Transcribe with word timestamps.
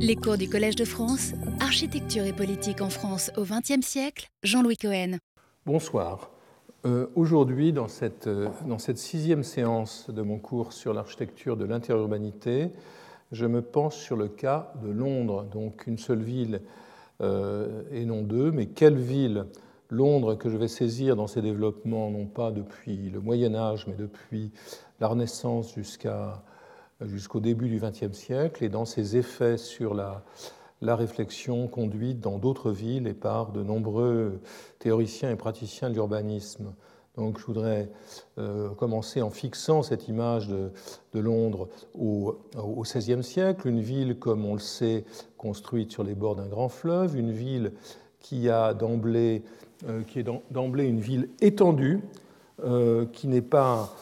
Les 0.00 0.14
cours 0.14 0.38
du 0.38 0.48
Collège 0.48 0.76
de 0.76 0.84
France, 0.84 1.32
Architecture 1.60 2.24
et 2.24 2.32
politique 2.32 2.80
en 2.80 2.88
France 2.88 3.32
au 3.36 3.42
XXe 3.42 3.84
siècle, 3.84 4.28
Jean-Louis 4.42 4.76
Cohen. 4.76 5.18
Bonsoir. 5.66 6.30
Euh, 6.86 7.06
Aujourd'hui, 7.16 7.72
dans 7.72 7.88
cette, 7.88 8.28
euh, 8.28 8.48
dans 8.66 8.78
cette 8.78 8.98
sixième 8.98 9.42
séance 9.42 10.08
de 10.10 10.22
mon 10.22 10.38
cours 10.38 10.72
sur 10.72 10.94
l'architecture 10.94 11.56
de 11.56 11.64
l'interurbanité, 11.64 12.70
je 13.32 13.46
me 13.46 13.60
penche 13.60 13.96
sur 13.96 14.16
le 14.16 14.28
cas 14.28 14.72
de 14.82 14.90
Londres, 14.90 15.44
donc 15.44 15.86
une 15.86 15.98
seule 15.98 16.22
ville 16.22 16.60
euh, 17.20 17.82
et 17.90 18.04
non 18.04 18.22
deux, 18.22 18.52
mais 18.52 18.66
quelle 18.66 18.96
ville 18.96 19.46
Londres 19.90 20.36
que 20.36 20.48
je 20.48 20.56
vais 20.56 20.68
saisir 20.68 21.16
dans 21.16 21.26
ses 21.26 21.42
développements, 21.42 22.10
non 22.10 22.26
pas 22.26 22.52
depuis 22.52 23.10
le 23.10 23.20
Moyen 23.20 23.54
Âge, 23.54 23.86
mais 23.88 23.94
depuis 23.94 24.52
la 25.00 25.08
Renaissance 25.08 25.74
jusqu'à 25.74 26.42
jusqu'au 27.00 27.40
début 27.40 27.68
du 27.68 27.80
XXe 27.80 28.16
siècle 28.16 28.64
et 28.64 28.68
dans 28.68 28.84
ses 28.84 29.16
effets 29.16 29.56
sur 29.56 29.94
la, 29.94 30.24
la 30.80 30.96
réflexion 30.96 31.68
conduite 31.68 32.20
dans 32.20 32.38
d'autres 32.38 32.70
villes 32.70 33.06
et 33.06 33.14
par 33.14 33.52
de 33.52 33.62
nombreux 33.62 34.40
théoriciens 34.78 35.30
et 35.30 35.36
praticiens 35.36 35.90
de 35.90 35.94
l'urbanisme. 35.94 36.72
Donc 37.16 37.40
je 37.40 37.46
voudrais 37.46 37.90
euh, 38.38 38.70
commencer 38.70 39.22
en 39.22 39.30
fixant 39.30 39.82
cette 39.82 40.06
image 40.06 40.48
de, 40.48 40.70
Londres 41.14 41.68
au, 41.98 42.38
XVIe 42.82 43.24
siècle, 43.24 43.66
une 43.66 43.80
ville, 43.80 44.20
comme 44.20 44.44
on 44.44 44.52
le 44.52 44.60
sait, 44.60 45.04
construite 45.36 45.90
sur 45.90 46.04
les 46.04 46.14
bords 46.14 46.36
d'un 46.36 46.46
grand 46.46 46.68
fleuve, 46.68 47.16
une 47.16 47.32
ville 47.32 47.72
qui, 48.20 48.48
a 48.48 48.72
d'emblée, 48.72 49.42
euh, 49.88 50.02
qui 50.04 50.20
est 50.20 50.26
d'emblée 50.52 50.84
une 50.84 51.00
ville 51.00 51.28
étendue, 51.40 52.00
euh, 52.62 53.04
qui 53.06 53.26
n'est 53.26 53.42
pas 53.42 53.92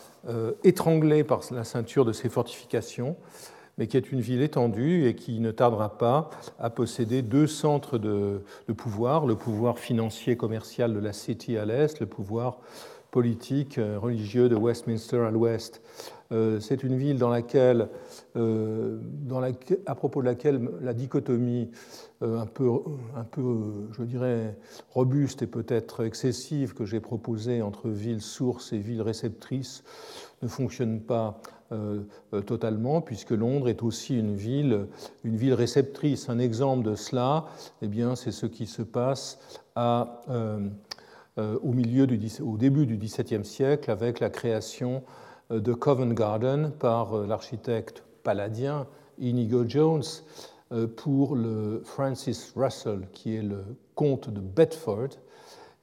étranglée 0.65 1.25
par 1.25 1.41
la 1.51 1.65
ceinture 1.65 2.05
de 2.05 2.13
ses 2.13 2.29
fortifications, 2.29 3.17
mais 3.79 3.87
qui 3.87 3.97
est 3.97 4.11
une 4.11 4.21
ville 4.21 4.43
étendue 4.43 5.07
et 5.07 5.15
qui 5.15 5.41
ne 5.41 5.51
tardera 5.51 5.99
pas 5.99 6.31
à 6.59 6.71
posséder 6.71 7.23
deux 7.23 7.47
centres 7.47 7.99
de, 7.99 8.43
de 8.69 8.73
pouvoir, 8.73 9.27
le 9.27 9.37
pouvoir 9.37 9.79
financier 9.79 10.37
commercial 10.37 10.95
de 10.95 10.99
la 10.99 11.13
City 11.13 11.57
à 11.59 11.65
l'est, 11.65 12.01
le 12.01 12.07
pouvoir 12.07 12.59
politique 13.11 13.79
euh, 13.79 13.99
religieux 13.99 14.49
de 14.49 14.57
Westminster 14.57 15.19
à 15.19 15.31
l'ouest. 15.31 15.81
Euh, 16.33 16.61
c'est 16.61 16.83
une 16.83 16.97
ville 16.97 17.19
dans 17.19 17.29
laquelle, 17.29 17.89
laquelle, 18.35 19.79
à 19.87 19.95
propos 19.95 20.21
de 20.21 20.27
laquelle 20.27 20.69
la 20.81 20.95
dichotomie 20.95 21.71
un 22.21 22.47
peu, 22.47 22.71
un 23.15 23.25
peu, 23.25 23.89
je 23.93 24.03
dirais, 24.03 24.57
robuste 24.91 25.43
et 25.43 25.47
peut-être 25.47 26.05
excessive 26.05 26.75
que 26.75 26.85
j'ai 26.85 27.01
proposée 27.01 27.63
entre 27.63 27.89
ville 27.89 28.23
source 28.23 28.73
et 28.73 28.79
ville 28.79 29.03
réceptrice 29.03 29.85
ne 30.43 30.49
fonctionne 30.49 31.01
pas 31.01 31.41
euh, 31.73 32.05
totalement, 32.47 33.01
puisque 33.01 33.31
Londres 33.31 33.69
est 33.69 33.83
aussi 33.83 34.17
une 34.17 34.37
ville, 34.37 34.87
une 35.25 35.37
ville 35.37 35.55
réceptrice. 35.55 36.29
Un 36.29 36.39
exemple 36.39 36.89
de 36.89 36.95
cela, 36.95 37.47
eh 37.83 37.89
bien, 37.89 38.15
c'est 38.15 38.31
ce 38.31 38.47
qui 38.47 38.67
se 38.67 38.83
passe 38.83 39.41
euh, 39.77 40.05
euh, 41.39 41.59
au, 41.63 41.73
milieu 41.73 42.07
du, 42.07 42.21
au 42.41 42.57
début 42.57 42.87
du 42.87 42.97
XVIIe 42.97 43.45
siècle 43.45 43.91
avec 43.91 44.21
la 44.21 44.31
création 44.31 45.03
de 45.51 45.73
Covent 45.73 46.13
Garden 46.13 46.73
par 46.79 47.17
l'architecte 47.27 48.03
paladien 48.23 48.87
Inigo 49.19 49.65
Jones 49.67 50.03
pour 50.97 51.37
le 51.37 51.83
Francis 51.85 52.53
Russell, 52.57 53.09
qui 53.13 53.37
est 53.37 53.43
le 53.43 53.65
comte 53.95 54.31
de 54.31 54.41
Bedford 54.41 55.11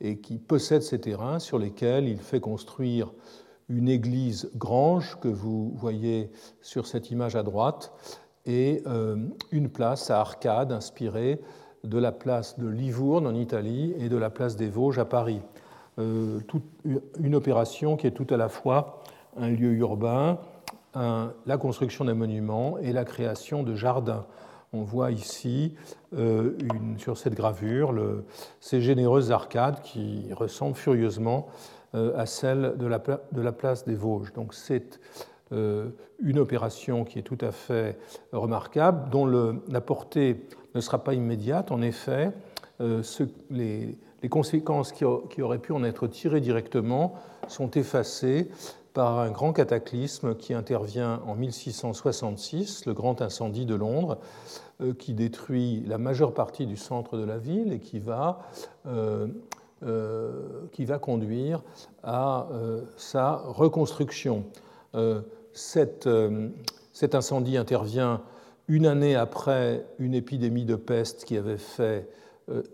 et 0.02 0.18
qui 0.18 0.38
possède 0.38 0.82
ces 0.82 1.00
terrains 1.00 1.40
sur 1.40 1.58
lesquels 1.58 2.08
il 2.08 2.20
fait 2.20 2.42
construire 2.42 3.12
une 3.70 3.88
église 3.90 4.52
grange 4.56 5.18
que 5.22 5.28
vous 5.28 5.72
voyez 5.76 6.30
sur 6.62 6.86
cette 6.86 7.12
image 7.12 7.36
à 7.36 7.44
droite 7.44 7.94
et 8.46 8.84
euh, 8.88 9.16
une 9.52 9.70
place 9.70 10.12
à 10.12 10.20
arcade 10.20 10.72
inspirée 10.72 11.40
de 11.84 11.98
la 11.98 12.12
place 12.12 12.60
de 12.60 12.68
Livourne 12.68 13.28
en 13.28 13.36
Italie 13.36 13.94
et 13.98 14.10
de 14.10 14.18
la 14.18 14.30
place 14.30 14.56
des 14.56 14.70
Vosges 14.70 15.00
à 15.00 15.06
Paris. 15.06 15.42
Euh, 16.00 16.40
une 17.20 17.36
opération 17.36 17.98
qui 17.98 18.08
est 18.08 18.12
tout 18.12 18.28
à 18.30 18.38
la 18.38 18.50
fois 18.50 19.03
un 19.38 19.50
lieu 19.50 19.74
urbain, 19.74 20.40
la 20.96 21.58
construction 21.58 22.06
d'un 22.06 22.14
monument 22.14 22.78
et 22.78 22.94
la 22.94 23.04
création 23.04 23.64
de 23.64 23.76
jardins. 23.76 24.26
On 24.74 24.82
voit 24.82 25.12
ici 25.12 25.76
euh, 26.18 26.58
sur 26.98 27.18
cette 27.20 27.36
gravure 27.36 27.94
ces 28.60 28.82
généreuses 28.82 29.32
arcades 29.32 29.82
qui 29.82 30.26
ressemblent 30.34 30.76
furieusement 30.76 31.48
euh, 31.94 32.18
à 32.18 32.26
celle 32.26 32.74
de 32.78 32.88
la, 32.88 33.52
place 33.52 33.86
des 33.86 33.94
Vosges. 33.94 34.34
Donc 34.34 34.56
c'est 34.56 35.00
euh, 35.52 35.90
une 36.20 36.40
opération 36.40 37.06
qui 37.06 37.20
est 37.20 37.24
tout 37.24 37.38
à 37.42 37.52
fait 37.52 38.00
remarquable, 38.32 39.12
dont 39.12 39.28
la 39.28 39.82
portée 39.82 40.48
ne 40.74 40.82
sera 40.82 41.04
pas 41.04 41.14
immédiate. 41.14 41.72
En 41.72 41.84
effet, 41.84 42.32
les, 43.52 43.96
conséquences 44.32 44.92
qui, 44.92 45.06
auraient 45.06 45.60
pu 45.60 45.72
en 45.72 45.84
être 45.84 46.08
tirées 46.08 46.42
directement 46.42 47.14
sont 47.48 47.70
effacées 47.72 48.50
par 48.94 49.20
un 49.20 49.32
grand 49.32 49.54
cataclysme 49.54 50.36
qui 50.36 50.54
intervient 50.54 51.22
en 51.26 51.36
1666, 51.36 52.86
le 52.86 52.94
grand 52.94 53.22
incendie 53.22 53.66
de 53.66 53.76
Londres, 53.76 54.20
qui 55.00 55.14
détruit 55.14 55.84
la 55.88 55.98
majeure 55.98 56.34
partie 56.34 56.66
du 56.66 56.78
centre 56.78 57.18
de 57.18 57.24
la 57.24 57.38
ville 57.38 57.74
et 57.74 57.80
qui 57.80 58.00
va 58.00 58.40
euh, 58.86 59.28
euh, 59.86 60.98
conduire 61.02 61.62
à 62.04 62.48
euh, 62.52 62.82
sa 62.96 63.36
reconstruction. 63.36 64.46
Euh, 64.96 65.22
cet 65.54 66.08
incendie 67.14 67.58
intervient 67.58 68.22
une 68.68 68.86
année 68.86 69.16
après 69.16 69.86
une 70.00 70.14
épidémie 70.14 70.66
de 70.66 70.76
peste 70.76 71.26
qui 71.26 71.38
avait 71.38 71.58
fait 71.58 72.08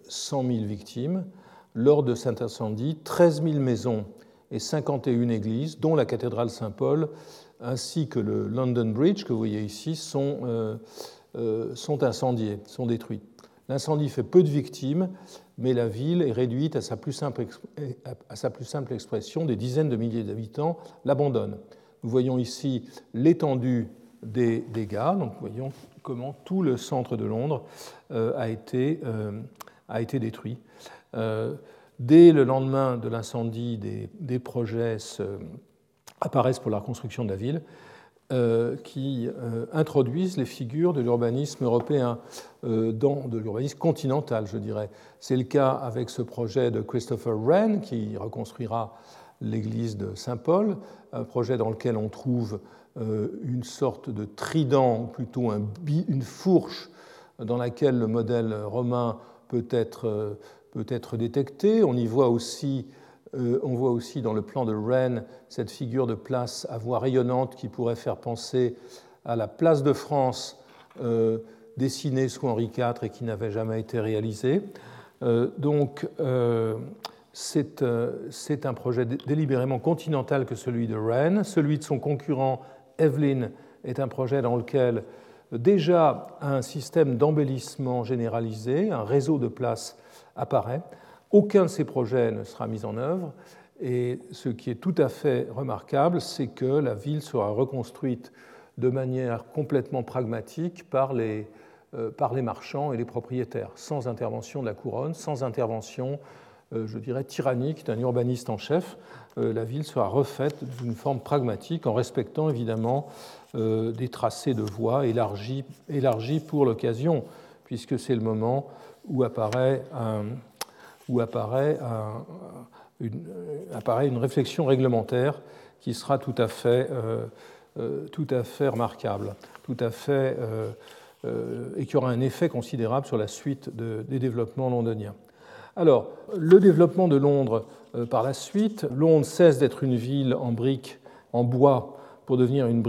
100 0.07 0.43
000 0.43 0.65
victimes. 0.65 1.25
Lors 1.73 2.03
de 2.03 2.13
cet 2.15 2.41
incendie, 2.41 2.97
13 3.03 3.43
000 3.43 3.59
maisons 3.59 4.05
et 4.51 4.59
51 4.59 5.29
églises, 5.29 5.79
dont 5.79 5.95
la 5.95 6.05
cathédrale 6.05 6.49
Saint-Paul, 6.49 7.09
ainsi 7.61 8.07
que 8.07 8.19
le 8.19 8.47
London 8.47 8.89
Bridge 8.89 9.23
que 9.23 9.33
vous 9.33 9.39
voyez 9.39 9.61
ici, 9.61 9.95
sont, 9.95 10.39
euh, 11.35 11.75
sont 11.75 12.03
incendiées, 12.03 12.59
sont 12.65 12.85
détruites. 12.85 13.23
L'incendie 13.69 14.09
fait 14.09 14.23
peu 14.23 14.41
de 14.41 14.49
victimes, 14.49 15.09
mais 15.59 15.73
la 15.73 15.87
ville 15.87 16.23
est 16.23 16.31
réduite 16.31 16.75
à 16.75 16.81
sa 16.81 16.97
plus 16.97 17.13
simple, 17.13 17.45
à 18.27 18.35
sa 18.35 18.49
plus 18.49 18.65
simple 18.65 18.93
expression. 18.93 19.45
Des 19.45 19.55
dizaines 19.55 19.89
de 19.89 19.95
milliers 19.95 20.23
d'habitants 20.23 20.77
l'abandonnent. 21.05 21.57
Nous 22.03 22.09
voyons 22.09 22.39
ici 22.39 22.89
l'étendue 23.13 23.87
des 24.23 24.61
dégâts. 24.73 25.17
Donc, 25.19 25.33
voyons 25.39 25.71
comment 26.01 26.33
tout 26.45 26.63
le 26.63 26.77
centre 26.77 27.15
de 27.15 27.25
Londres 27.25 27.63
euh, 28.11 28.33
a, 28.37 28.49
été, 28.49 29.01
euh, 29.05 29.39
a 29.87 30.01
été 30.01 30.19
détruit. 30.19 30.57
Dès 31.99 32.31
le 32.31 32.43
lendemain 32.43 32.97
de 32.97 33.09
l'incendie, 33.09 33.77
des, 33.77 34.39
projets 34.39 34.97
apparaissent 36.21 36.59
pour 36.59 36.71
la 36.71 36.79
reconstruction 36.79 37.25
de 37.25 37.29
la 37.29 37.35
ville. 37.35 37.61
Euh, 38.31 38.75
qui 38.75 39.27
euh, 39.27 39.65
introduisent 39.73 40.37
les 40.37 40.45
figures 40.45 40.93
de 40.93 41.01
l'urbanisme 41.01 41.65
européen, 41.65 42.19
euh, 42.63 42.91
dans, 42.91 43.27
de 43.27 43.39
l'urbanisme 43.39 43.79
continental, 43.79 44.45
je 44.45 44.59
dirais. 44.59 44.91
C'est 45.19 45.35
le 45.35 45.45
cas 45.45 45.69
avec 45.69 46.11
ce 46.11 46.21
projet 46.21 46.69
de 46.69 46.81
Christopher 46.81 47.35
Wren, 47.35 47.81
qui 47.81 48.15
reconstruira 48.17 48.93
l'église 49.41 49.97
de 49.97 50.13
Saint-Paul, 50.13 50.77
un 51.11 51.23
projet 51.23 51.57
dans 51.57 51.71
lequel 51.71 51.97
on 51.97 52.07
trouve 52.07 52.59
une 52.97 53.63
sorte 53.63 54.09
de 54.11 54.25
trident, 54.25 55.05
plutôt 55.05 55.49
un, 55.49 55.61
une 55.87 56.21
fourche, 56.21 56.89
dans 57.39 57.57
laquelle 57.57 57.97
le 57.97 58.07
modèle 58.07 58.53
romain 58.53 59.17
peut 59.47 59.65
être, 59.71 60.37
peut 60.71 60.85
être 60.87 61.17
détecté. 61.17 61.83
On 61.83 61.93
y 61.93 62.07
voit 62.07 62.29
aussi 62.29 62.85
euh, 63.35 63.59
voit 63.63 63.91
aussi 63.91 64.21
dans 64.23 64.33
le 64.33 64.41
plan 64.41 64.65
de 64.65 64.73
Rennes 64.73 65.23
cette 65.49 65.69
figure 65.69 66.07
de 66.07 66.15
place 66.15 66.65
à 66.69 66.79
voie 66.79 66.97
rayonnante 66.97 67.55
qui 67.55 67.67
pourrait 67.67 67.95
faire 67.95 68.17
penser 68.17 68.75
à 69.23 69.35
la 69.35 69.47
place 69.47 69.83
de 69.83 69.93
France 69.93 70.59
euh, 71.01 71.37
dessinée 71.77 72.27
sous 72.27 72.47
Henri 72.47 72.71
IV 72.75 73.03
et 73.03 73.09
qui 73.09 73.23
n'avait 73.23 73.51
jamais 73.51 73.79
été 73.79 73.99
réalisée. 73.99 74.63
Euh, 75.21 75.49
donc, 75.59 76.07
c'est 77.31 77.83
un 77.83 78.73
projet 78.73 79.05
délibérément 79.05 79.79
continental 79.79 80.45
que 80.45 80.55
celui 80.55 80.87
de 80.87 80.95
Rennes. 80.95 81.43
Celui 81.43 81.77
de 81.77 81.83
son 81.83 81.99
concurrent 81.99 82.61
Evelyn 82.97 83.51
est 83.83 83.99
un 83.99 84.07
projet 84.07 84.41
dans 84.41 84.55
lequel 84.55 85.03
déjà 85.51 86.37
un 86.41 86.61
système 86.61 87.17
d'embellissement 87.17 88.03
généralisé, 88.03 88.91
un 88.91 89.03
réseau 89.03 89.37
de 89.37 89.47
places 89.47 89.97
apparaît, 90.39 90.81
aucun 91.31 91.63
de 91.63 91.67
ces 91.67 91.85
projets 91.85 92.31
ne 92.31 92.43
sera 92.43 92.67
mis 92.67 92.85
en 92.85 92.97
œuvre. 92.97 93.33
Et 93.81 94.19
ce 94.31 94.49
qui 94.49 94.71
est 94.71 94.75
tout 94.75 94.95
à 94.97 95.09
fait 95.09 95.47
remarquable, 95.55 96.19
c'est 96.19 96.47
que 96.47 96.65
la 96.65 96.95
ville 96.95 97.21
sera 97.21 97.49
reconstruite 97.49 98.31
de 98.77 98.89
manière 98.89 99.45
complètement 99.51 100.03
pragmatique 100.03 100.89
par 100.89 101.13
les, 101.13 101.47
euh, 101.93 102.11
marchands 102.41 102.93
et 102.93 102.97
les 102.97 103.05
propriétaires, 103.05 103.71
sans 103.75 104.07
intervention 104.07 104.61
de 104.61 104.65
la 104.65 104.73
couronne, 104.73 105.13
sans 105.13 105.43
intervention 105.43 106.19
je 106.71 106.99
dirais, 106.99 107.23
tyrannique 107.23 107.83
d'un 107.87 107.97
urbaniste 107.97 108.47
en 108.51 108.57
chef. 108.57 108.95
La 109.37 109.63
ville 109.63 109.83
sera 109.83 110.07
refaite 110.07 110.63
d'une 110.79 110.93
forme 110.93 111.19
pragmatique 111.19 111.87
en 111.87 111.93
respectant 111.95 112.47
évidemment 112.47 113.07
des 113.55 114.09
tracés 114.09 114.53
de 114.53 114.61
voies 114.61 115.07
élargis, 115.07 115.65
élargis 115.89 116.39
pour 116.39 116.65
l'occasion, 116.65 117.23
puisque 117.65 117.97
c'est 117.97 118.13
le 118.13 118.21
moment 118.21 118.67
où 119.09 119.23
apparaît, 119.23 119.83
une, 122.99 124.17
réflexion 124.17 124.65
réglementaire 124.65 125.41
qui 125.81 125.93
sera 125.93 126.17
tout 126.17 126.35
à 126.37 126.47
fait, 126.47 126.89
à 128.29 128.43
fait 128.43 128.67
remarquable, 128.67 129.35
tout 129.63 129.77
à 129.79 129.89
fait 129.89 130.37
euh, 131.25 131.71
et 131.75 131.85
qui 131.85 131.97
aura 131.97 132.11
un 132.11 132.21
effet 132.21 132.47
considérable 132.47 133.05
sur 133.05 133.17
la 133.17 133.27
suite 133.27 133.69
des 133.75 134.19
développements 134.19 134.69
londoniens. 134.69 135.15
Alors, 135.75 136.11
le 136.37 136.61
développement 136.61 137.09
de 137.09 137.17
Londres 137.17 137.65
euh, 137.93 138.05
par 138.05 138.23
la 138.23 138.31
suite, 138.31 138.87
Londres 138.95 139.25
cesse 139.25 139.57
d'être 139.57 139.83
une 139.83 139.97
ville 139.97 140.33
en 140.33 140.53
briques, 140.53 140.97
en 141.33 141.43
bois, 141.43 141.97
pour 142.25 142.37
devenir 142.37 142.67
une, 142.67 142.81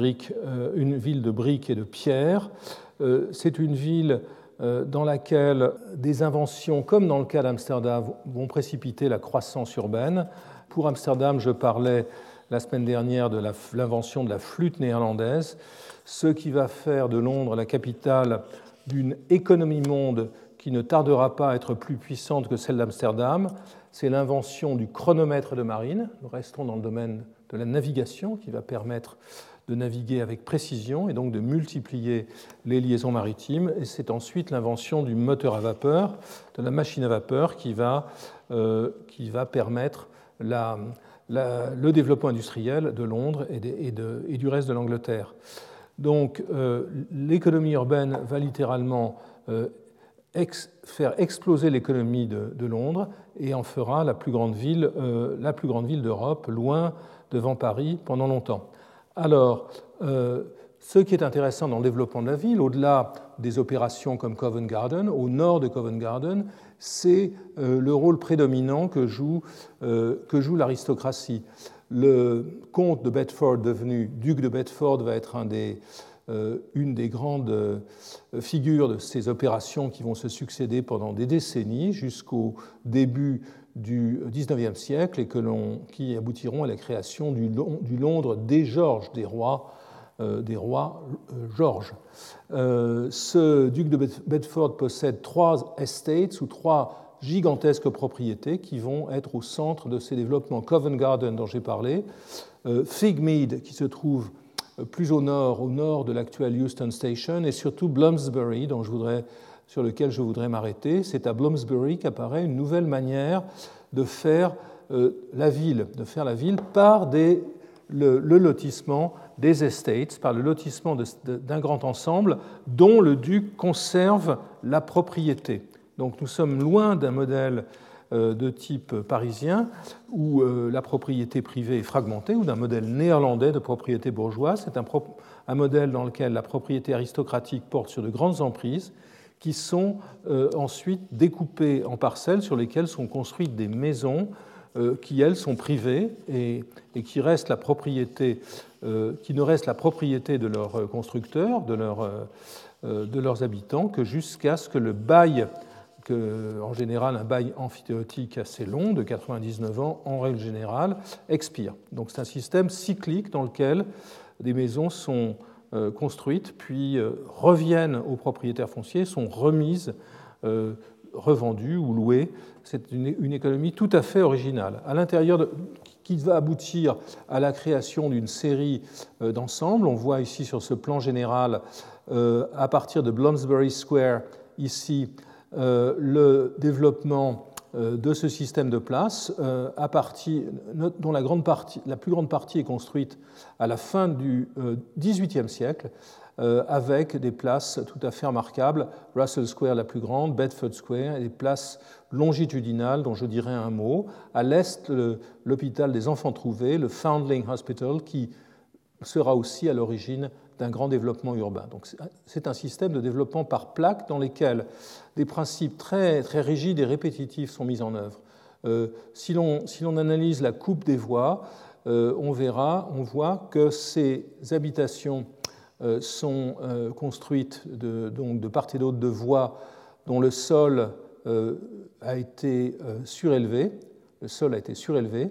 euh, 0.47 0.71
une 0.77 0.97
ville 0.97 1.23
de 1.23 1.31
briques 1.33 1.71
et 1.71 1.75
de 1.75 1.83
pierres. 1.83 2.51
C'est 3.33 3.59
une 3.59 3.73
ville 3.73 4.21
dans 4.61 5.05
laquelle 5.05 5.73
des 5.95 6.23
inventions, 6.23 6.83
comme 6.83 7.09
dans 7.09 7.19
le 7.19 7.25
cas 7.25 7.43
d'Amsterdam, 7.43 8.13
vont 8.27 8.47
précipiter 8.47 9.09
la 9.09 9.19
croissance 9.19 9.75
urbaine. 9.77 10.27
Pour 10.69 10.87
Amsterdam, 10.87 11.41
je 11.41 11.51
parlais 11.51 12.07
la 12.51 12.61
semaine 12.61 12.85
dernière 12.85 13.31
de 13.31 13.41
l'invention 13.73 14.23
de 14.25 14.29
la 14.29 14.39
flûte 14.39 14.81
néerlandaise 14.81 15.57
ce 16.11 16.27
qui 16.27 16.51
va 16.51 16.67
faire 16.67 17.09
de 17.09 17.19
Londres 17.19 17.55
la 17.55 17.67
capitale 17.67 18.43
d'une 18.89 19.17
économie 19.31 19.81
monde 19.81 20.31
qui 20.59 20.73
ne 20.73 20.83
tardera 20.83 21.37
pas 21.37 21.53
à 21.53 21.55
être 21.55 21.73
plus 21.73 21.97
puissante 21.97 22.49
que 22.49 22.57
celle 22.57 22.77
d'Amsterdam, 22.77 23.49
c'est 23.93 24.09
l'invention 24.09 24.75
du 24.75 24.89
chronomètre 24.89 25.55
de 25.55 25.63
marine. 25.63 26.11
Nous 26.23 26.29
restons 26.29 26.65
dans 26.65 26.75
le 26.75 26.83
domaine 26.83 27.25
de 27.51 27.57
la 27.57 27.65
navigation 27.65 28.37
qui 28.37 28.51
va 28.51 28.61
permettre 28.61 29.19
de 29.71 29.77
naviguer 29.77 30.21
avec 30.21 30.45
précision 30.45 31.09
et 31.09 31.15
donc 31.15 31.31
de 31.31 31.39
multiplier 31.39 32.27
les 32.67 32.81
liaisons 32.81 33.13
maritimes. 33.13 33.73
Et 33.79 33.85
c'est 33.85 34.11
ensuite 34.11 34.51
l'invention 34.51 35.05
du 35.05 35.15
moteur 35.15 35.55
à 35.55 35.61
vapeur, 35.61 36.19
de 36.59 36.63
la 36.63 36.73
machine 36.73 37.05
à 37.05 37.09
vapeur 37.09 37.57
qui 37.57 37.73
va, 37.73 38.09
euh, 38.51 38.91
permettre 39.53 40.09
le 40.41 41.91
développement 41.93 42.31
industriel 42.31 42.93
de 42.95 43.05
Londres 43.05 43.47
et, 43.49 43.93
du 44.39 44.49
reste 44.49 44.67
de 44.67 44.73
l'Angleterre. 44.73 45.35
Donc 45.99 46.43
euh, 46.53 46.87
l'économie 47.13 47.73
urbaine 47.73 48.19
va 48.27 48.41
littéralement 48.41 49.19
euh, 49.49 49.69
faire 50.85 51.15
exploser 51.19 51.71
l'économie 51.71 52.27
de, 52.27 52.67
Londres 52.67 53.09
et 53.39 53.55
en 53.55 53.63
fera 53.63 54.03
la 54.03 54.15
plus 54.15 54.33
grande 54.33 54.55
ville 54.57 54.91
d'Europe, 56.03 56.47
loin 56.49 56.93
devant 57.31 57.55
Paris 57.55 57.99
pendant 58.05 58.27
longtemps. 58.27 58.71
Alors, 59.17 59.71
ce 60.01 60.99
qui 60.99 61.15
est 61.15 61.23
intéressant 61.23 61.69
dans 61.69 61.79
le 61.79 61.83
développement 61.83 62.23
de 62.23 62.29
la 62.29 62.37
ville, 62.37 62.61
au-delà 62.61 63.13
des 63.39 63.59
opérations 63.59 64.17
comme 64.17 64.37
Covent 64.37 64.67
Garden, 64.67 65.09
au 65.09 65.29
nord 65.29 65.61
de 65.61 65.69
Covent 65.69 65.99
Garden, 65.99 66.47
c'est 66.79 67.33
le 67.57 67.93
rôle 67.93 68.19
prédominant 68.19 68.89
que 68.89 69.07
joue, 69.07 69.43
que 69.81 70.41
joue 70.41 70.57
l'aristocratie. 70.57 71.43
Le 71.91 72.61
comte 72.73 73.03
de 73.03 73.11
Bedford, 73.11 73.59
devenu 73.59 74.07
duc 74.07 74.41
de 74.41 74.49
Bedford, 74.49 75.03
va 75.03 75.17
être 75.17 75.37
euh, 76.31 76.59
une 76.75 76.95
des 76.95 77.09
grandes 77.09 77.51
euh, 77.51 77.81
figures 78.41 78.89
de 78.89 78.99
ces 78.99 79.29
opérations 79.29 79.91
qui 79.91 80.05
vont 80.05 80.15
se 80.15 80.29
succéder 80.29 80.81
pendant 80.81 81.13
des 81.13 81.27
décennies 81.27 81.93
jusqu'au 81.93 82.55
début 82.85 83.43
du 83.77 84.21
XIXe 84.27 84.79
siècle 84.79 85.21
et 85.21 85.29
qui 85.93 86.17
aboutiront 86.17 86.65
à 86.65 86.67
la 86.67 86.77
création 86.77 87.33
du, 87.33 87.49
Londres 87.97 88.37
des 88.37 88.65
Georges, 88.65 89.13
des 89.13 89.25
rois, 89.25 89.73
euh, 90.21 90.43
rois 90.57 91.03
Georges. 91.57 91.95
ce 92.51 93.69
duc 93.69 93.89
de 93.89 94.09
Bedford 94.27 94.77
possède 94.77 95.23
trois 95.23 95.75
estates 95.79 96.41
ou 96.41 96.47
trois 96.47 97.11
gigantesques 97.23 97.89
propriétés 97.89 98.59
qui 98.59 98.79
vont 98.79 99.11
être 99.11 99.35
au 99.35 99.43
centre 99.43 99.89
de 99.89 99.99
ces 99.99 100.17
développements. 100.17 100.63
Covent 100.63 100.97
Garden, 100.97 101.37
dont 101.37 101.47
j'ai 101.47 101.61
parlé, 101.61 102.05
euh, 102.67 102.85
Figmead, 102.85 103.63
qui 103.63 103.75
se 103.75 103.85
trouve 103.85 104.31
euh, 104.79 104.85
plus 104.85 105.13
au 105.13 105.21
nord, 105.21 105.63
au 105.63 105.69
nord 105.69 106.05
de 106.05 106.13
l'actuelle 106.13 106.61
Houston 106.61 106.91
Station, 106.91 107.45
et 107.45 107.53
surtout 107.53 107.89
Bloomsbury, 107.89 108.67
dont 108.67 108.83
je 108.83 108.91
voudrais, 108.91 109.25
sur 109.71 109.85
lequel 109.85 110.11
je 110.11 110.21
voudrais 110.21 110.49
m'arrêter. 110.49 111.05
C'est 111.05 111.29
à 111.29 111.33
Bloomsbury 111.33 111.99
qu'apparaît 111.99 112.45
une 112.45 112.57
nouvelle 112.57 112.87
manière 112.87 113.45
de 113.93 114.03
faire 114.03 114.57
euh, 114.91 115.13
la 115.33 115.49
ville, 115.49 115.87
de 115.97 116.03
faire 116.03 116.25
la 116.25 116.35
ville 116.35 116.57
par 116.57 117.09
le, 117.09 118.19
lotissement 118.19 119.15
des 119.39 119.63
estates, 119.63 120.19
par 120.19 120.33
le 120.33 120.43
lotissement 120.43 120.97
d'un 121.25 121.61
grand 121.61 121.85
ensemble 121.85 122.39
dont 122.67 123.01
le 123.01 123.15
duc 123.15 123.57
conserve 123.57 124.39
la 124.65 124.81
propriété. 124.81 125.63
Donc 125.99 126.21
nous 126.21 126.27
sommes 126.27 126.59
loin 126.59 126.97
d'un 126.97 127.13
modèle 127.13 127.65
euh, 128.13 128.35
de 128.35 128.51
type 128.51 128.93
parisien 129.03 129.69
où 130.11 130.43
euh, 130.43 130.69
la 130.73 130.83
propriété 130.83 131.43
privée 131.43 131.79
est 131.79 131.85
fragmentée 131.85 132.35
ou 132.35 132.45
d'un 132.45 132.57
modèle 132.57 132.87
néerlandais 132.87 133.53
de 133.53 133.61
propriété 133.61 134.11
bourgeoise. 134.11 134.65
C'est 134.65 134.77
un, 134.77 135.55
modèle 135.55 135.93
dans 135.93 136.03
lequel 136.03 136.33
la 136.33 136.43
propriété 136.43 136.93
aristocratique 136.93 137.63
porte 137.71 137.89
sur 137.89 138.03
de 138.03 138.11
grandes 138.11 138.41
emprises 138.41 138.93
qui 139.41 139.53
sont 139.53 139.97
euh, 140.29 140.51
ensuite 140.55 141.01
découpées 141.11 141.85
en 141.85 141.97
parcelles 141.97 142.43
sur 142.43 142.57
lesquelles 142.57 142.89
sont 142.89 143.07
construites 143.07 143.57
des 143.57 143.69
maisons 143.69 144.29
qui, 145.03 145.21
elles, 145.21 145.35
sont 145.35 145.57
privées 145.57 146.13
et, 146.33 146.65
qui, 147.03 147.21
restent 147.21 147.49
la 147.49 147.57
propriété, 147.57 148.41
qui 148.81 149.35
ne 149.35 149.43
restent 149.43 149.67
la 149.67 149.75
propriété 149.75 150.39
de 150.39 150.47
leurs 150.47 150.89
constructeurs, 150.89 151.63
de, 151.63 151.77
de 152.85 153.21
leurs 153.21 153.43
habitants, 153.43 153.89
que 153.89 154.05
jusqu'à 154.05 154.57
ce 154.57 154.69
que 154.69 154.79
le 154.79 154.93
bail 154.93 155.49
en 156.13 156.73
général 156.73 157.17
un 157.17 157.25
bail 157.25 157.53
amphithéotique 157.57 158.39
assez 158.39 158.65
long, 158.65 158.93
de 158.93 159.03
99 159.03 159.81
ans, 159.81 160.01
en 160.05 160.21
règle 160.21 160.39
générale, 160.39 160.97
expire. 161.29 161.75
Donc 161.93 162.11
c'est 162.11 162.21
un 162.21 162.25
système 162.25 162.71
cyclique 162.71 163.31
dans 163.31 163.43
lequel 163.43 163.85
des 164.41 164.53
maisons 164.53 164.91
sont 164.91 165.37
euh, 165.37 165.50
construites, 165.91 166.57
puis 166.57 166.99
euh, 166.99 167.13
reviennent 167.27 167.97
aux 167.97 168.17
propriétaires 168.17 168.69
fonciers, 168.69 169.05
sont 169.05 169.29
remises, 169.29 169.95
euh, 170.45 170.75
revendues 171.13 171.77
ou 171.77 171.93
louées. 171.93 172.33
C'est 172.65 172.93
une, 172.93 173.33
économie 173.33 173.73
tout 173.73 173.89
à 173.93 174.03
fait 174.03 174.23
originale. 174.23 174.83
À 174.87 174.95
l'intérieur 174.95 175.49
qui 176.05 176.17
va 176.17 176.37
aboutir 176.37 176.97
à 177.29 177.41
la 177.41 177.53
création 177.53 178.11
d'une 178.11 178.27
série 178.27 178.83
d'ensembles. 179.21 179.87
On 179.87 179.95
voit 179.95 180.21
ici 180.21 180.45
sur 180.45 180.63
ce 180.63 180.75
plan 180.75 181.01
général, 181.01 181.63
à 182.11 182.69
partir 182.69 183.03
de 183.03 183.11
Bloomsbury 183.11 183.71
Square, 183.71 184.21
ici, 184.59 185.09
euh, 185.57 185.95
le 185.99 186.55
développement 186.59 187.50
euh, 187.50 187.50
de 187.75 188.15
ce 188.15 188.29
système 188.29 188.71
de 188.71 188.79
places, 188.79 189.33
euh, 189.39 189.71
dont 190.99 191.13
la, 191.13 191.23
grande 191.23 191.45
partie, 191.45 191.81
la, 191.87 191.97
plus 191.97 192.11
grande 192.11 192.29
partie 192.29 192.59
est 192.59 192.65
construite 192.65 193.19
à 193.59 193.67
la 193.67 193.77
fin 193.77 194.09
du 194.09 194.49
XVIIIe 194.99 195.49
siècle, 195.49 195.91
avec 196.69 197.17
des 197.19 197.33
places 197.33 197.81
tout 197.87 197.99
à 198.05 198.11
fait 198.11 198.27
remarquables, 198.27 198.89
Russell 199.15 199.47
Square 199.47 199.75
la 199.75 199.85
plus 199.85 200.01
grande, 200.01 200.35
Bedford 200.35 200.73
Square, 200.73 201.17
et 201.17 201.21
des 201.21 201.29
places 201.29 201.79
longitudinales 202.11 203.03
dont 203.03 203.15
je 203.15 203.27
dirais 203.27 203.53
un 203.53 203.69
mot. 203.69 204.07
À 204.33 204.43
l'est, 204.43 204.91
l'hôpital 205.45 205.93
des 205.93 206.09
enfants 206.09 206.33
trouvés, 206.33 206.79
le 206.79 206.89
Foundling 206.89 207.47
Hospital, 207.47 208.03
qui 208.03 208.31
sera 209.03 209.37
aussi 209.37 209.69
à 209.69 209.75
l'origine 209.75 210.31
d'un 210.61 210.71
grand 210.71 210.89
développement 210.89 211.35
urbain. 211.35 211.67
Donc 211.71 211.89
c'est 212.27 212.47
un 212.47 212.53
système 212.53 212.93
de 212.93 213.01
développement 213.01 213.45
par 213.45 213.73
plaques 213.73 214.09
dans 214.09 214.19
lesquels 214.19 214.67
des 215.17 215.25
principes 215.25 215.77
très, 215.79 216.23
très 216.23 216.43
rigides 216.43 216.79
et 216.79 216.85
répétitifs 216.85 217.51
sont 217.51 217.65
mis 217.65 217.83
en 217.83 217.95
œuvre. 217.95 218.21
Euh, 218.67 218.89
si 219.15 219.33
l'on 219.33 219.97
analyse 219.97 220.43
la 220.43 220.53
coupe 220.53 220.85
des 220.85 220.97
voies, 220.97 221.43
euh, 221.87 222.15
on 222.19 222.33
verra, 222.33 222.91
on 222.95 223.03
voit 223.03 223.49
que 223.51 223.71
ces 223.71 224.27
habitations 224.51 225.25
euh, 225.81 226.01
sont 226.03 226.57
construites 226.95 227.63
de 227.67 228.49
part 228.49 228.67
et 228.75 228.79
d'autre 228.79 228.99
de 228.99 229.09
voies 229.09 229.59
dont 230.07 230.21
le 230.21 230.31
sol 230.31 230.91
a 232.01 232.17
été 232.17 232.79
surélevé. 233.05 233.73
Le 234.21 234.29
sol 234.29 234.55
a 234.55 234.59
été 234.59 234.75
surélevé 234.75 235.31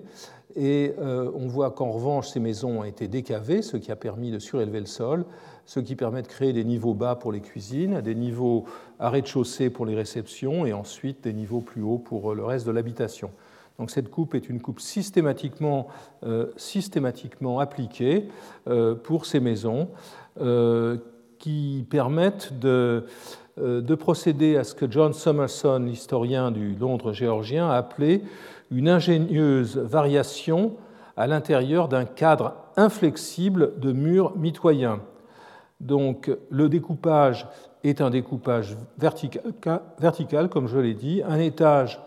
et 0.56 0.96
euh, 0.98 1.30
on 1.36 1.48
voit 1.48 1.70
qu'en 1.70 1.92
revanche, 1.92 2.30
ces 2.30 2.40
maisons 2.40 2.80
ont 2.80 2.84
été 2.84 3.08
décavées, 3.08 3.62
ce 3.62 3.78
qui 3.78 3.92
a 3.92 3.96
permis 3.96 4.32
de 4.32 4.40
surélever 4.40 4.80
le 4.80 4.88
sol, 4.88 5.26
ce 5.68 5.80
qui 5.80 5.96
permet 5.96 6.24
de 6.24 6.28
créer 6.28 6.54
des 6.54 6.64
niveaux 6.64 6.96
bas 6.96 7.16
pour 7.16 7.32
les 7.32 7.42
cuisines, 7.42 8.02
des 8.02 8.16
niveaux 8.16 8.66
à 8.98 9.12
rez-de-chaussée 9.12 9.70
pour 9.70 9.86
les 9.86 9.94
réceptions 9.94 10.66
et 10.66 10.74
ensuite 10.74 11.24
des 11.24 11.34
niveaux 11.34 11.62
plus 11.62 11.84
hauts 11.84 12.00
pour 12.00 12.34
le 12.34 12.44
reste 12.44 12.66
de 12.66 12.72
l'habitation. 12.72 13.30
Donc 13.78 13.92
cette 13.92 14.10
coupe 14.10 14.34
est 14.34 14.50
une 14.50 14.60
coupe 14.60 14.80
systématiquement, 14.80 15.88
euh, 16.24 16.48
systématiquement 16.58 17.60
appliquée 17.60 18.28
euh, 18.68 18.96
pour 18.96 19.28
ces 19.28 19.40
maisons 19.40 19.90
qui 21.38 21.86
permettent 21.90 22.58
de, 22.60 23.06
de, 23.58 23.96
procéder 23.96 24.56
à 24.56 24.64
ce 24.64 24.74
que 24.74 24.90
John 24.90 25.14
Summerson, 25.14 25.84
l'historien 25.86 26.50
du 26.50 26.76
Londres 26.76 27.12
géorgien, 27.12 27.70
a 27.70 27.76
appelé 27.76 28.24
une 28.72 28.90
ingénieuse 28.90 29.78
variation 29.78 30.76
à 31.18 31.28
l'intérieur 31.28 31.88
d'un 31.88 32.06
cadre 32.06 32.56
inflexible 32.78 33.80
de 33.80 33.92
murs 33.92 34.38
mitoyens. 34.38 35.02
Donc 35.80 36.32
le 36.50 36.70
découpage 36.70 37.48
est 37.84 38.02
un 38.02 38.10
découpage 38.10 38.78
vertical, 38.98 40.50
comme 40.50 40.68
je 40.68 40.78
l'ai 40.78 40.94
dit, 40.94 41.22
un 41.28 41.40
étage 41.40 42.00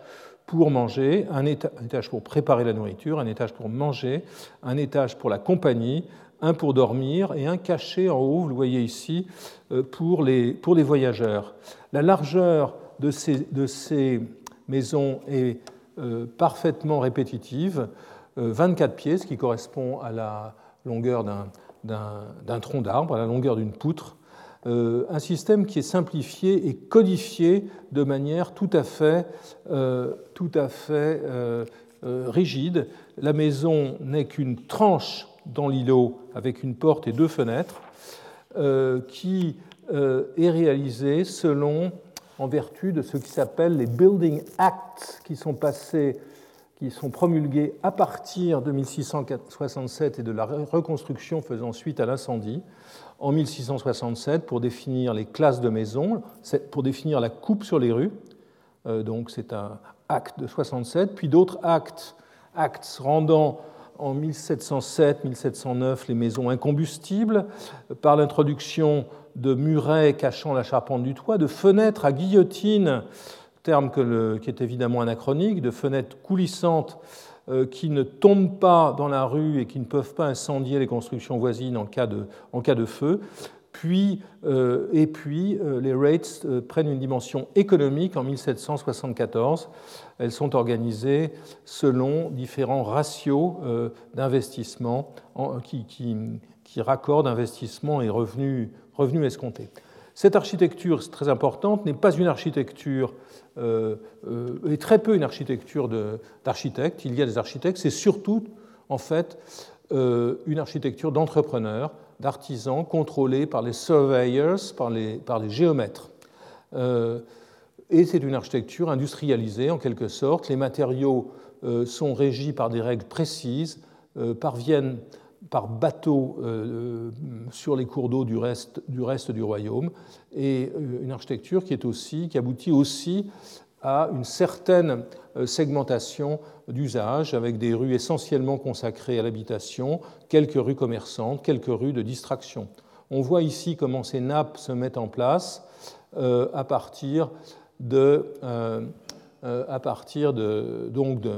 pour 0.45 0.71
manger, 0.71 1.25
un 1.31 1.45
étage 1.45 2.09
pour 2.09 2.21
préparer 2.21 2.63
la 2.63 2.73
nourriture, 2.73 3.19
un 3.19 3.25
étage 3.25 3.53
pour 3.53 3.69
manger, 3.69 4.23
un 4.61 4.77
étage 4.77 5.17
pour 5.17 5.29
la 5.29 5.39
compagnie, 5.39 6.05
un 6.41 6.53
pour 6.53 6.73
dormir 6.73 7.33
et 7.33 7.47
un 7.47 7.57
caché 7.57 8.09
en 8.09 8.19
haut, 8.19 8.41
vous 8.41 8.49
le 8.49 8.55
voyez 8.55 8.81
ici, 8.81 9.27
euh, 9.71 9.81
pour 9.81 10.23
les, 10.23 10.53
pour 10.53 10.75
les 10.75 10.83
voyageurs. 10.83 11.55
La 11.93 12.01
largeur 12.01 12.75
de 12.99 13.11
ces, 13.11 13.47
de 13.51 13.65
ces 13.65 14.21
maisons 14.67 15.21
est 15.27 15.59
parfaitement 16.37 16.99
répétitive, 16.99 17.87
24 18.35 18.91
euh, 18.91 18.95
pieds, 18.95 19.17
ce 19.17 19.27
qui 19.27 19.37
correspond 19.37 19.99
à 19.99 20.11
la 20.11 20.55
longueur 20.85 21.23
d'un 21.83 22.59
tronc 22.59 22.81
d'arbre, 22.81 23.15
à 23.15 23.17
la 23.17 23.25
longueur 23.25 23.55
d'une 23.55 23.71
poutre, 23.71 24.17
euh, 24.65 25.05
un 25.09 25.19
système 25.19 25.65
qui 25.65 25.79
est 25.79 25.83
simplifié 25.83 26.67
et 26.67 26.75
codifié 26.75 27.65
de 27.91 28.03
manière 28.03 28.53
tout 28.53 28.69
à 28.73 28.83
fait, 28.83 29.27
tout 30.33 30.51
à 30.55 30.67
fait 30.67 31.21
rigide. 32.01 32.87
La 33.17 33.33
maison 33.33 33.97
n'est 33.99 34.25
qu'une 34.25 34.55
tranche 34.65 35.27
dans 35.45 35.67
l'îlot 35.67 36.19
avec 36.35 36.63
une 36.63 36.75
porte 36.75 37.07
et 37.07 37.11
deux 37.11 37.27
fenêtres 37.27 37.81
qui 39.07 39.57
est 39.91 40.49
réalisée 40.49 41.23
selon 41.23 41.91
en 42.39 42.47
vertu 42.47 42.93
de 42.93 43.01
ce 43.01 43.17
qui 43.17 43.29
s'appelle 43.29 43.77
les 43.77 43.85
Building 43.85 44.43
Acts 44.57 45.21
qui 45.23 45.35
sont 45.35 45.53
passés, 45.53 46.19
qui 46.77 46.91
sont 46.91 47.09
promulgués 47.09 47.75
à 47.83 47.91
partir 47.91 48.61
de 48.61 48.71
1667 48.71 50.19
et 50.19 50.23
de 50.23 50.31
la 50.31 50.45
reconstruction 50.45 51.41
faisant 51.41 51.73
suite 51.73 51.99
à 51.99 52.05
l'incendie 52.05 52.61
en 53.19 53.31
1667 53.31 54.45
pour 54.45 54.59
définir 54.59 55.13
les 55.13 55.25
classes 55.25 55.61
de 55.61 55.69
maisons, 55.69 56.23
pour 56.71 56.83
définir 56.83 57.19
la 57.19 57.29
coupe 57.29 57.63
sur 57.63 57.79
les 57.79 57.91
rues. 57.91 58.11
Euh, 58.85 59.03
donc 59.03 59.31
c'est 59.31 59.53
un 59.53 59.79
acte 60.09 60.39
de 60.39 60.47
67, 60.47 61.15
puis 61.15 61.29
d'autres 61.29 61.59
actes, 61.63 62.15
actes 62.55 62.99
rendant 63.01 63.61
en 63.99 64.15
1707-1709 64.15 66.07
les 66.07 66.13
maisons 66.13 66.49
incombustibles 66.49 67.45
par 68.01 68.15
l'introduction 68.15 69.05
de 69.35 69.53
murets 69.53 70.13
cachant 70.13 70.53
la 70.53 70.63
charpente 70.63 71.03
du 71.03 71.13
toit, 71.13 71.37
de 71.37 71.47
fenêtres 71.47 72.05
à 72.05 72.11
guillotine, 72.11 73.03
terme 73.63 73.91
qui 73.91 74.49
est 74.49 74.61
évidemment 74.61 75.01
anachronique, 75.01 75.61
de 75.61 75.71
fenêtres 75.71 76.17
coulissantes 76.21 76.99
euh, 77.49 77.65
qui 77.65 77.89
ne 77.89 78.03
tombent 78.03 78.57
pas 78.59 78.93
dans 78.97 79.09
la 79.09 79.25
rue 79.25 79.59
et 79.59 79.65
qui 79.65 79.79
ne 79.79 79.85
peuvent 79.85 80.13
pas 80.13 80.27
incendier 80.27 80.79
les 80.79 80.87
constructions 80.87 81.37
voisines 81.37 81.75
en 81.75 81.85
cas 81.85 82.07
de, 82.07 82.25
en 82.53 82.61
cas 82.61 82.75
de 82.75 82.85
feu. 82.85 83.19
Puis, 83.73 84.21
euh, 84.45 84.87
et 84.93 85.07
puis, 85.07 85.59
euh, 85.59 85.81
les 85.81 85.93
rates 85.93 86.45
prennent 86.69 86.87
une 86.87 86.99
dimension 86.99 87.47
économique 87.55 88.15
en 88.15 88.23
1774. 88.23 89.69
Elles 90.19 90.31
sont 90.31 90.55
organisées 90.55 91.31
selon 91.65 92.29
différents 92.29 92.83
ratios 92.83 93.55
d'investissement 94.13 95.13
qui, 95.63 95.85
qui, 95.85 96.81
raccordent 96.81 97.27
investissement 97.27 98.01
et 98.01 98.09
revenus 98.09 98.69
escomptés. 99.23 99.69
Cette 100.15 100.35
architecture 100.35 101.09
très 101.09 101.27
importante 101.27 101.85
n'est 101.85 101.93
pas 101.93 102.11
une 102.11 102.27
architecture, 102.27 103.13
euh, 103.57 103.95
euh, 104.27 104.59
et 104.69 104.77
très 104.77 104.99
peu 104.99 105.15
une 105.15 105.23
architecture 105.23 105.89
d'architectes. 106.45 107.05
Il 107.05 107.15
y 107.15 107.21
a 107.21 107.25
des 107.25 107.37
architectes, 107.37 107.77
c'est 107.77 107.89
surtout 107.89 108.43
en 108.89 108.99
fait 108.99 109.39
euh, 109.91 110.35
une 110.45 110.59
architecture 110.59 111.11
d'entrepreneurs, 111.11 111.91
d'artisans 112.19 112.85
contrôlés 112.85 113.45
par 113.45 113.61
les 113.61 113.73
surveyors, 113.73 114.59
par 114.77 114.89
les, 114.89 115.17
par 115.17 115.39
les 115.39 115.49
géomètres. 115.49 116.09
et 117.89 118.05
c'est 118.05 118.23
une 118.23 118.35
architecture 118.35 118.89
industrialisée 118.89 119.69
en 119.69 119.77
quelque 119.77 120.07
sorte. 120.07 120.49
Les 120.49 120.55
matériaux 120.55 121.31
sont 121.85 122.13
régis 122.13 122.53
par 122.53 122.69
des 122.69 122.81
règles 122.81 123.05
précises, 123.05 123.79
parviennent 124.39 124.97
par 125.49 125.67
bateau 125.67 126.37
euh, 126.41 127.11
sur 127.51 127.75
les 127.75 127.85
cours 127.85 128.09
d'eau 128.09 128.25
du 128.25 128.37
reste, 128.37 128.81
du 128.87 129.01
reste 129.01 129.31
du 129.31 129.43
royaume, 129.43 129.91
et 130.35 130.71
euh, 130.75 131.03
une 131.03 131.11
architecture 131.11 131.63
qui, 131.63 131.73
est 131.73 131.85
aussi, 131.85 132.29
qui 132.29 132.37
aboutit 132.37 132.71
aussi 132.71 133.29
à 133.83 134.09
une 134.13 134.23
certaine 134.23 135.03
euh, 135.35 135.45
segmentation 135.45 136.39
d'usage, 136.67 137.33
avec 137.33 137.57
des 137.57 137.73
rues 137.73 137.93
essentiellement 137.93 138.57
consacrées 138.57 139.19
à 139.19 139.23
l'habitation, 139.23 139.99
quelques 140.29 140.55
rues 140.55 140.75
commerçantes, 140.75 141.43
quelques 141.43 141.65
rues 141.67 141.93
de 141.93 142.01
distraction. 142.01 142.67
On 143.11 143.21
voit 143.21 143.43
ici 143.43 143.75
comment 143.75 144.03
ces 144.03 144.21
nappes 144.21 144.57
se 144.57 144.71
mettent 144.71 144.97
en 144.97 145.07
place 145.07 145.63
à 146.15 146.63
partir 146.63 147.31
de, 147.79 148.25
à 149.43 149.79
partir 149.79 150.31
de, 150.31 150.89
donc 150.91 151.21
de, 151.21 151.33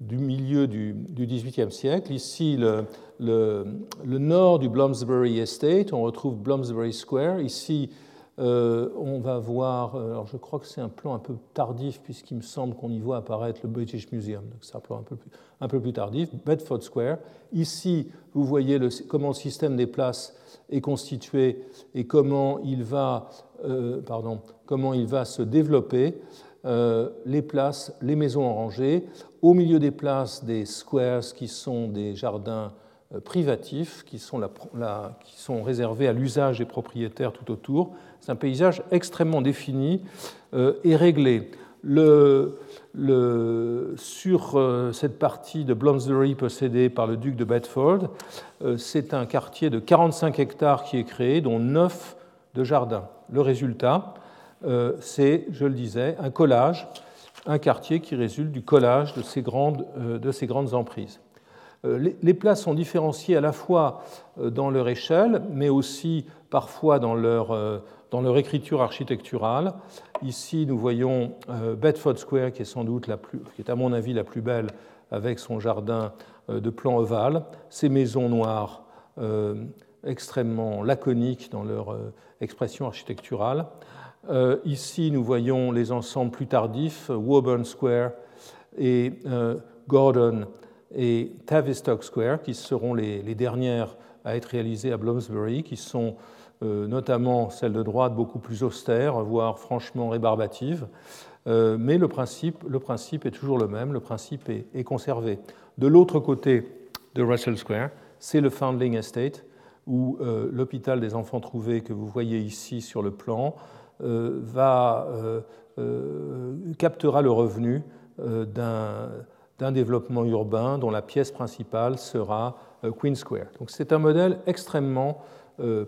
du 0.00 0.18
milieu 0.18 0.66
du 0.66 0.94
XVIIIe 1.26 1.72
siècle. 1.72 2.12
Ici, 2.12 2.56
le, 2.56 2.84
le, 3.18 4.18
nord 4.18 4.58
du 4.58 4.68
Bloomsbury 4.68 5.38
Estate, 5.38 5.92
on 5.92 6.02
retrouve 6.02 6.36
Bloomsbury 6.36 6.92
Square. 6.92 7.40
Ici, 7.40 7.90
euh, 8.38 8.90
on 8.98 9.18
va 9.18 9.38
voir, 9.38 9.94
euh, 9.94 10.10
alors 10.10 10.26
je 10.26 10.36
crois 10.36 10.58
que 10.58 10.66
c'est 10.66 10.82
un 10.82 10.90
plan 10.90 11.14
un 11.14 11.18
peu 11.18 11.36
tardif, 11.54 12.00
puisqu'il 12.02 12.36
me 12.36 12.42
semble 12.42 12.74
qu'on 12.74 12.90
y 12.90 12.98
voit 12.98 13.16
apparaître 13.16 13.60
le 13.62 13.70
British 13.70 14.12
Museum, 14.12 14.42
donc 14.42 14.58
c'est 14.60 14.76
un 14.76 14.80
plan 14.80 14.98
un 14.98 15.02
peu 15.02 15.16
plus, 15.16 15.30
un 15.60 15.68
peu 15.68 15.80
plus 15.80 15.94
tardif, 15.94 16.28
Bedford 16.44 16.82
Square. 16.82 17.16
Ici, 17.52 18.08
vous 18.34 18.44
voyez 18.44 18.78
comment 19.08 19.28
le 19.28 19.34
système 19.34 19.74
des 19.74 19.86
places 19.86 20.36
est 20.68 20.82
constitué 20.82 21.64
et 21.94 22.06
comment 22.06 22.58
il 22.58 22.84
va, 22.84 23.30
euh, 23.64 24.02
pardon, 24.02 24.42
comment 24.66 24.92
il 24.92 25.06
va 25.06 25.24
se 25.24 25.42
développer. 25.42 26.20
les 27.24 27.42
places, 27.42 27.96
les 28.02 28.16
maisons 28.16 28.44
en 28.44 28.54
rangée, 28.54 29.06
au 29.40 29.54
milieu 29.54 29.78
des 29.78 29.92
places 29.92 30.44
des 30.44 30.66
squares 30.66 31.22
qui 31.32 31.46
sont 31.46 31.86
des 31.86 32.16
jardins 32.16 32.72
privatifs 33.24 34.04
qui 34.04 34.18
sont, 34.18 34.42
réservés 35.62 36.08
à 36.08 36.12
l'usage 36.12 36.58
des 36.58 36.64
propriétaires 36.64 37.32
tout 37.32 37.50
autour. 37.52 37.94
C'est 38.20 38.32
un 38.32 38.36
paysage 38.36 38.82
extrêmement 38.90 39.42
défini 39.42 40.02
euh, 40.54 40.74
et 40.84 40.96
réglé. 40.96 41.50
Sur 43.96 44.58
euh, 44.58 44.92
cette 44.92 45.18
partie 45.20 45.64
de 45.64 45.72
Bloomsbury 45.72 46.34
possédée 46.34 46.88
par 46.88 47.06
le 47.06 47.16
duc 47.16 47.36
de 47.36 47.44
Bedford, 47.44 48.08
c'est 48.76 49.14
un 49.14 49.26
quartier 49.26 49.70
de 49.70 49.78
45 49.78 50.40
hectares 50.40 50.82
qui 50.82 50.98
est 50.98 51.04
créé, 51.04 51.40
dont 51.40 51.60
9 51.60 52.16
de 52.54 52.64
jardins. 52.64 53.08
Le 53.30 53.40
résultat, 53.40 54.14
c'est, 55.00 55.46
je 55.52 55.66
le 55.66 55.74
disais, 55.74 56.16
un 56.18 56.30
collage, 56.30 56.88
un 57.46 57.58
quartier 57.58 58.00
qui 58.00 58.16
résulte 58.16 58.50
du 58.50 58.62
collage 58.62 59.14
de 59.14 59.22
ces 59.22 59.42
grandes 59.42 60.74
emprises. 60.74 61.20
Euh, 61.86 62.12
les 62.22 62.34
places 62.34 62.62
sont 62.62 62.74
différenciées 62.74 63.36
à 63.36 63.40
la 63.40 63.52
fois 63.52 64.02
euh, 64.40 64.50
dans 64.50 64.70
leur 64.70 64.88
échelle, 64.88 65.42
mais 65.50 65.68
aussi 65.68 66.26
parfois 66.50 66.98
dans 66.98 67.14
leur, 67.14 67.52
euh, 67.52 67.78
dans 68.10 68.20
leur 68.20 68.36
écriture 68.36 68.82
architecturale. 68.82 69.74
Ici, 70.22 70.64
nous 70.66 70.78
voyons 70.78 71.34
Bedford 71.76 72.18
Square, 72.18 72.52
qui 72.52 72.62
est 72.62 72.66
sans 72.66 72.84
doute 72.84 73.06
la 73.06 73.16
plus, 73.16 73.40
qui 73.54 73.62
est 73.62 73.70
à 73.70 73.74
mon 73.74 73.92
avis 73.92 74.14
la 74.14 74.24
plus 74.24 74.40
belle, 74.40 74.68
avec 75.10 75.38
son 75.38 75.60
jardin 75.60 76.12
de 76.48 76.70
plan 76.70 76.96
ovale, 76.96 77.44
ces 77.68 77.90
maisons 77.90 78.30
noires 78.30 78.84
extrêmement 80.04 80.82
laconiques 80.82 81.50
dans 81.52 81.64
leur 81.64 81.98
expression 82.40 82.86
architecturale. 82.86 83.66
Ici, 84.64 85.10
nous 85.10 85.22
voyons 85.22 85.70
les 85.70 85.92
ensembles 85.92 86.30
plus 86.30 86.46
tardifs, 86.46 87.10
Woburn 87.10 87.66
Square 87.66 88.12
et 88.78 89.20
Gordon 89.86 90.46
et 90.96 91.32
Tavistock 91.44 92.02
Square, 92.02 92.42
qui 92.42 92.54
seront 92.54 92.94
les, 92.94 93.34
dernières 93.34 93.96
à 94.24 94.34
être 94.34 94.46
réalisées 94.46 94.92
à 94.92 94.96
Bloomsbury, 94.96 95.62
qui 95.62 95.76
sont 95.76 96.16
euh, 96.62 96.86
notamment 96.86 97.50
celles 97.50 97.74
de 97.74 97.82
droite 97.82 98.14
beaucoup 98.14 98.38
plus 98.38 98.64
austères, 98.64 99.20
voire 99.22 99.58
franchement 99.58 100.08
rébarbatives. 100.08 100.88
Euh, 101.46 101.76
mais 101.78 101.98
le 101.98 102.08
principe, 102.08 102.64
le 102.66 102.80
principe, 102.80 103.26
est 103.26 103.30
toujours 103.30 103.58
le 103.58 103.68
même, 103.68 103.92
le 103.92 104.00
principe 104.00 104.48
est, 104.48 104.84
conservé. 104.84 105.38
De 105.76 105.86
l'autre 105.86 106.18
côté 106.18 106.66
de 107.14 107.22
Russell 107.22 107.58
Square, 107.58 107.90
c'est 108.18 108.40
le 108.40 108.48
Foundling 108.48 108.96
Estate, 108.96 109.44
où 109.86 110.16
euh, 110.20 110.48
l'hôpital 110.50 110.98
des 110.98 111.14
enfants 111.14 111.40
trouvés 111.40 111.82
que 111.82 111.92
vous 111.92 112.06
voyez 112.06 112.38
ici 112.38 112.80
sur 112.80 113.02
le 113.02 113.10
plan 113.10 113.54
va, 113.98 115.08
captera 116.76 117.22
le 117.22 117.30
revenu 117.30 117.82
d'un 118.18 119.08
d'un 119.58 119.72
développement 119.72 120.24
urbain 120.24 120.78
dont 120.78 120.90
la 120.90 121.02
pièce 121.02 121.30
principale 121.30 121.98
sera 121.98 122.56
euh, 122.84 122.90
Queen 122.90 123.14
Square. 123.14 123.46
Donc 123.58 123.70
c'est 123.70 123.92
un 123.92 123.98
modèle 123.98 124.38
extrêmement 124.46 125.22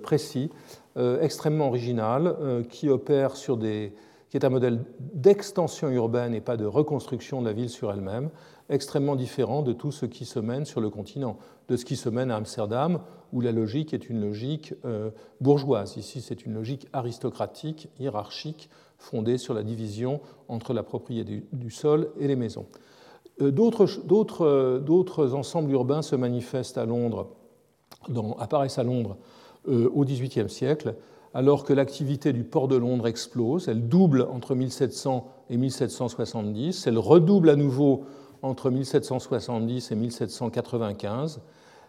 précis, 0.02 0.50
extrêmement 0.96 1.66
original, 1.68 2.64
qui 2.70 2.88
opère 2.88 3.37
sur 3.37 3.58
des, 3.58 3.92
qui 4.30 4.37
est 4.37 4.44
un 4.44 4.50
modèle 4.50 4.84
d'extension 4.98 5.88
urbaine 5.90 6.34
et 6.34 6.40
pas 6.40 6.56
de 6.56 6.66
reconstruction 6.66 7.40
de 7.40 7.46
la 7.46 7.52
ville 7.52 7.70
sur 7.70 7.92
elle-même, 7.92 8.30
extrêmement 8.68 9.16
différent 9.16 9.62
de 9.62 9.72
tout 9.72 9.92
ce 9.92 10.06
qui 10.06 10.25
se 10.25 10.38
mène 10.38 10.66
sur 10.66 10.80
le 10.80 10.90
continent, 10.90 11.38
de 11.68 11.76
ce 11.76 11.84
qui 11.84 11.96
se 11.96 12.08
mène 12.08 12.30
à 12.30 12.37
Amsterdam, 12.37 13.00
où 13.32 13.40
la 13.40 13.52
logique 13.52 13.94
est 13.94 14.08
une 14.08 14.20
logique 14.20 14.75
euh, 14.84 15.10
bourgeoise. 15.40 15.96
Ici, 15.96 16.20
c'est 16.20 16.44
une 16.44 16.54
logique 16.54 16.88
aristocratique, 16.92 17.88
hiérarchique, 17.98 18.68
fondée 18.98 19.38
sur 19.38 19.54
la 19.54 19.62
division 19.62 20.20
entre 20.48 20.75
la 20.75 20.82
propriété 20.82 21.44
du, 21.52 21.70
sol 21.70 22.10
et 22.18 22.26
les 22.26 22.37
maisons. 22.37 22.66
Euh, 23.40 23.52
euh, 24.40 24.78
d'autres 24.80 25.35
ensembles 25.35 25.73
urbains 25.73 26.02
se 26.02 26.16
manifestent 26.16 26.78
à 26.78 26.87
Londres, 26.87 27.28
apparaissent 28.38 28.78
à 28.78 28.85
Londres 28.85 29.16
au 29.66 30.04
XVIIIe 30.04 30.49
siècle, 30.49 30.95
alors 31.35 31.64
que 31.64 31.73
l'activité 31.75 32.33
du 32.33 32.42
port 32.42 32.68
de 32.68 32.76
Londres 32.76 33.07
explose. 33.07 33.68
Elle 33.68 33.88
double 33.88 34.23
entre 34.23 34.54
1700 34.54 35.28
et 35.50 35.57
1770. 35.57 36.87
Elle 36.87 36.99
redouble 36.99 37.50
à 37.50 37.57
nouveau 37.57 38.04
entre 38.42 38.71
1770 38.71 39.90
et 39.90 39.95
1795, 39.95 41.40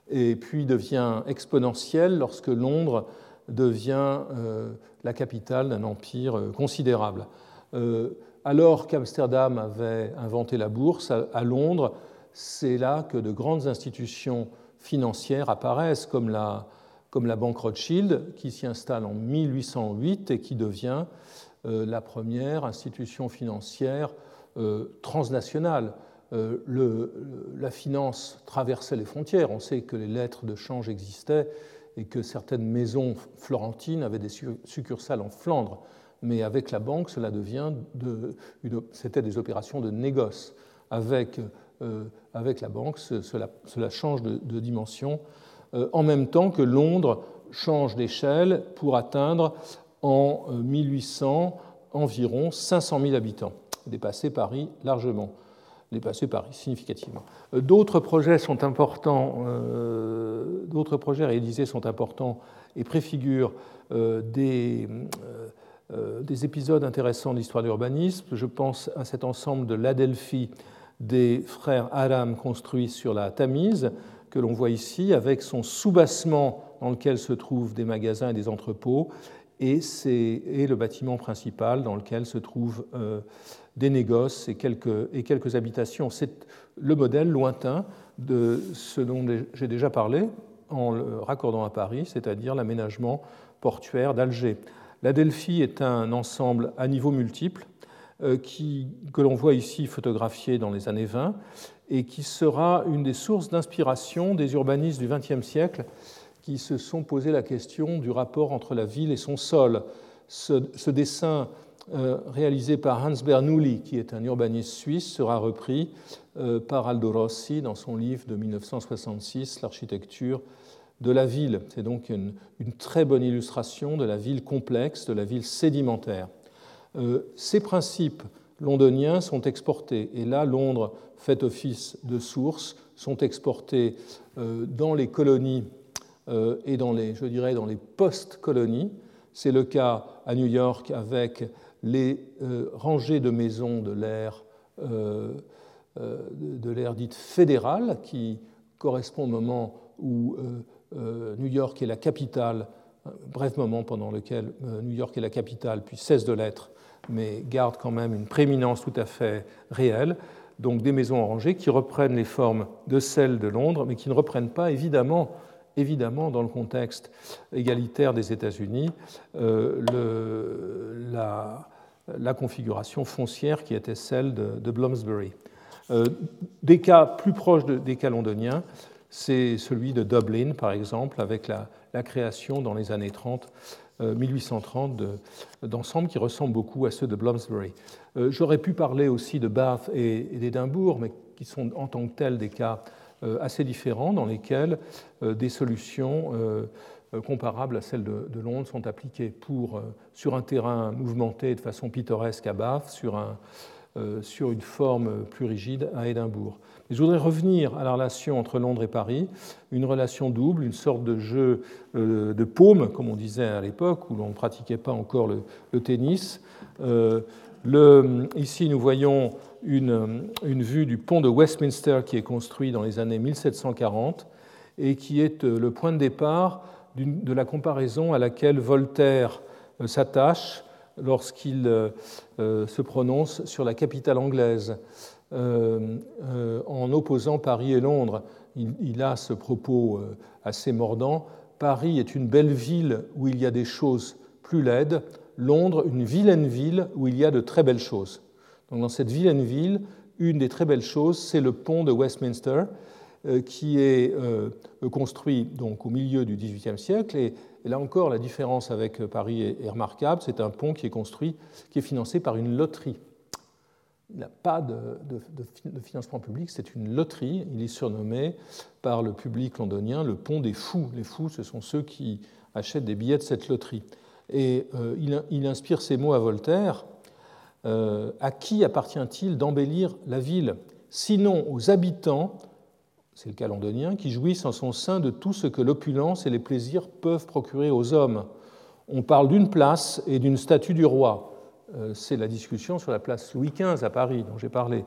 et 0.10 0.36
puis 0.36 0.66
devient 0.66 1.22
exponentielle 1.28 2.18
lorsque 2.18 2.48
Londres 2.48 3.06
devient 3.48 4.20
euh, 4.32 4.74
la 5.04 5.14
capitale 5.14 5.70
d'un 5.70 5.84
empire 5.84 6.38
euh, 6.38 6.52
considérable. 6.52 7.28
Euh, 7.74 8.12
alors 8.46 8.88
qu'Amsterdam 8.88 9.58
avait 9.58 10.14
inventé 10.18 10.58
la 10.58 10.70
bourse, 10.70 11.12
à, 11.12 11.44
Londres, 11.44 11.94
c'est 12.34 12.78
là 12.78 13.04
que 13.04 13.18
de 13.18 13.32
grandes 13.32 13.68
institutions 13.68 14.48
financières 14.78 15.50
apparaissent, 15.50 16.06
comme 16.06 16.30
la, 16.30 16.66
Banque 17.14 17.58
Rothschild, 17.58 18.34
qui 18.36 18.52
s'y 18.52 18.66
installe 18.66 19.06
en 19.06 19.14
1808 19.14 20.32
et 20.32 20.40
qui 20.40 20.56
devient 20.56 21.06
la 21.66 22.02
première 22.02 22.66
institution 22.66 23.28
financière 23.28 24.10
transnationale. 25.02 25.94
Euh, 26.34 27.08
la 27.58 27.72
finance 27.72 28.40
traversait 28.46 28.96
les 28.96 29.06
frontières. 29.06 29.52
On 29.52 29.60
sait 29.60 29.82
que 29.82 29.96
les 29.96 30.08
lettres 30.08 30.46
de 30.46 30.56
change 30.56 30.90
existaient 30.90 31.50
et 31.98 32.06
que 32.06 32.22
certaines 32.22 32.64
maisons 32.64 33.16
florentines 33.38 34.04
avaient 34.04 34.20
des 34.20 34.30
succursales 34.30 35.22
en 35.22 35.30
Flandre. 35.30 35.82
Mais 36.22 36.44
avec 36.44 36.72
la 36.72 36.80
banque, 36.80 37.10
cela 37.10 37.32
devient 37.32 37.72
de, 37.96 38.36
c'était 38.92 39.22
des 39.22 39.38
opérations 39.38 39.82
de 39.82 39.90
négoce. 39.90 40.54
Avec, 40.92 41.40
euh, 41.82 42.06
avec 42.34 42.62
la 42.62 42.70
banque, 42.70 42.98
cela, 42.98 43.90
change 43.90 44.24
de, 44.24 44.60
dimension, 44.60 45.20
euh, 45.76 45.88
en 45.94 46.04
même 46.04 46.28
temps 46.28 46.50
que 46.50 46.64
Londres 46.64 47.24
change 47.52 47.96
d'échelle 47.96 48.64
pour 48.76 48.96
atteindre 48.96 49.54
en 50.02 50.48
1800 50.52 51.58
environ 51.94 52.52
500 52.52 53.00
000 53.02 53.16
habitants, 53.16 53.54
dépasser 53.88 54.30
Paris 54.30 54.70
largement 54.84 55.34
dépasser 55.92 56.28
Paris 56.28 56.54
significativement. 56.54 57.24
Euh, 57.54 57.62
d'autres 57.62 58.00
projets 58.00 58.38
sont 58.38 58.64
importants, 58.64 59.46
euh, 59.48 60.66
d'autres 60.68 60.98
projets 60.98 61.26
réalisés 61.26 61.66
sont 61.66 61.86
importants 61.86 62.40
et 62.76 62.84
préfigurent 62.84 63.54
euh, 63.92 64.22
des, 64.22 64.88
des, 65.92 66.46
épisodes 66.46 66.84
intéressants 66.84 67.34
de 67.34 67.40
l'histoire 67.40 67.64
de 67.64 67.68
l'urbanisme. 67.68 68.26
Je 68.32 68.46
pense 68.46 68.90
à 68.96 69.06
cet 69.06 69.24
ensemble 69.24 69.66
de 69.68 69.76
l'Adelphi 69.76 70.50
des 71.00 71.44
frères 71.46 71.90
Adam 71.92 72.34
construit 72.34 72.90
sur 72.90 73.14
la 73.14 73.32
Tamise, 73.32 73.92
que 74.30 74.40
l'on 74.40 74.54
voit 74.54 74.70
ici, 74.70 75.14
avec 75.14 75.42
son 75.42 75.64
soubassement 75.64 76.64
dans 76.82 76.92
lequel 76.92 77.18
se 77.18 77.34
trouvent 77.34 77.74
des 77.74 77.86
magasins 77.86 78.30
et 78.30 78.34
des 78.34 78.48
entrepôts, 78.48 79.10
et, 79.60 79.80
le 80.06 80.76
bâtiment 80.76 81.18
principal 81.18 81.84
dans 81.84 81.96
lequel 81.96 82.26
se 82.26 82.38
trouvent 82.38 82.86
des 83.76 83.90
négoces 83.90 84.48
et 84.48 84.56
quelques, 84.56 85.10
et 85.14 85.24
quelques 85.24 85.56
habitations. 85.56 86.10
C'est 86.10 86.46
le 86.78 86.96
modèle 86.96 87.30
lointain 87.30 87.86
de 88.18 88.62
ce 88.74 89.02
dont 89.02 89.26
j'ai 89.54 89.68
déjà 89.68 89.90
parlé 89.90 90.30
en 90.70 90.92
le 90.92 91.20
raccordant 91.20 91.64
à 91.64 91.70
Paris, 91.70 92.06
c'est-à-dire 92.06 92.56
l'aménagement 92.56 93.22
portuaire 93.62 94.14
d'Alger. 94.14 94.58
La 95.02 95.14
Delphi 95.14 95.62
est 95.62 95.82
un 95.82 96.12
ensemble 96.12 96.74
à 96.78 96.88
niveau 96.88 97.12
multiple 97.12 97.66
euh, 98.22 98.38
que 99.14 99.22
l'on 99.22 99.36
voit 99.36 99.54
ici 99.54 99.88
photographié 99.88 100.58
dans 100.58 100.72
les 100.72 100.90
années 100.90 101.06
20 101.06 101.36
et 101.90 102.04
qui 102.04 102.24
sera 102.24 102.84
une 102.86 103.04
des 103.04 103.14
sources 103.14 103.50
d'inspiration 103.50 104.36
des 104.36 104.54
urbanistes 104.54 105.00
du 105.00 105.08
XXe 105.08 105.46
siècle 105.46 105.86
qui 106.42 106.58
se 106.58 106.78
sont 106.78 107.04
posé 107.04 107.32
la 107.32 107.44
question 107.44 108.00
du 108.00 108.12
rapport 108.12 108.52
entre 108.52 108.76
la 108.76 108.86
ville 108.86 109.12
et 109.12 109.18
son 109.18 109.38
sol. 109.38 109.84
Ce, 110.28 110.70
ce 110.76 110.92
dessin 110.92 111.48
euh, 111.94 112.18
réalisé 112.28 112.78
par 112.78 113.04
Hans 113.04 113.24
Bernoulli, 113.26 113.82
qui 113.82 113.98
est 113.98 114.14
un 114.14 114.24
urbaniste 114.24 114.74
suisse, 114.74 115.12
sera 115.12 115.38
repris 115.38 115.90
euh, 116.38 116.60
par 116.60 116.88
Aldo 116.88 117.12
Rossi 117.12 117.64
dans 117.64 117.74
son 117.74 117.96
livre 117.96 118.28
de 118.28 118.36
1966, 118.36 119.62
L'architecture 119.62 120.42
de 121.02 121.12
la 121.12 121.26
ville. 121.26 121.62
C'est 121.70 121.84
donc 121.84 122.10
une, 122.10 122.34
très 122.78 123.06
bonne 123.06 123.24
illustration 123.24 123.98
de 123.98 124.06
la 124.06 124.18
ville 124.18 124.44
complexe, 124.44 125.06
de 125.06 125.14
la 125.14 125.26
ville 125.26 125.46
sédimentaire. 125.46 126.28
Euh, 126.98 127.32
ces 127.36 127.60
principes 127.60 128.24
londoniens 128.60 129.22
sont 129.22 129.42
exportés, 129.42 130.10
et 130.14 130.26
là, 130.26 130.46
Londres 130.46 130.94
fait 131.18 131.44
office 131.44 131.98
de 132.04 132.20
source, 132.20 132.76
sont 132.96 133.18
exportés 133.18 133.96
dans 134.36 134.94
les 134.94 135.08
colonies 135.08 135.66
et 136.66 136.78
dans 136.78 136.94
les, 136.94 137.16
je 137.16 137.26
dirais, 137.26 137.54
dans 137.54 137.66
les 137.66 137.76
post-colonies. 137.76 138.92
C'est 139.34 139.52
le 139.52 139.64
cas 139.64 140.06
à 140.26 140.36
New 140.36 140.46
York 140.46 140.92
avec 140.92 141.46
les 141.84 142.20
euh, 142.42 142.70
rangées 142.74 143.20
de 143.20 143.30
maisons 143.30 143.82
de 143.82 143.92
l'ère 143.92 144.44
euh, 144.82 145.34
euh, 146.00 146.28
de 146.32 146.70
l'ère 146.70 146.94
dite 146.94 147.14
fédérale, 147.14 148.00
qui 148.04 148.40
correspond 148.78 149.24
au 149.24 149.28
moment 149.28 149.76
où 149.98 150.38
New 150.96 151.48
York 151.48 151.82
est 151.82 151.86
la 151.86 151.98
capitale, 151.98 152.68
bref 153.32 153.58
moment 153.58 153.84
pendant 153.84 154.12
lequel 154.12 154.54
New 154.82 154.96
York 154.96 155.18
est 155.18 155.22
la 155.22 155.30
capitale, 155.30 155.84
puis 155.84 155.98
cesse 155.98 156.26
de 156.26 156.34
l'être, 156.34 156.72
mais 157.10 157.44
garde 157.48 157.78
quand 157.78 157.92
même 157.92 158.14
une 158.14 158.26
prééminence 158.26 158.82
tout 158.82 158.94
à 158.96 159.06
fait 159.06 159.46
réelle. 159.72 160.18
Donc 160.58 160.82
des 160.82 160.92
maisons 160.92 161.26
rangées 161.26 161.56
qui 161.56 161.70
reprennent 161.70 162.16
les 162.16 162.26
formes 162.26 162.66
de 162.88 163.00
celles 163.00 163.40
de 163.40 163.48
Londres, 163.48 163.86
mais 163.86 163.96
qui 163.96 164.10
ne 164.10 164.14
reprennent 164.14 164.50
pas 164.50 164.72
évidemment 164.72 165.32
évidemment, 165.80 166.32
dans 166.32 166.42
le 166.42 166.48
contexte 166.48 167.12
égalitaire 167.54 168.14
des 168.14 168.32
États-Unis, 168.34 168.90
euh, 169.36 171.02
la, 171.12 172.34
configuration 172.34 173.06
foncière 173.06 173.64
qui 173.64 173.76
était 173.76 173.96
celle 173.96 174.34
de, 174.34 174.72
Bloomsbury. 174.72 175.34
Euh, 175.92 176.06
des 176.62 176.80
cas 176.80 177.06
plus 177.06 177.34
proches 177.34 177.66
des 177.66 177.96
cas 177.96 178.10
londoniens, 178.10 178.64
c'est 179.10 179.58
celui 179.58 179.94
de 179.94 180.04
Dublin, 180.04 180.54
par 180.54 180.72
exemple, 180.72 181.22
avec 181.22 181.48
la, 181.48 181.68
création 182.04 182.62
dans 182.62 182.74
les 182.74 182.92
années 182.92 183.12
30, 183.12 183.52
1830 184.00 185.02
euh, 185.02 185.18
d'ensembles 185.68 186.08
qui 186.08 186.18
ressemblent 186.18 186.54
beaucoup 186.54 186.86
à 186.86 186.92
ceux 186.92 187.08
de 187.08 187.16
Bloomsbury. 187.16 187.74
J'aurais 188.16 188.58
pu 188.58 188.74
parler 188.74 189.08
aussi 189.08 189.40
de 189.40 189.48
Bath 189.48 189.90
et, 189.94 190.36
et 190.36 190.38
d'Édimbourg, 190.38 191.00
mais 191.00 191.12
qui 191.36 191.46
sont 191.46 191.72
en 191.76 191.88
tant 191.88 192.06
que 192.08 192.14
tels 192.14 192.38
des 192.38 192.50
cas 192.50 192.84
euh, 193.24 193.38
assez 193.42 193.66
différents 193.66 194.14
dans 194.14 194.26
lesquels 194.26 194.78
euh, 195.24 195.34
des 195.34 195.50
solutions 195.50 196.32
euh, 196.34 196.68
comparables 197.26 197.76
à 197.76 197.82
celles 197.82 198.04
de, 198.04 198.40
Londres 198.40 198.68
sont 198.68 198.88
appliquées 198.88 199.30
pour, 199.30 199.82
sur 200.14 200.36
un 200.36 200.42
terrain 200.42 200.92
mouvementé 200.92 201.56
de 201.56 201.60
façon 201.60 201.90
pittoresque 201.90 202.46
à 202.46 202.54
Bath, 202.54 202.88
sur, 202.88 203.18
un, 203.18 203.38
sur 204.22 204.52
une 204.52 204.62
forme 204.62 205.26
plus 205.30 205.46
rigide 205.46 205.90
à 205.96 206.08
Édimbourg. 206.08 206.58
Mais 206.90 206.96
je 206.96 207.02
voudrais 207.02 207.18
revenir 207.18 207.78
à 207.78 207.84
la 207.84 207.94
relation 207.94 208.40
entre 208.40 208.60
Londres 208.60 208.84
et 208.84 208.88
Paris, 208.88 209.28
une 209.72 209.86
relation 209.86 210.30
double, 210.30 210.64
une 210.64 210.74
sorte 210.74 211.04
de 211.04 211.20
jeu 211.20 211.62
de 211.94 212.44
paume, 212.44 212.92
comme 212.92 213.10
on 213.10 213.16
disait 213.16 213.46
à 213.46 213.62
l'époque, 213.62 214.10
où 214.10 214.16
l'on 214.16 214.30
ne 214.30 214.34
pratiquait 214.34 214.78
pas 214.78 214.92
encore 214.92 215.28
le, 215.28 215.80
tennis. 215.82 216.42
Le, 217.66 218.30
ici, 218.36 218.70
nous 218.70 218.80
voyons 218.80 219.32
une, 219.64 220.28
vue 220.44 220.86
du 220.86 220.98
pont 220.98 221.22
de 221.22 221.28
Westminster 221.28 222.02
qui 222.06 222.18
est 222.18 222.22
construit 222.22 222.72
dans 222.72 222.82
les 222.82 223.00
années 223.00 223.20
1740 223.20 224.28
et 224.78 224.96
qui 224.96 225.22
est 225.22 225.44
euh, 225.44 225.60
le 225.60 225.72
point 225.72 225.92
de 225.92 225.98
départ 225.98 226.64
de 226.96 227.34
la 227.34 227.46
comparaison 227.46 228.14
à 228.14 228.18
laquelle 228.18 228.60
Voltaire 228.60 229.42
euh, 229.82 229.88
s'attache 229.88 230.64
lorsqu'il 231.04 231.68
euh, 231.68 232.68
se 232.68 232.82
prononce 232.82 233.44
sur 233.46 233.64
la 233.64 233.74
capitale 233.74 234.18
anglaise 234.18 234.78
en 235.32 236.92
opposant 236.92 237.38
Paris 237.38 237.74
et 237.74 237.80
Londres. 237.80 238.24
Il, 238.56 239.04
a 239.04 239.16
ce 239.16 239.34
propos 239.34 240.02
assez 240.44 240.72
mordant. 240.72 241.28
Paris 241.60 242.00
est 242.00 242.16
une 242.16 242.28
belle 242.28 242.52
ville 242.52 243.04
où 243.16 243.28
il 243.28 243.38
y 243.40 243.46
a 243.46 243.52
des 243.52 243.64
choses 243.64 244.18
plus 244.42 244.64
laides, 244.64 245.04
Londres 245.38 245.86
une 245.86 246.04
vilaine 246.04 246.48
ville 246.48 246.90
où 246.96 247.08
il 247.08 247.16
y 247.16 247.26
a 247.26 247.32
de 247.32 247.42
très 247.42 247.62
belles 247.62 247.80
choses. 247.80 248.24
Donc 248.72 248.82
dans 248.82 248.90
cette 248.90 249.12
vilaine 249.12 249.44
ville, 249.44 249.82
une 250.20 250.38
des 250.38 250.50
très 250.50 250.66
belles 250.66 250.82
choses, 250.82 251.18
c'est 251.18 251.42
le 251.42 251.54
pont 251.54 251.84
de 251.84 251.92
Westminster. 251.92 252.64
Qui 253.46 253.80
est 253.80 254.16
construit 254.92 255.46
donc 255.46 255.86
au 255.86 255.90
milieu 255.90 256.26
du 256.26 256.36
XVIIIe 256.36 256.80
siècle. 256.80 257.18
Et, 257.18 257.34
là 257.66 257.80
encore, 257.80 258.10
la 258.10 258.18
différence 258.18 258.72
avec 258.72 259.06
Paris 259.06 259.42
est, 259.42 259.70
remarquable. 259.70 260.22
C'est 260.24 260.40
un 260.40 260.50
pont 260.50 260.74
qui 260.74 260.86
est 260.86 260.90
construit, 260.90 261.36
qui 261.72 261.80
est 261.80 261.84
financé 261.84 262.20
par 262.20 262.38
une 262.38 262.56
loterie. 262.56 262.98
Il 264.12 264.20
n'a 264.20 264.30
pas 264.30 264.62
de, 264.62 265.20
financement 265.84 266.20
public, 266.20 266.50
c'est 266.50 266.74
une 266.74 266.96
loterie. 266.96 267.46
Il 267.54 267.62
est 267.62 267.68
surnommé 267.68 268.36
par 268.82 269.04
le 269.04 269.14
public 269.14 269.58
londonien 269.58 270.04
le 270.04 270.16
pont 270.16 270.40
des 270.40 270.54
fous. 270.54 270.90
Les 270.96 271.04
fous, 271.04 271.30
ce 271.30 271.44
sont 271.44 271.62
ceux 271.62 271.82
qui 271.82 272.22
achètent 272.56 272.86
des 272.86 272.96
billets 272.96 273.18
de 273.18 273.24
cette 273.24 273.50
loterie. 273.50 273.84
Et 274.32 274.68
il, 275.30 275.46
inspire 275.46 275.82
ces 275.82 275.98
mots 275.98 276.14
à 276.14 276.20
Voltaire 276.20 276.86
euh, 277.66 278.12
à 278.20 278.32
qui 278.32 278.64
appartient-il 278.64 279.38
d'embellir 279.38 279.96
la 280.08 280.20
ville 280.20 280.56
Sinon 280.90 281.46
aux 281.52 281.70
habitants, 281.70 282.38
c'est 283.22 283.28
le 283.28 283.36
cas 283.36 283.50
londonien, 283.50 283.98
qui 283.98 284.12
jouissent 284.12 284.46
en 284.46 284.54
son 284.54 284.72
sein 284.72 285.02
de 285.02 285.10
tout 285.10 285.34
ce 285.34 285.46
que 285.46 285.62
l'opulence 285.62 286.26
et 286.26 286.30
les 286.30 286.40
plaisirs 286.40 286.88
peuvent 286.88 287.26
procurer 287.26 287.70
aux 287.70 287.94
hommes. 287.94 288.24
On 288.88 289.02
parle 289.02 289.28
d'une 289.28 289.50
place 289.50 290.02
et 290.08 290.20
d'une 290.20 290.38
statue 290.38 290.74
du 290.74 290.86
roi. 290.86 291.34
Euh, 291.76 291.94
c'est 291.94 292.16
la 292.16 292.30
discussion 292.30 292.80
sur 292.80 292.94
la 292.94 293.00
place 293.00 293.34
Louis 293.34 293.52
XV 293.52 293.84
à 293.84 293.90
Paris 293.90 294.24
dont 294.24 294.38
j'ai 294.38 294.48
parlé. 294.48 294.86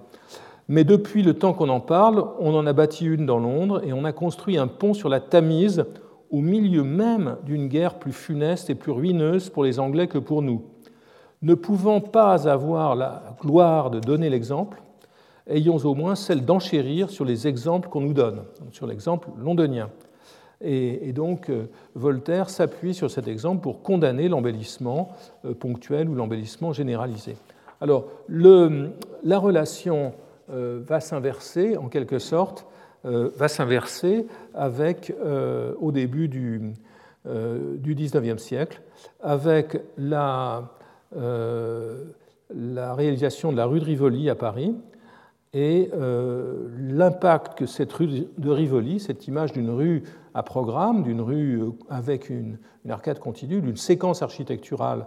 Mais 0.66 0.82
depuis 0.82 1.22
le 1.22 1.34
temps 1.34 1.52
qu'on 1.52 1.68
en 1.68 1.80
parle, 1.80 2.24
on 2.40 2.54
en 2.54 2.66
a 2.66 2.72
bâti 2.72 3.04
une 3.04 3.26
dans 3.26 3.38
Londres 3.38 3.82
et 3.84 3.92
on 3.92 4.02
a 4.06 4.12
construit 4.12 4.56
un 4.56 4.66
pont 4.66 4.94
sur 4.94 5.10
la 5.10 5.20
Tamise 5.20 5.84
au 6.30 6.40
milieu 6.40 6.84
même 6.84 7.36
d'une 7.44 7.68
guerre 7.68 7.98
plus 7.98 8.12
funeste 8.12 8.70
et 8.70 8.74
plus 8.74 8.92
ruineuse 8.92 9.50
pour 9.50 9.62
les 9.62 9.78
Anglais 9.78 10.06
que 10.06 10.16
pour 10.16 10.40
nous 10.40 10.62
ne 11.42 11.52
pouvant 11.52 12.00
pas 12.00 12.48
avoir 12.48 12.96
la 12.96 13.36
gloire 13.42 13.90
de 13.90 14.00
donner 14.00 14.30
l'exemple, 14.30 14.82
ayons 15.46 15.76
au 15.76 15.94
moins 15.94 16.14
celle 16.14 16.44
d'enchérir 16.44 17.10
sur 17.10 17.24
les 17.24 17.46
exemples 17.46 17.88
qu'on 17.88 18.00
nous 18.00 18.14
donne, 18.14 18.42
sur 18.70 18.86
l'exemple 18.86 19.28
londonien. 19.38 19.90
Et, 20.64 21.12
donc 21.12 21.50
euh, 21.50 21.64
Voltaire 21.94 22.48
s'appuie 22.48 22.94
sur 22.94 23.10
cet 23.10 23.26
exemple 23.26 23.62
pour 23.62 23.82
condamner 23.82 24.28
l'embellissement 24.28 25.10
euh, 25.44 25.54
ponctuel 25.54 26.08
ou 26.08 26.14
l'embellissement 26.14 26.72
généralisé. 26.72 27.36
Alors 27.80 28.06
la 28.28 29.38
relation 29.38 30.12
euh, 30.50 30.80
va 30.86 31.00
s'inverser 31.00 31.76
en 31.76 31.88
quelque 31.88 32.18
sorte, 32.18 32.66
va 33.04 33.48
s'inverser 33.48 34.28
avec 34.54 35.12
au 35.80 35.90
début 35.90 36.28
du, 36.28 36.72
du 37.24 37.94
19e 37.96 38.38
siècle, 38.38 38.80
avec 39.20 39.76
la 39.98 40.70
la 42.54 42.94
réalisation 42.94 43.52
de 43.52 43.56
la 43.56 43.66
rue 43.66 43.80
de 43.80 43.84
Rivoli 43.84 44.30
à 44.30 44.34
Paris 44.34 44.74
et 45.54 45.90
euh, 45.92 46.68
l'impact 46.78 47.58
que 47.58 47.66
cette 47.66 47.92
rue 47.92 48.26
de 48.38 48.50
Rivoli, 48.50 49.00
cette 49.00 49.26
image 49.26 49.52
d'une 49.52 49.70
rue 49.70 50.02
à 50.32 50.42
programme, 50.42 51.02
d'une 51.02 51.20
rue 51.20 51.60
euh, 51.60 51.70
avec 51.90 52.30
une, 52.30 52.58
arcade 52.88 53.18
continue, 53.18 53.60
d'une 53.60 53.76
séquence 53.76 54.22
architecturale 54.22 55.06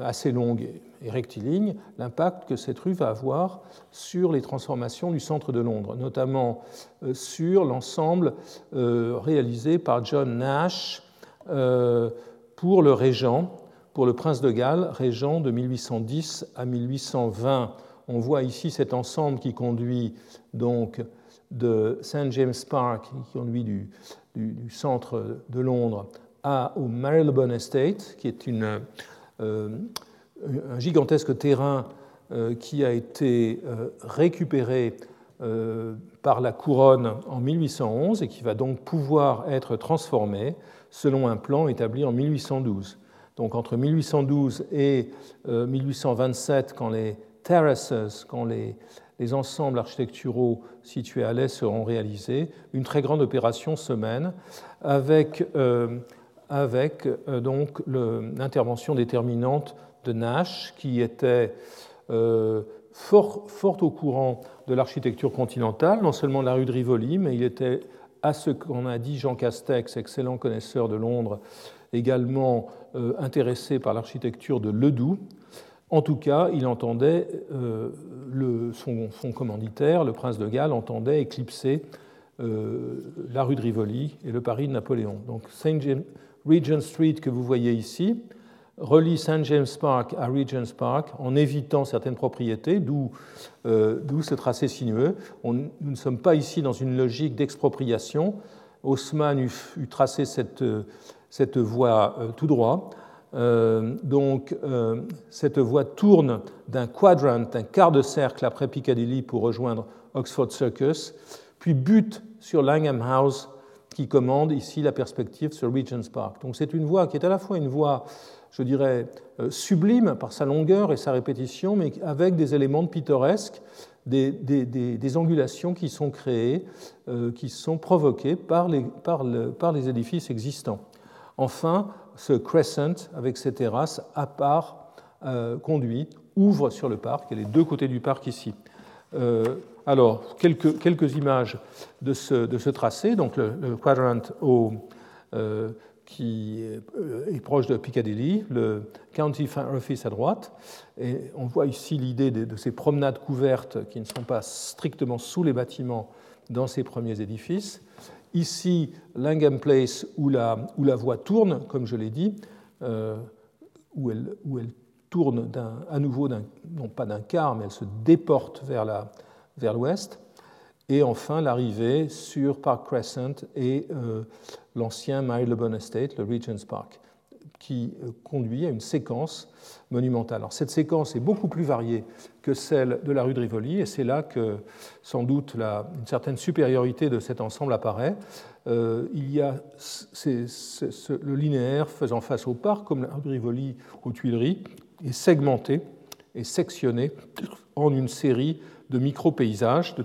assez 0.00 0.30
longue 0.30 0.68
et 1.02 1.10
rectiligne, 1.10 1.74
l'impact 1.98 2.48
que 2.48 2.54
cette 2.54 2.78
rue 2.78 2.92
va 2.92 3.08
avoir 3.08 3.62
sur 3.90 4.30
les 4.30 4.42
transformations 4.42 5.10
du 5.10 5.18
centre 5.18 5.50
de 5.50 5.58
Londres, 5.58 5.96
notamment 5.96 6.62
sur 7.14 7.64
l'ensemble 7.64 8.34
réalisé 8.72 9.78
par 9.78 10.04
John 10.04 10.38
Nash 10.38 11.02
pour 12.54 12.82
le 12.82 12.92
Régent 12.92 13.50
pour 13.98 14.06
le 14.06 14.12
prince 14.12 14.40
de 14.40 14.52
Galles, 14.52 14.90
régent 14.92 15.40
de 15.40 15.50
1810 15.50 16.46
à 16.54 16.64
1820. 16.64 17.72
On 18.08 18.20
voit 18.20 18.42
ici 18.42 18.70
cet 18.70 18.94
ensemble 18.94 19.38
qui 19.38 19.54
conduit 19.54 20.14
donc 20.54 21.04
de 21.50 21.98
St. 22.02 22.32
James 22.32 22.54
Park, 22.68 23.04
qui 23.04 23.32
conduit 23.38 23.64
du, 23.64 23.90
centre 24.70 25.38
de 25.48 25.60
Londres 25.60 26.06
à, 26.42 26.72
au 26.76 26.86
Marylebone 26.86 27.52
Estate, 27.52 28.16
qui 28.18 28.28
est 28.28 28.46
une, 28.46 28.80
euh, 29.40 29.68
un 30.40 30.78
gigantesque 30.78 31.36
terrain 31.36 31.86
euh, 32.30 32.54
qui 32.54 32.84
a 32.84 32.92
été 32.92 33.60
euh, 33.64 33.88
récupéré 34.02 34.96
par 36.22 36.40
la 36.40 36.50
couronne 36.50 37.12
en 37.28 37.38
1811 37.38 38.24
et 38.24 38.26
qui 38.26 38.42
va 38.42 38.54
donc 38.54 38.80
pouvoir 38.80 39.48
être 39.48 39.76
transformé 39.76 40.56
selon 40.90 41.28
un 41.28 41.36
plan 41.36 41.68
établi 41.68 42.04
en 42.04 42.10
1812. 42.10 42.98
Donc 43.38 43.54
entre 43.54 43.76
1812 43.76 44.66
et 44.72 45.10
1827, 45.46 46.70
euh, 46.70 46.74
quand 46.76 46.88
les 46.90 47.16
terraces, 47.48 48.24
quand 48.28 48.44
les, 48.44 48.76
ensembles 49.32 49.78
architecturaux 49.78 50.62
situés 50.82 51.24
à 51.24 51.32
l'est 51.32 51.48
seront 51.48 51.82
réalisés, 51.82 52.50
une 52.72 52.84
très 52.84 53.02
grande 53.02 53.20
opération 53.20 53.74
se 53.74 53.92
mène 53.92 54.32
avec, 54.80 55.44
euh, 55.56 55.98
avec 56.48 57.06
euh, 57.06 57.40
donc 57.40 57.82
l'intervention 57.86 58.94
déterminante 58.94 59.74
de 60.04 60.12
Nash, 60.12 60.74
qui 60.76 61.00
était 61.00 61.52
fort, 62.92 63.50
fort, 63.50 63.82
au 63.82 63.90
courant 63.90 64.40
de 64.66 64.74
l'architecture 64.74 65.32
continentale, 65.32 66.00
non 66.02 66.12
seulement 66.12 66.40
de 66.40 66.46
la 66.46 66.54
rue 66.54 66.64
de 66.64 66.72
Rivoli, 66.72 67.18
mais 67.18 67.34
il 67.34 67.42
était, 67.42 67.80
à 68.22 68.32
ce 68.32 68.50
qu'on 68.50 68.86
a 68.86 68.98
dit 68.98 69.18
Jean 69.18 69.34
Castex, 69.34 69.96
excellent 69.96 70.38
connaisseur 70.38 70.88
de 70.88 70.96
Londres, 70.96 71.40
également 71.92 72.66
euh, 72.94 73.14
intéressé 73.18 73.78
par 73.78 73.94
l'architecture 73.94 74.60
de 74.60 74.70
Ledoux. 74.70 75.18
En 75.90 76.02
tout 76.02 76.16
cas, 76.16 76.50
il 76.52 76.66
entendait, 76.66 77.28
euh, 77.52 77.90
le, 78.30 78.72
son, 78.72 79.32
commanditaire, 79.32 80.04
le 80.04 80.12
prince 80.12 80.38
de 80.38 80.46
Galles, 80.46 80.72
entendait 80.72 81.22
éclipser 81.22 81.82
euh, 82.40 83.00
la 83.32 83.42
rue 83.42 83.56
de 83.56 83.62
Rivoli 83.62 84.16
et 84.24 84.32
le 84.32 84.40
Paris 84.40 84.68
de 84.68 84.72
Napoléon. 84.72 85.16
Donc 85.26 85.42
Saint 85.50 85.80
James, 85.80 86.04
Regent 86.46 86.80
Street 86.80 87.14
que 87.14 87.30
vous 87.30 87.42
voyez 87.42 87.72
ici 87.72 88.20
relie 88.80 89.18
Saint 89.18 89.42
James 89.42 89.66
Park 89.80 90.14
à 90.18 90.28
Regent's 90.28 90.72
Park 90.72 91.10
en 91.18 91.34
évitant 91.34 91.84
certaines 91.84 92.14
propriétés, 92.14 92.78
d'où 92.78 93.10
ce 93.64 94.34
tracé 94.34 94.68
sinueux. 94.68 95.16
nous 95.42 95.70
ne 95.80 95.96
sommes 95.96 96.18
pas 96.18 96.36
ici 96.36 96.62
dans 96.62 96.72
une 96.72 96.96
logique 96.96 97.34
d'expropriation. 97.34 98.34
Haussmann 98.82 99.38
eut, 99.38 99.88
tracé 99.88 100.24
cette, 100.24 100.62
voie 101.56 102.16
euh, 102.18 102.32
tout 102.32 102.46
droit. 102.46 102.90
Euh, 103.34 103.96
donc, 104.02 104.56
euh, 104.64 105.02
cette 105.30 105.58
voie 105.58 105.84
tourne 105.84 106.40
d'un 106.68 106.86
quadrant, 106.86 107.40
d'un 107.50 107.62
quart 107.62 107.92
de 107.92 108.02
cercle 108.02 108.44
après 108.44 108.68
Piccadilly 108.68 109.22
pour 109.22 109.42
rejoindre 109.42 109.86
Oxford 110.14 110.50
Circus, 110.50 111.14
puis 111.58 111.74
bute 111.74 112.22
sur 112.40 112.62
Langham 112.62 113.02
House 113.02 113.48
qui 113.94 114.08
commande 114.08 114.52
ici 114.52 114.80
la 114.80 114.92
perspective 114.92 115.52
sur 115.52 115.72
Regent's 115.72 116.08
Park. 116.08 116.40
Donc 116.42 116.56
c'est 116.56 116.72
une 116.72 116.84
voie 116.84 117.06
qui 117.06 117.16
est 117.16 117.24
à 117.24 117.28
la 117.28 117.38
fois 117.38 117.58
une 117.58 117.68
voie, 117.68 118.04
je 118.50 118.62
dirais, 118.62 119.08
sublime 119.50 120.14
par 120.14 120.32
sa 120.32 120.44
longueur 120.44 120.92
et 120.92 120.96
sa 120.96 121.10
répétition, 121.10 121.74
mais 121.74 121.92
avec 122.02 122.36
des 122.36 122.54
éléments 122.54 122.86
pittoresques, 122.86 123.60
des, 124.06 124.30
des, 124.30 125.16
angulations 125.16 125.74
qui 125.74 125.88
sont 125.88 126.10
créées, 126.10 126.64
qui 127.34 127.48
sont 127.48 127.76
provoquées 127.76 128.36
par 128.36 128.68
les, 128.68 128.82
par, 129.02 129.24
le, 129.24 129.50
par 129.50 129.72
les 129.72 129.88
édifices 129.88 130.30
existants. 130.30 130.78
Enfin, 131.36 131.88
ce 132.18 132.32
crescent, 132.32 133.10
avec 133.16 133.36
ses 133.36 133.54
terrasses, 133.54 134.02
à 134.14 134.26
part 134.26 134.88
euh, 135.24 135.56
conduit, 135.56 136.08
ouvre 136.36 136.68
sur 136.70 136.88
le 136.88 136.96
parc, 136.96 137.32
et 137.32 137.34
les 137.36 137.44
deux 137.44 137.64
côtés 137.64 137.88
du 137.88 138.00
parc 138.00 138.26
ici. 138.26 138.54
Euh, 139.14 139.56
alors, 139.86 140.36
quelques, 140.36 140.78
quelques, 140.78 141.14
images 141.14 141.58
de 142.02 142.12
ce, 142.12 142.34
de 142.34 142.58
ce, 142.58 142.70
tracé. 142.70 143.16
Donc, 143.16 143.36
le, 143.36 143.76
quadrant 143.76 144.20
au, 144.42 144.72
euh, 145.34 145.70
qui 146.04 146.62
est 146.62 147.40
proche 147.40 147.66
de 147.66 147.76
Piccadilly, 147.76 148.44
le 148.50 148.90
County 149.12 149.48
Office 149.74 150.04
à 150.04 150.10
droite. 150.10 150.52
Et 151.00 151.30
on 151.36 151.46
voit 151.46 151.66
ici 151.66 151.98
l'idée 151.98 152.30
de, 152.30 152.56
ces 152.56 152.72
promenades 152.72 153.18
couvertes 153.18 153.88
qui 153.90 154.00
ne 154.00 154.04
sont 154.04 154.24
pas 154.26 154.42
strictement 154.42 155.18
sous 155.18 155.42
les 155.42 155.52
bâtiments 155.52 156.10
dans 156.50 156.66
ces 156.66 156.82
premiers 156.82 157.20
édifices. 157.20 157.82
Ici, 158.34 158.92
Langham 159.14 159.58
Place, 159.58 160.06
où 160.16 160.28
la, 160.28 160.66
où 160.76 160.84
la 160.84 160.96
voie 160.96 161.16
tourne, 161.18 161.66
comme 161.66 161.86
je 161.86 161.96
l'ai 161.96 162.10
dit, 162.10 162.36
euh, 162.82 163.16
où, 163.94 164.10
elle, 164.10 164.34
où, 164.44 164.58
elle, 164.58 164.70
tourne 165.10 165.50
à 165.88 165.98
nouveau, 165.98 166.28
non 166.28 166.88
pas 166.94 167.06
d'un 167.06 167.20
quart, 167.20 167.54
mais 167.54 167.64
elle 167.64 167.70
se 167.70 167.86
déporte 168.04 168.62
vers 168.64 168.84
l'ouest. 168.84 169.10
Vers 169.56 169.74
et 170.90 171.02
enfin, 171.02 171.42
l'arrivée 171.42 172.08
sur 172.08 172.60
Park 172.60 172.86
Crescent 172.86 173.44
et 173.54 173.86
euh, 173.90 174.22
l'ancien 174.74 175.20
Marylebone 175.20 175.74
Estate, 175.74 176.16
le 176.16 176.24
Regent's 176.24 176.64
Park, 176.64 176.98
qui 177.58 177.94
euh, 178.02 178.10
conduit 178.22 178.66
à 178.66 178.70
une 178.70 178.80
séquence 178.80 179.48
monumentale. 179.90 180.38
Alors, 180.38 180.52
cette 180.52 180.70
séquence 180.70 181.16
est 181.16 181.20
beaucoup 181.20 181.48
plus 181.48 181.64
variée 181.64 182.04
que 182.42 182.54
celle 182.54 183.00
de 183.04 183.12
la 183.12 183.22
rue 183.22 183.34
de 183.34 183.40
Rivoli, 183.40 183.80
et 183.80 183.86
c'est 183.86 184.04
là 184.04 184.22
que 184.22 184.58
sans 185.02 185.22
doute 185.24 185.54
la, 185.54 185.90
une 185.98 186.06
certaine 186.06 186.36
supériorité 186.36 187.10
de 187.10 187.20
cet 187.20 187.40
ensemble 187.40 187.72
apparaît. 187.72 188.16
Euh, 188.66 189.08
il 189.14 189.30
y 189.30 189.40
a 189.40 189.56
le 190.24 191.34
linéaire 191.34 191.88
faisant 191.88 192.20
face 192.20 192.46
au 192.46 192.54
parc, 192.54 192.86
comme 192.86 193.02
la 193.02 193.08
rue 193.08 193.22
de 193.22 193.30
Rivoli 193.30 193.76
aux 194.02 194.12
Tuileries, 194.12 194.62
est 195.04 195.12
segmenté 195.12 195.80
et 196.34 196.44
sectionné 196.44 197.12
en 197.76 197.92
une 197.92 198.08
série 198.08 198.60
de 198.90 198.98
micro-paysages, 198.98 199.94
de, 199.96 200.04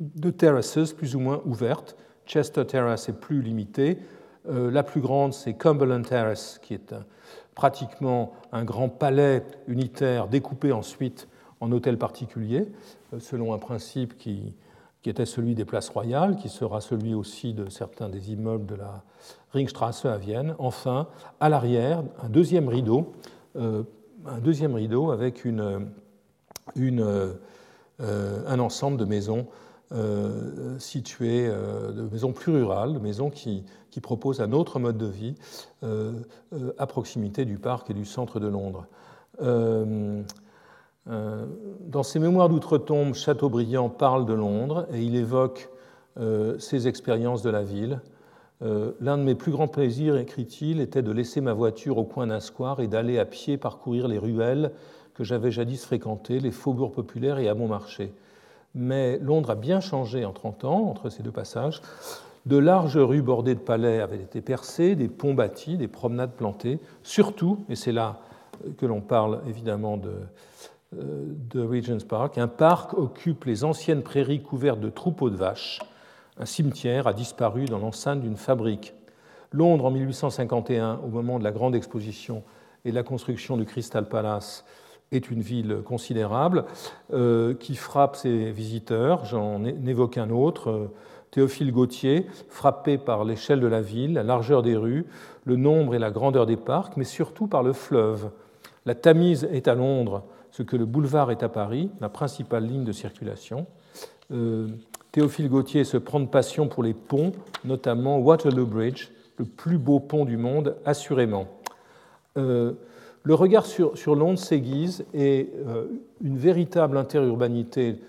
de 0.00 0.30
terraces 0.30 0.92
plus 0.92 1.16
ou 1.16 1.20
moins 1.20 1.40
ouvertes. 1.46 1.96
Chester 2.26 2.64
Terrace 2.66 3.08
est 3.08 3.18
plus 3.18 3.42
limitée. 3.42 3.98
La 4.44 4.82
plus 4.82 5.00
grande, 5.00 5.32
c'est 5.32 5.54
Cumberland 5.54 6.04
Terrace, 6.04 6.58
qui 6.62 6.74
est 6.74 6.94
pratiquement 7.54 8.32
un 8.52 8.64
grand 8.64 8.88
palais 8.88 9.44
unitaire 9.68 10.28
découpé 10.28 10.72
ensuite 10.72 11.28
en 11.60 11.70
hôtels 11.70 11.98
particuliers, 11.98 12.66
selon 13.20 13.54
un 13.54 13.58
principe 13.58 14.16
qui, 14.18 14.54
était 15.04 15.26
celui 15.26 15.54
des 15.54 15.64
places 15.64 15.88
royales, 15.88 16.36
qui 16.36 16.48
sera 16.48 16.80
celui 16.80 17.12
aussi 17.12 17.54
de 17.54 17.68
certains 17.68 18.08
des 18.08 18.32
immeubles 18.32 18.66
de 18.66 18.76
la 18.76 19.02
Ringstrasse 19.52 20.04
à 20.04 20.16
Vienne. 20.16 20.54
Enfin, 20.58 21.08
à 21.40 21.48
l'arrière, 21.48 22.04
un 22.22 22.28
deuxième 22.28 22.68
rideau, 22.68 23.12
euh, 23.56 23.82
avec 25.12 25.44
euh, 25.44 25.80
un 28.46 28.58
ensemble 28.60 28.96
de 28.96 29.04
maisons 29.04 29.46
euh, 29.92 30.78
situées, 30.78 31.48
de 31.48 32.02
maisons 32.10 32.32
plus 32.32 32.52
rurales, 32.52 32.94
de 32.94 32.98
maisons 32.98 33.30
qui, 33.30 33.64
qui, 33.90 34.00
proposent 34.00 34.40
un 34.40 34.52
autre 34.52 34.78
mode 34.78 34.98
de 34.98 35.06
vie 35.06 35.34
à 36.78 36.86
proximité 36.86 37.44
du 37.44 37.58
parc 37.58 37.90
et 37.90 37.94
du 37.94 38.04
centre 38.04 38.40
de 38.40 38.48
Londres. 38.48 38.86
Euh, 41.10 41.46
dans 41.80 42.02
ses 42.02 42.18
mémoires 42.18 42.48
d'outre-tombe, 42.48 43.14
Chateaubriand 43.14 43.88
parle 43.88 44.24
de 44.24 44.34
Londres 44.34 44.86
et 44.92 45.02
il 45.02 45.16
évoque 45.16 45.68
euh, 46.18 46.58
ses 46.58 46.86
expériences 46.88 47.42
de 47.42 47.50
la 47.50 47.62
ville. 47.62 48.00
Euh, 48.62 48.92
l'un 49.00 49.18
de 49.18 49.24
mes 49.24 49.34
plus 49.34 49.50
grands 49.50 49.66
plaisirs, 49.66 50.16
écrit-il, 50.16 50.80
était 50.80 51.02
de 51.02 51.10
laisser 51.10 51.40
ma 51.40 51.52
voiture 51.52 51.98
au 51.98 52.04
coin 52.04 52.28
d'un 52.28 52.38
square 52.38 52.80
et 52.80 52.86
d'aller 52.86 53.18
à 53.18 53.24
pied 53.24 53.56
parcourir 53.56 54.06
les 54.06 54.18
ruelles 54.18 54.70
que 55.14 55.24
j'avais 55.24 55.50
jadis 55.50 55.84
fréquentées, 55.84 56.38
les 56.38 56.52
faubourgs 56.52 56.92
populaires 56.92 57.38
et 57.38 57.48
à 57.48 57.54
bon 57.54 57.66
marché. 57.66 58.12
Mais 58.74 59.18
Londres 59.18 59.50
a 59.50 59.54
bien 59.54 59.80
changé 59.80 60.24
en 60.24 60.32
30 60.32 60.64
ans, 60.64 60.88
entre 60.88 61.08
ces 61.08 61.22
deux 61.22 61.32
passages. 61.32 61.80
De 62.46 62.56
larges 62.56 62.96
rues 62.96 63.22
bordées 63.22 63.54
de 63.54 63.60
palais 63.60 64.00
avaient 64.00 64.20
été 64.20 64.40
percées, 64.40 64.96
des 64.96 65.08
ponts 65.08 65.34
bâtis, 65.34 65.76
des 65.76 65.88
promenades 65.88 66.32
plantées. 66.32 66.80
Surtout, 67.02 67.64
et 67.68 67.76
c'est 67.76 67.92
là 67.92 68.20
que 68.78 68.86
l'on 68.86 69.00
parle 69.00 69.40
évidemment 69.46 69.96
de, 69.96 70.12
de 70.92 71.60
Regent's 71.60 72.04
Park. 72.04 72.38
Un 72.38 72.48
parc 72.48 72.94
occupe 72.94 73.44
les 73.44 73.64
anciennes 73.64 74.02
prairies 74.02 74.42
couvertes 74.42 74.80
de 74.80 74.90
troupeaux 74.90 75.30
de 75.30 75.36
vaches. 75.36 75.80
Un 76.38 76.46
cimetière 76.46 77.06
a 77.06 77.12
disparu 77.12 77.66
dans 77.66 77.78
l'enceinte 77.78 78.20
d'une 78.20 78.36
fabrique. 78.36 78.94
Londres, 79.52 79.84
en 79.84 79.90
1851, 79.90 81.00
au 81.04 81.08
moment 81.08 81.38
de 81.38 81.44
la 81.44 81.52
grande 81.52 81.74
exposition 81.74 82.42
et 82.84 82.90
de 82.90 82.94
la 82.94 83.02
construction 83.02 83.56
du 83.56 83.64
Crystal 83.64 84.08
Palace, 84.08 84.64
est 85.12 85.30
une 85.30 85.42
ville 85.42 85.78
considérable 85.84 86.64
euh, 87.12 87.54
qui 87.54 87.76
frappe 87.76 88.16
ses 88.16 88.50
visiteurs. 88.50 89.24
J'en 89.26 89.64
évoque 89.64 90.18
un 90.18 90.30
autre, 90.30 90.70
euh, 90.70 90.92
Théophile 91.30 91.72
Gautier, 91.72 92.26
frappé 92.48 92.98
par 92.98 93.24
l'échelle 93.24 93.60
de 93.60 93.66
la 93.66 93.80
ville, 93.80 94.14
la 94.14 94.22
largeur 94.22 94.62
des 94.62 94.76
rues, 94.76 95.06
le 95.44 95.56
nombre 95.56 95.94
et 95.94 95.98
la 95.98 96.10
grandeur 96.10 96.46
des 96.46 96.56
parcs, 96.56 96.96
mais 96.96 97.04
surtout 97.04 97.46
par 97.46 97.62
le 97.62 97.72
fleuve. 97.72 98.30
La 98.84 98.94
Tamise 98.94 99.48
est 99.52 99.68
à 99.68 99.74
Londres 99.74 100.24
ce 100.50 100.62
que 100.62 100.76
le 100.76 100.84
boulevard 100.84 101.30
est 101.30 101.42
à 101.42 101.48
Paris, 101.48 101.90
la 102.00 102.10
principale 102.10 102.66
ligne 102.66 102.84
de 102.84 102.92
circulation. 102.92 103.66
Euh, 104.32 104.68
Théophile 105.10 105.48
Gautier 105.48 105.84
se 105.84 105.96
prend 105.96 106.20
de 106.20 106.26
passion 106.26 106.68
pour 106.68 106.82
les 106.82 106.94
ponts, 106.94 107.32
notamment 107.64 108.18
Waterloo 108.18 108.66
Bridge, 108.66 109.10
le 109.38 109.46
plus 109.46 109.78
beau 109.78 110.00
pont 110.00 110.26
du 110.26 110.36
monde, 110.36 110.76
assurément. 110.84 111.46
Le 113.24 113.34
regard 113.34 113.66
sur, 113.66 114.14
Londres 114.14 114.38
s'aiguise 114.38 115.04
et 115.14 115.52
euh, 115.66 115.86
une 116.20 116.36
véritable 116.36 116.96
interurbanité 116.96 118.00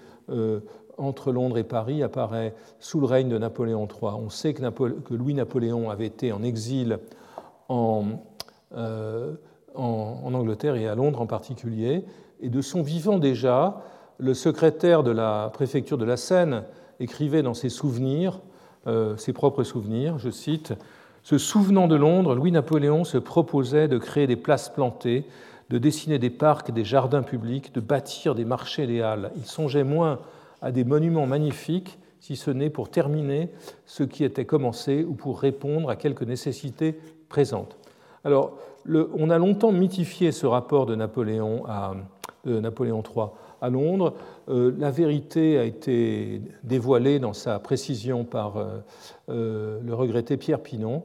entre 0.97 1.31
Londres 1.31 1.57
et 1.57 1.63
Paris 1.63 2.01
apparaît 2.01 2.55
sous 2.79 2.99
le 2.99 3.05
règne 3.05 3.27
de 3.27 3.37
Napoléon 3.37 3.87
III. 3.87 4.13
On 4.13 4.29
sait 4.29 4.53
que, 4.53 5.13
Louis-Napoléon 5.13 5.89
avait 5.89 6.05
été 6.05 6.31
en 6.31 6.43
exil 6.43 6.99
en, 7.67 8.05
en, 8.73 9.35
en, 9.75 10.33
Angleterre 10.33 10.75
et 10.75 10.87
à 10.87 10.95
Londres 10.95 11.21
en 11.21 11.27
particulier, 11.27 12.05
et 12.41 12.49
de 12.49 12.61
son 12.61 12.81
vivant 12.81 13.19
déjà, 13.19 13.81
le 14.17 14.33
secrétaire 14.33 15.03
de 15.03 15.11
la 15.11 15.49
préfecture 15.53 15.97
de 15.97 16.05
la 16.05 16.17
Seine 16.17 16.63
écrivait 16.99 17.41
dans 17.41 17.53
ses 17.53 17.69
souvenirs, 17.69 18.41
euh, 18.87 19.17
ses 19.17 19.33
propres 19.33 19.63
souvenirs, 19.63 20.19
je 20.19 20.29
cite, 20.29 20.73
Se 21.23 21.37
souvenant 21.37 21.87
de 21.87 21.95
Londres, 21.95 22.35
Louis-Napoléon 22.35 23.05
se 23.05 23.17
proposait 23.17 23.87
de 23.87 23.97
créer 23.97 24.27
des 24.27 24.35
places 24.35 24.67
plantées, 24.67 25.25
de 25.69 25.77
dessiner 25.77 26.19
des 26.19 26.29
parcs, 26.29 26.71
des 26.71 26.83
jardins 26.83 27.23
publics, 27.23 27.73
de 27.73 27.79
bâtir 27.79 28.35
des 28.35 28.43
marchés 28.43 28.83
et 28.83 28.87
des 28.87 29.01
halles. 29.01 29.31
Il 29.37 29.45
songeait 29.45 29.85
moins 29.85 30.19
à 30.61 30.71
des 30.71 30.83
monuments 30.83 31.25
magnifiques, 31.25 31.97
si 32.19 32.35
ce 32.35 32.51
n'est 32.51 32.69
pour 32.69 32.89
terminer 32.89 33.49
ce 33.85 34.03
qui 34.03 34.23
était 34.25 34.45
commencé 34.45 35.05
ou 35.05 35.13
pour 35.13 35.39
répondre 35.39 35.89
à 35.89 35.95
quelques 35.95 36.23
nécessités 36.23 36.99
présentes. 37.29 37.77
Alors, 38.25 38.57
on 38.87 39.29
a 39.29 39.37
longtemps 39.37 39.71
mythifié 39.71 40.31
ce 40.31 40.45
rapport 40.45 40.85
de 40.85 40.95
Napoléon 40.95 41.63
à, 41.67 41.93
de 42.45 42.59
Napoléon 42.59 43.01
III 43.03 43.27
à 43.61 43.69
Londres. 43.69 44.13
Euh, 44.49 44.73
la 44.77 44.91
vérité 44.91 45.57
a 45.57 45.63
été 45.63 46.41
dévoilée 46.63 47.19
dans 47.19 47.33
sa 47.33 47.59
précision 47.59 48.25
par 48.25 48.57
euh, 48.57 48.79
euh, 49.29 49.79
le 49.81 49.93
regretté 49.93 50.37
Pierre 50.37 50.61
Pinon, 50.61 51.03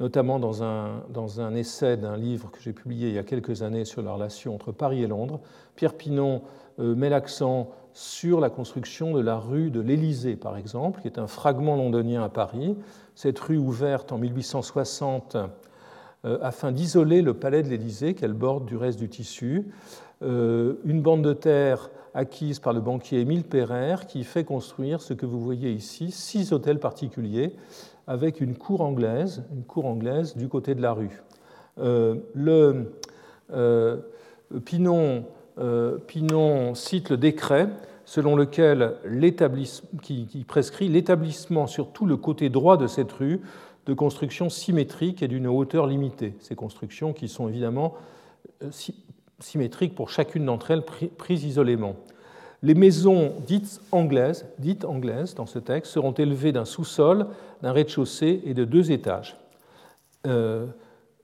notamment 0.00 0.38
dans 0.38 0.62
un, 0.62 1.02
dans 1.10 1.40
un 1.40 1.54
essai 1.54 1.96
d'un 1.96 2.16
livre 2.16 2.50
que 2.50 2.60
j'ai 2.60 2.72
publié 2.72 3.08
il 3.08 3.14
y 3.14 3.18
a 3.18 3.22
quelques 3.22 3.62
années 3.62 3.84
sur 3.84 4.02
la 4.02 4.12
relation 4.12 4.54
entre 4.54 4.72
Paris 4.72 5.02
et 5.02 5.06
Londres. 5.06 5.40
Pierre 5.76 5.94
Pinon 5.94 6.42
met 6.78 7.10
l'accent 7.10 7.68
sur 7.92 8.40
la 8.40 8.48
construction 8.48 9.12
de 9.12 9.20
la 9.20 9.36
rue 9.36 9.70
de 9.70 9.80
l'Élysée, 9.80 10.36
par 10.36 10.56
exemple, 10.56 11.02
qui 11.02 11.08
est 11.08 11.18
un 11.18 11.26
fragment 11.26 11.76
londonien 11.76 12.22
à 12.22 12.30
Paris. 12.30 12.74
Cette 13.14 13.38
rue 13.38 13.58
ouverte 13.58 14.12
en 14.12 14.18
1860 14.18 15.36
afin 16.24 16.72
d'isoler 16.72 17.20
le 17.20 17.34
palais 17.34 17.62
de 17.62 17.68
l'Élysée 17.68 18.14
qu'elle 18.14 18.32
borde 18.32 18.64
du 18.64 18.78
reste 18.78 18.98
du 18.98 19.10
tissu. 19.10 19.66
Une 20.22 21.02
bande 21.02 21.22
de 21.22 21.34
terre 21.34 21.90
acquise 22.14 22.58
par 22.58 22.72
le 22.72 22.80
banquier 22.80 23.20
Émile 23.20 23.44
Pereire 23.44 24.06
qui 24.06 24.24
fait 24.24 24.44
construire 24.44 25.00
ce 25.00 25.14
que 25.14 25.26
vous 25.26 25.40
voyez 25.40 25.72
ici, 25.72 26.10
six 26.10 26.52
hôtels 26.52 26.78
particuliers 26.78 27.54
avec 28.06 28.40
une 28.40 28.56
cour 28.56 28.80
anglaise, 28.80 29.44
une 29.54 29.64
cour 29.64 29.86
anglaise 29.86 30.36
du 30.36 30.48
côté 30.48 30.74
de 30.74 30.82
la 30.82 30.92
rue. 30.92 31.22
Euh, 31.78 32.16
le, 32.34 32.92
euh, 33.52 33.98
Pinon, 34.64 35.24
Pinon, 36.06 36.74
cite 36.74 37.10
le 37.10 37.16
décret 37.16 37.68
selon 38.04 38.34
lequel 38.34 38.94
qui, 40.02 40.26
qui 40.26 40.44
prescrit 40.44 40.88
l'établissement 40.88 41.68
sur 41.68 41.92
tout 41.92 42.06
le 42.06 42.16
côté 42.16 42.48
droit 42.48 42.76
de 42.76 42.88
cette 42.88 43.12
rue 43.12 43.40
de 43.86 43.94
constructions 43.94 44.48
symétriques 44.48 45.22
et 45.22 45.28
d'une 45.28 45.46
hauteur 45.46 45.86
limitée. 45.86 46.34
Ces 46.40 46.54
constructions 46.54 47.12
qui 47.12 47.28
sont 47.28 47.48
évidemment 47.48 47.94
symétriques 49.40 49.94
pour 49.94 50.10
chacune 50.10 50.44
d'entre 50.44 50.70
elles 50.70 50.84
prises 50.84 51.44
isolément. 51.44 51.96
Les 52.62 52.74
maisons 52.74 53.32
dites 53.46 53.80
anglaises, 53.90 54.46
dites 54.58 54.84
anglaises 54.84 55.34
dans 55.34 55.46
ce 55.46 55.58
texte 55.58 55.92
seront 55.92 56.12
élevées 56.12 56.52
d'un 56.52 56.66
sous-sol, 56.66 57.26
d'un 57.62 57.72
rez-de-chaussée 57.72 58.42
et 58.44 58.52
de 58.52 58.64
deux 58.64 58.92
étages. 58.92 59.36
Euh, 60.26 60.66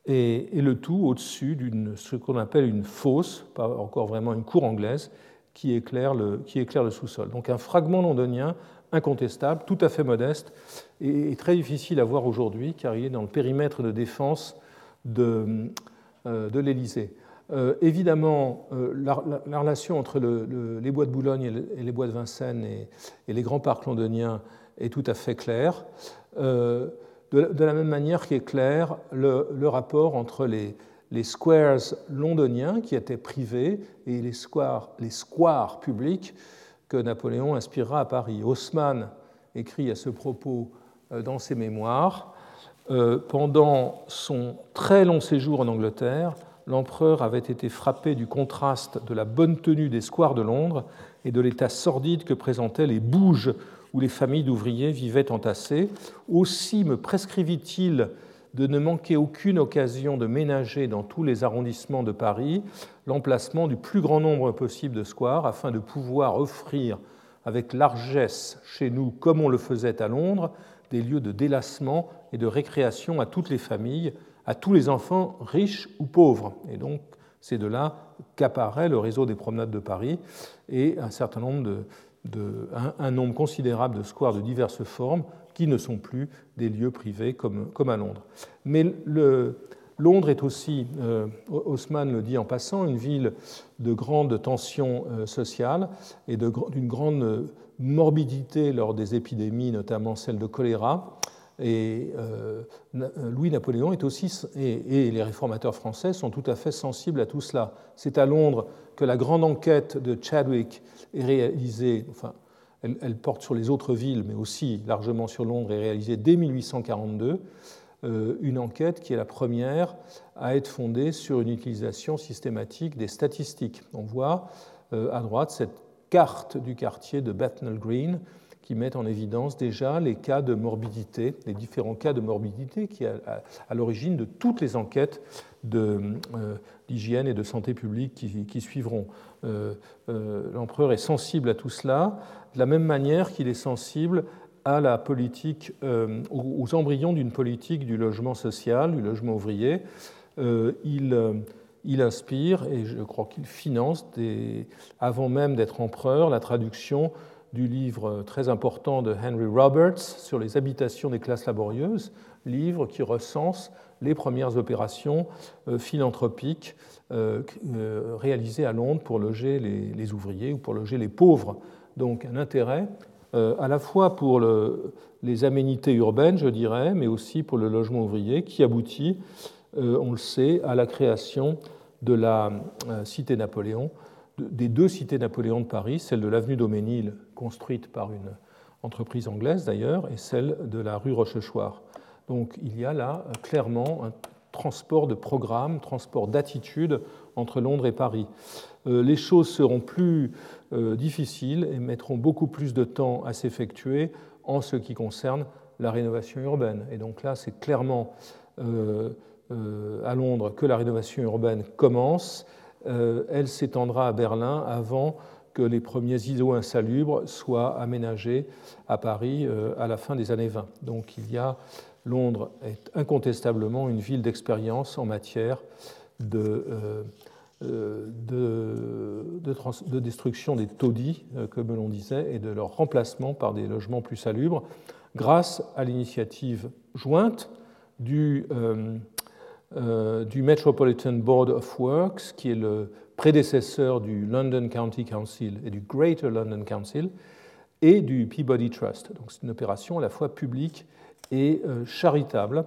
et, 0.06 0.48
le 0.52 0.76
tout 0.76 1.06
au-dessus 1.06 1.56
d'une 1.56 1.96
ce 1.96 2.16
qu'on 2.16 2.38
appelle 2.38 2.66
une 2.66 2.84
fosse, 2.84 3.44
pas 3.54 3.68
encore 3.68 4.06
vraiment 4.06 4.32
une 4.32 4.44
cour 4.44 4.64
anglaise, 4.64 5.10
qui 5.52 5.74
éclaire 5.74 6.14
le, 6.14 6.38
qui 6.46 6.60
éclaire 6.60 6.84
le 6.84 6.90
sous-sol. 6.90 7.30
Donc 7.30 7.50
un 7.50 7.58
fragment 7.58 8.02
londonien 8.02 8.54
incontestable, 8.92 9.64
tout 9.66 9.78
à 9.80 9.88
fait 9.88 10.04
modeste, 10.04 10.52
et, 11.00 11.34
très 11.36 11.56
difficile 11.56 12.00
à 12.00 12.04
voir 12.04 12.24
aujourd'hui, 12.24 12.74
car 12.74 12.96
il 12.96 13.04
est 13.04 13.10
dans 13.10 13.22
le 13.22 13.28
périmètre 13.28 13.82
de 13.82 13.90
défense 13.90 14.56
de, 15.04 15.70
euh, 16.26 16.48
de 16.48 16.60
l'Élysée. 16.60 17.14
Euh, 17.52 17.74
évidemment, 17.80 18.66
euh, 18.72 18.92
la, 18.96 19.14
relation 19.58 19.98
entre 19.98 20.18
les 20.18 20.90
bois 20.90 21.06
de 21.06 21.10
Boulogne 21.10 21.42
et, 21.76 21.82
les 21.82 21.92
bois 21.92 22.08
de 22.08 22.12
Vincennes 22.12 22.64
et, 22.64 22.88
les 23.32 23.42
grands 23.42 23.60
parcs 23.60 23.86
londoniens 23.86 24.42
est 24.78 24.92
tout 24.92 25.04
à 25.06 25.14
fait 25.14 25.36
claire. 25.36 25.84
Euh, 26.38 26.88
de, 27.30 27.64
la 27.64 27.72
même 27.72 27.88
manière 27.88 28.26
qu'est 28.26 28.40
clair 28.40 28.96
le, 29.12 29.68
rapport 29.68 30.16
entre 30.16 30.46
les, 30.46 30.76
squares 31.22 31.94
londoniens 32.10 32.80
qui 32.80 32.94
étaient 32.96 33.16
privés 33.16 33.80
et 34.06 34.20
les 34.20 34.32
squares, 34.32 34.90
les 34.98 35.10
squares 35.10 35.80
publics 35.80 36.34
que 36.88 36.96
Napoléon 36.96 37.54
inspirera 37.54 38.00
à 38.00 38.04
Paris. 38.04 38.42
Haussmann 38.42 39.08
écrit 39.54 39.90
à 39.90 39.94
ce 39.94 40.08
propos 40.08 40.70
dans 41.24 41.38
ses 41.38 41.54
mémoires 41.54 42.34
Pendant 43.28 44.04
son 44.06 44.56
très 44.72 45.04
long 45.04 45.20
séjour 45.20 45.60
en 45.60 45.68
Angleterre, 45.68 46.34
l'empereur 46.66 47.22
avait 47.22 47.38
été 47.38 47.68
frappé 47.68 48.14
du 48.14 48.26
contraste 48.26 49.04
de 49.06 49.14
la 49.14 49.24
bonne 49.24 49.56
tenue 49.56 49.88
des 49.88 50.00
squares 50.00 50.34
de 50.34 50.42
Londres 50.42 50.84
et 51.24 51.32
de 51.32 51.40
l'état 51.40 51.68
sordide 51.68 52.24
que 52.24 52.34
présentaient 52.34 52.86
les 52.86 53.00
bouges 53.00 53.54
où 53.92 54.00
les 54.00 54.08
familles 54.08 54.44
d'ouvriers 54.44 54.90
vivaient 54.90 55.30
entassées. 55.30 55.88
Aussi 56.28 56.84
me 56.84 56.96
prescrivit-il 56.96 58.10
de 58.54 58.66
ne 58.66 58.78
manquer 58.78 59.16
aucune 59.16 59.58
occasion 59.58 60.16
de 60.16 60.26
ménager 60.26 60.88
dans 60.88 61.02
tous 61.02 61.22
les 61.22 61.44
arrondissements 61.44 62.02
de 62.02 62.12
Paris 62.12 62.62
l'emplacement 63.06 63.68
du 63.68 63.76
plus 63.76 64.00
grand 64.00 64.20
nombre 64.20 64.50
possible 64.52 64.96
de 64.96 65.04
squares 65.04 65.46
afin 65.46 65.70
de 65.70 65.78
pouvoir 65.78 66.38
offrir 66.38 66.98
avec 67.44 67.72
largesse 67.72 68.60
chez 68.64 68.90
nous 68.90 69.10
comme 69.10 69.40
on 69.40 69.48
le 69.48 69.58
faisait 69.58 70.02
à 70.02 70.08
Londres, 70.08 70.52
des 70.90 71.02
lieux 71.02 71.20
de 71.20 71.32
délassement 71.32 72.08
et 72.32 72.38
de 72.38 72.46
récréation 72.46 73.20
à 73.20 73.26
toutes 73.26 73.50
les 73.50 73.58
familles, 73.58 74.12
à 74.46 74.54
tous 74.54 74.72
les 74.72 74.88
enfants 74.88 75.38
riches 75.40 75.88
ou 75.98 76.06
pauvres. 76.06 76.54
Et 76.70 76.76
donc, 76.76 77.00
c'est 77.40 77.58
de 77.58 77.66
là 77.66 78.14
qu'apparaît 78.36 78.88
le 78.88 78.98
réseau 78.98 79.26
des 79.26 79.34
promenades 79.34 79.70
de 79.70 79.78
Paris 79.78 80.18
et 80.68 80.98
un 80.98 81.10
certain 81.10 81.40
nombre 81.40 81.84
de, 82.24 82.68
un, 82.98 83.10
nombre 83.10 83.34
considérable 83.34 83.98
de 83.98 84.02
squares 84.02 84.34
de 84.34 84.40
diverses 84.40 84.84
formes 84.84 85.24
qui 85.54 85.66
ne 85.66 85.78
sont 85.78 85.98
plus 85.98 86.28
des 86.56 86.68
lieux 86.68 86.90
privés 86.90 87.34
comme, 87.34 87.70
comme 87.72 87.88
à 87.88 87.96
Londres. 87.96 88.22
Mais 88.64 88.84
Londres 89.98 90.28
est 90.28 90.42
aussi, 90.42 90.86
euh, 91.00 91.26
Haussmann 91.48 92.12
le 92.12 92.22
dit 92.22 92.36
en 92.36 92.44
passant, 92.44 92.86
une 92.86 92.98
ville 92.98 93.32
de 93.78 93.92
grande 93.92 94.42
tension 94.42 95.04
euh, 95.10 95.26
sociale 95.26 95.88
et 96.28 96.36
d'une 96.36 96.88
grande 96.88 97.48
morbidité 97.78 98.72
lors 98.72 98.94
des 98.94 99.14
épidémies, 99.14 99.70
notamment 99.70 100.16
celle 100.16 100.38
de 100.38 100.46
choléra. 100.46 101.18
Et 101.58 102.12
euh, 102.16 102.62
Louis-Napoléon 102.92 103.92
est 103.92 104.04
aussi, 104.04 104.32
et, 104.56 105.10
les 105.10 105.22
réformateurs 105.22 105.74
français 105.74 106.12
sont 106.12 106.30
tout 106.30 106.42
à 106.46 106.54
fait 106.54 106.72
sensibles 106.72 107.20
à 107.20 107.26
tout 107.26 107.40
cela. 107.40 107.72
C'est 107.96 108.18
à 108.18 108.26
Londres 108.26 108.66
que 108.94 109.04
la 109.04 109.16
grande 109.16 109.44
enquête 109.44 109.96
de 109.96 110.18
Chadwick 110.20 110.82
est 111.14 111.24
réalisée, 111.24 112.06
enfin, 112.10 112.34
elle, 112.82 112.96
elle, 113.00 113.16
porte 113.16 113.42
sur 113.42 113.54
les 113.54 113.70
autres 113.70 113.94
villes, 113.94 114.24
mais 114.26 114.34
aussi 114.34 114.82
largement 114.86 115.26
sur 115.26 115.44
Londres, 115.44 115.72
est 115.72 115.80
réalisée 115.80 116.16
dès 116.16 116.36
1842. 116.36 117.40
Euh, 118.04 118.36
une 118.40 118.58
enquête 118.58 119.00
qui 119.00 119.14
est 119.14 119.16
la 119.16 119.24
première 119.24 119.96
à 120.36 120.54
être 120.54 120.68
fondée 120.68 121.12
sur 121.12 121.40
une 121.40 121.48
utilisation 121.48 122.18
systématique 122.18 122.96
des 122.96 123.08
statistiques. 123.08 123.82
On 123.94 124.02
voit 124.02 124.48
euh, 124.92 125.10
à 125.12 125.20
droite 125.20 125.50
cette 125.50 125.82
carte 126.10 126.58
du 126.58 126.76
quartier 126.76 127.22
de 127.22 127.32
Bethnal 127.32 127.78
Green 127.78 128.20
qui 128.66 128.74
met 128.74 128.96
en 128.96 129.06
évidence 129.06 129.56
déjà 129.56 130.00
les 130.00 130.16
cas 130.16 130.42
de 130.42 130.54
morbidité, 130.54 131.34
les 131.46 131.54
différents 131.54 131.94
cas 131.94 132.12
de 132.12 132.20
morbidité 132.20 132.88
qui 132.88 133.04
sont 133.04 133.20
à, 133.68 133.74
l'origine 133.74 134.16
de 134.16 134.24
toutes 134.24 134.60
les 134.60 134.74
enquêtes 134.74 135.22
euh, 135.74 136.12
d'hygiène 136.88 137.28
et 137.28 137.34
de 137.34 137.42
santé 137.42 137.72
publique 137.72 138.14
qui, 138.14 138.60
suivront. 138.60 139.06
L'empereur 140.08 140.92
est 140.92 140.96
sensible 140.96 141.48
à 141.48 141.54
tout 141.54 141.68
cela, 141.68 142.18
de 142.54 142.58
la 142.58 142.66
même 142.66 142.82
manière 142.82 143.32
qu'il 143.32 143.46
est 143.46 143.54
sensible 143.54 144.24
à 144.66 144.80
la 144.80 144.98
politique, 144.98 145.72
euh, 145.84 146.22
aux 146.28 146.74
embryons 146.74 147.12
d'une 147.12 147.30
politique 147.30 147.86
du 147.86 147.96
logement 147.96 148.34
social, 148.34 148.96
du 148.96 149.00
logement 149.00 149.34
ouvrier. 149.34 149.82
Euh, 150.38 150.72
il, 150.82 151.14
euh, 151.14 151.34
il, 151.84 152.02
inspire, 152.02 152.64
et 152.64 152.84
je 152.84 153.00
crois 153.04 153.26
qu'il 153.26 153.46
finance, 153.46 154.04
avant 154.98 155.28
même 155.28 155.54
d'être 155.54 155.80
empereur, 155.80 156.30
la 156.30 156.40
traduction 156.40 157.12
du 157.56 157.68
livre 157.68 158.22
très 158.26 158.50
important 158.50 159.00
de 159.00 159.14
Henry 159.14 159.46
Roberts 159.46 159.98
sur 159.98 160.38
les 160.38 160.58
habitations 160.58 161.08
des 161.08 161.18
classes 161.18 161.46
laborieuses, 161.46 162.12
livre 162.44 162.84
qui 162.84 163.02
recense 163.02 163.72
les 164.02 164.14
premières 164.14 164.58
opérations 164.58 165.26
philanthropiques 165.78 166.76
réalisées 167.10 168.66
à 168.66 168.74
Londres 168.74 169.00
pour 169.02 169.18
loger 169.18 169.58
les, 169.58 170.12
ouvriers 170.12 170.52
ou 170.52 170.58
pour 170.58 170.74
loger 170.74 170.98
les 170.98 171.08
pauvres. 171.08 171.56
Donc 171.96 172.26
un 172.26 172.36
intérêt 172.36 172.88
euh, 173.34 173.54
à 173.58 173.68
la 173.68 173.78
fois 173.78 174.16
pour 174.16 174.40
les 175.22 175.44
aménités 175.44 175.92
urbaines, 175.92 176.38
je 176.38 176.48
dirais, 176.48 176.94
mais 176.94 177.06
aussi 177.06 177.42
pour 177.42 177.58
le 177.58 177.68
logement 177.68 178.04
ouvrier, 178.04 178.42
qui 178.44 178.62
aboutit, 178.62 179.18
euh, 179.76 179.98
on 180.00 180.12
le 180.12 180.16
sait, 180.16 180.60
à 180.62 180.74
la 180.74 180.86
création 180.86 181.58
de 182.02 182.14
la 182.14 182.52
euh, 182.88 183.04
cité 183.04 183.36
Napoléon, 183.36 183.90
des 184.38 184.68
deux 184.68 184.88
cités 184.88 185.18
Napoléon 185.18 185.60
de 185.60 185.66
Paris, 185.66 185.98
celle 185.98 186.20
de 186.20 186.28
l'avenue 186.28 186.56
Dauménil, 186.56 187.14
construite 187.36 187.92
par 187.92 188.12
une 188.12 188.34
entreprise 188.82 189.28
anglaise 189.28 189.64
d'ailleurs, 189.64 190.10
et 190.10 190.16
celle 190.16 190.56
de 190.68 190.80
la 190.80 190.98
rue 190.98 191.12
Rochechouart. 191.12 191.82
Donc 192.28 192.58
il 192.60 192.78
y 192.78 192.84
a 192.84 192.92
là 192.92 193.24
clairement 193.42 194.04
un 194.04 194.12
transport 194.56 195.06
de 195.06 195.14
programme, 195.14 195.80
transport 195.80 196.26
d'attitude 196.28 197.00
entre 197.36 197.60
Londres 197.60 197.86
et 197.86 197.92
Paris. 197.92 198.26
Les 198.86 199.16
choses 199.16 199.48
seront 199.48 199.80
plus 199.80 200.32
euh, 200.72 200.96
difficiles 200.96 201.68
et 201.72 201.78
mettront 201.78 202.16
beaucoup 202.16 202.46
plus 202.46 202.72
de 202.72 202.84
temps 202.84 203.24
à 203.24 203.32
s'effectuer 203.32 204.12
en 204.44 204.60
ce 204.60 204.76
qui 204.76 204.94
concerne 204.94 205.44
la 205.78 205.90
rénovation 205.90 206.40
urbaine. 206.40 206.86
Et 206.90 206.96
donc 206.96 207.22
là, 207.22 207.34
c'est 207.34 207.60
clairement 207.60 208.14
euh, 208.58 209.10
euh, 209.50 210.04
à 210.04 210.14
Londres 210.14 210.54
que 210.54 210.66
la 210.66 210.76
rénovation 210.76 211.22
urbaine 211.24 211.62
commence. 211.76 212.46
elle 212.86 213.48
s'étendra 213.48 214.08
à 214.08 214.12
Berlin 214.12 214.64
avant 214.66 215.16
que 215.56 215.62
les 215.62 215.80
premiers 215.80 216.22
îlots 216.28 216.52
insalubres 216.52 217.26
soient 217.26 217.80
aménagés 217.80 218.46
à 218.86 218.98
Paris 218.98 219.48
à 219.78 219.86
la 219.86 219.96
fin 219.96 220.14
des 220.14 220.30
années 220.30 220.48
20. 220.48 220.66
Donc 220.82 221.16
il 221.16 221.32
y 221.32 221.38
a 221.38 221.56
Londres 222.04 222.50
est 222.62 222.90
incontestablement 222.94 223.88
une 223.88 224.00
ville 224.00 224.22
d'expérience 224.22 224.98
en 224.98 225.06
matière 225.06 225.58
de 226.20 227.04
euh, 227.64 228.06
de, 228.28 229.98
destruction 230.00 230.56
des 230.56 230.66
taudis, 230.66 231.24
euh, 231.36 231.46
comme 231.46 231.74
l'on 231.74 231.88
disait, 231.88 232.34
et 232.34 232.38
de 232.38 232.50
leur 232.50 232.76
remplacement 232.76 233.32
par 233.32 233.54
des 233.54 233.66
logements 233.66 234.02
plus 234.02 234.16
salubres, 234.16 234.62
grâce 235.14 235.62
à 235.74 235.84
l'initiative 235.84 236.68
jointe 236.94 237.48
du, 237.98 238.44
euh, 238.50 240.24
du 240.26 240.42
Metropolitan 240.42 241.14
Board 241.14 241.48
of 241.48 241.80
Works, 241.80 242.34
qui 242.36 242.50
est 242.50 242.54
le 242.54 242.92
prédécesseur 243.16 244.00
du 244.00 244.26
London 244.26 244.68
County 244.68 245.04
Council 245.04 245.58
et 245.64 245.70
du 245.70 245.80
Greater 245.80 246.30
London 246.30 246.64
Council, 246.64 247.10
et 247.82 248.00
du 248.00 248.26
Peabody 248.26 248.70
Trust. 248.70 249.12
Donc 249.14 249.30
c'est 249.30 249.42
une 249.42 249.50
opération 249.50 249.98
à 249.98 250.02
la 250.02 250.08
fois 250.08 250.34
publique 250.34 250.86
et 251.30 251.60
charitable 251.84 252.64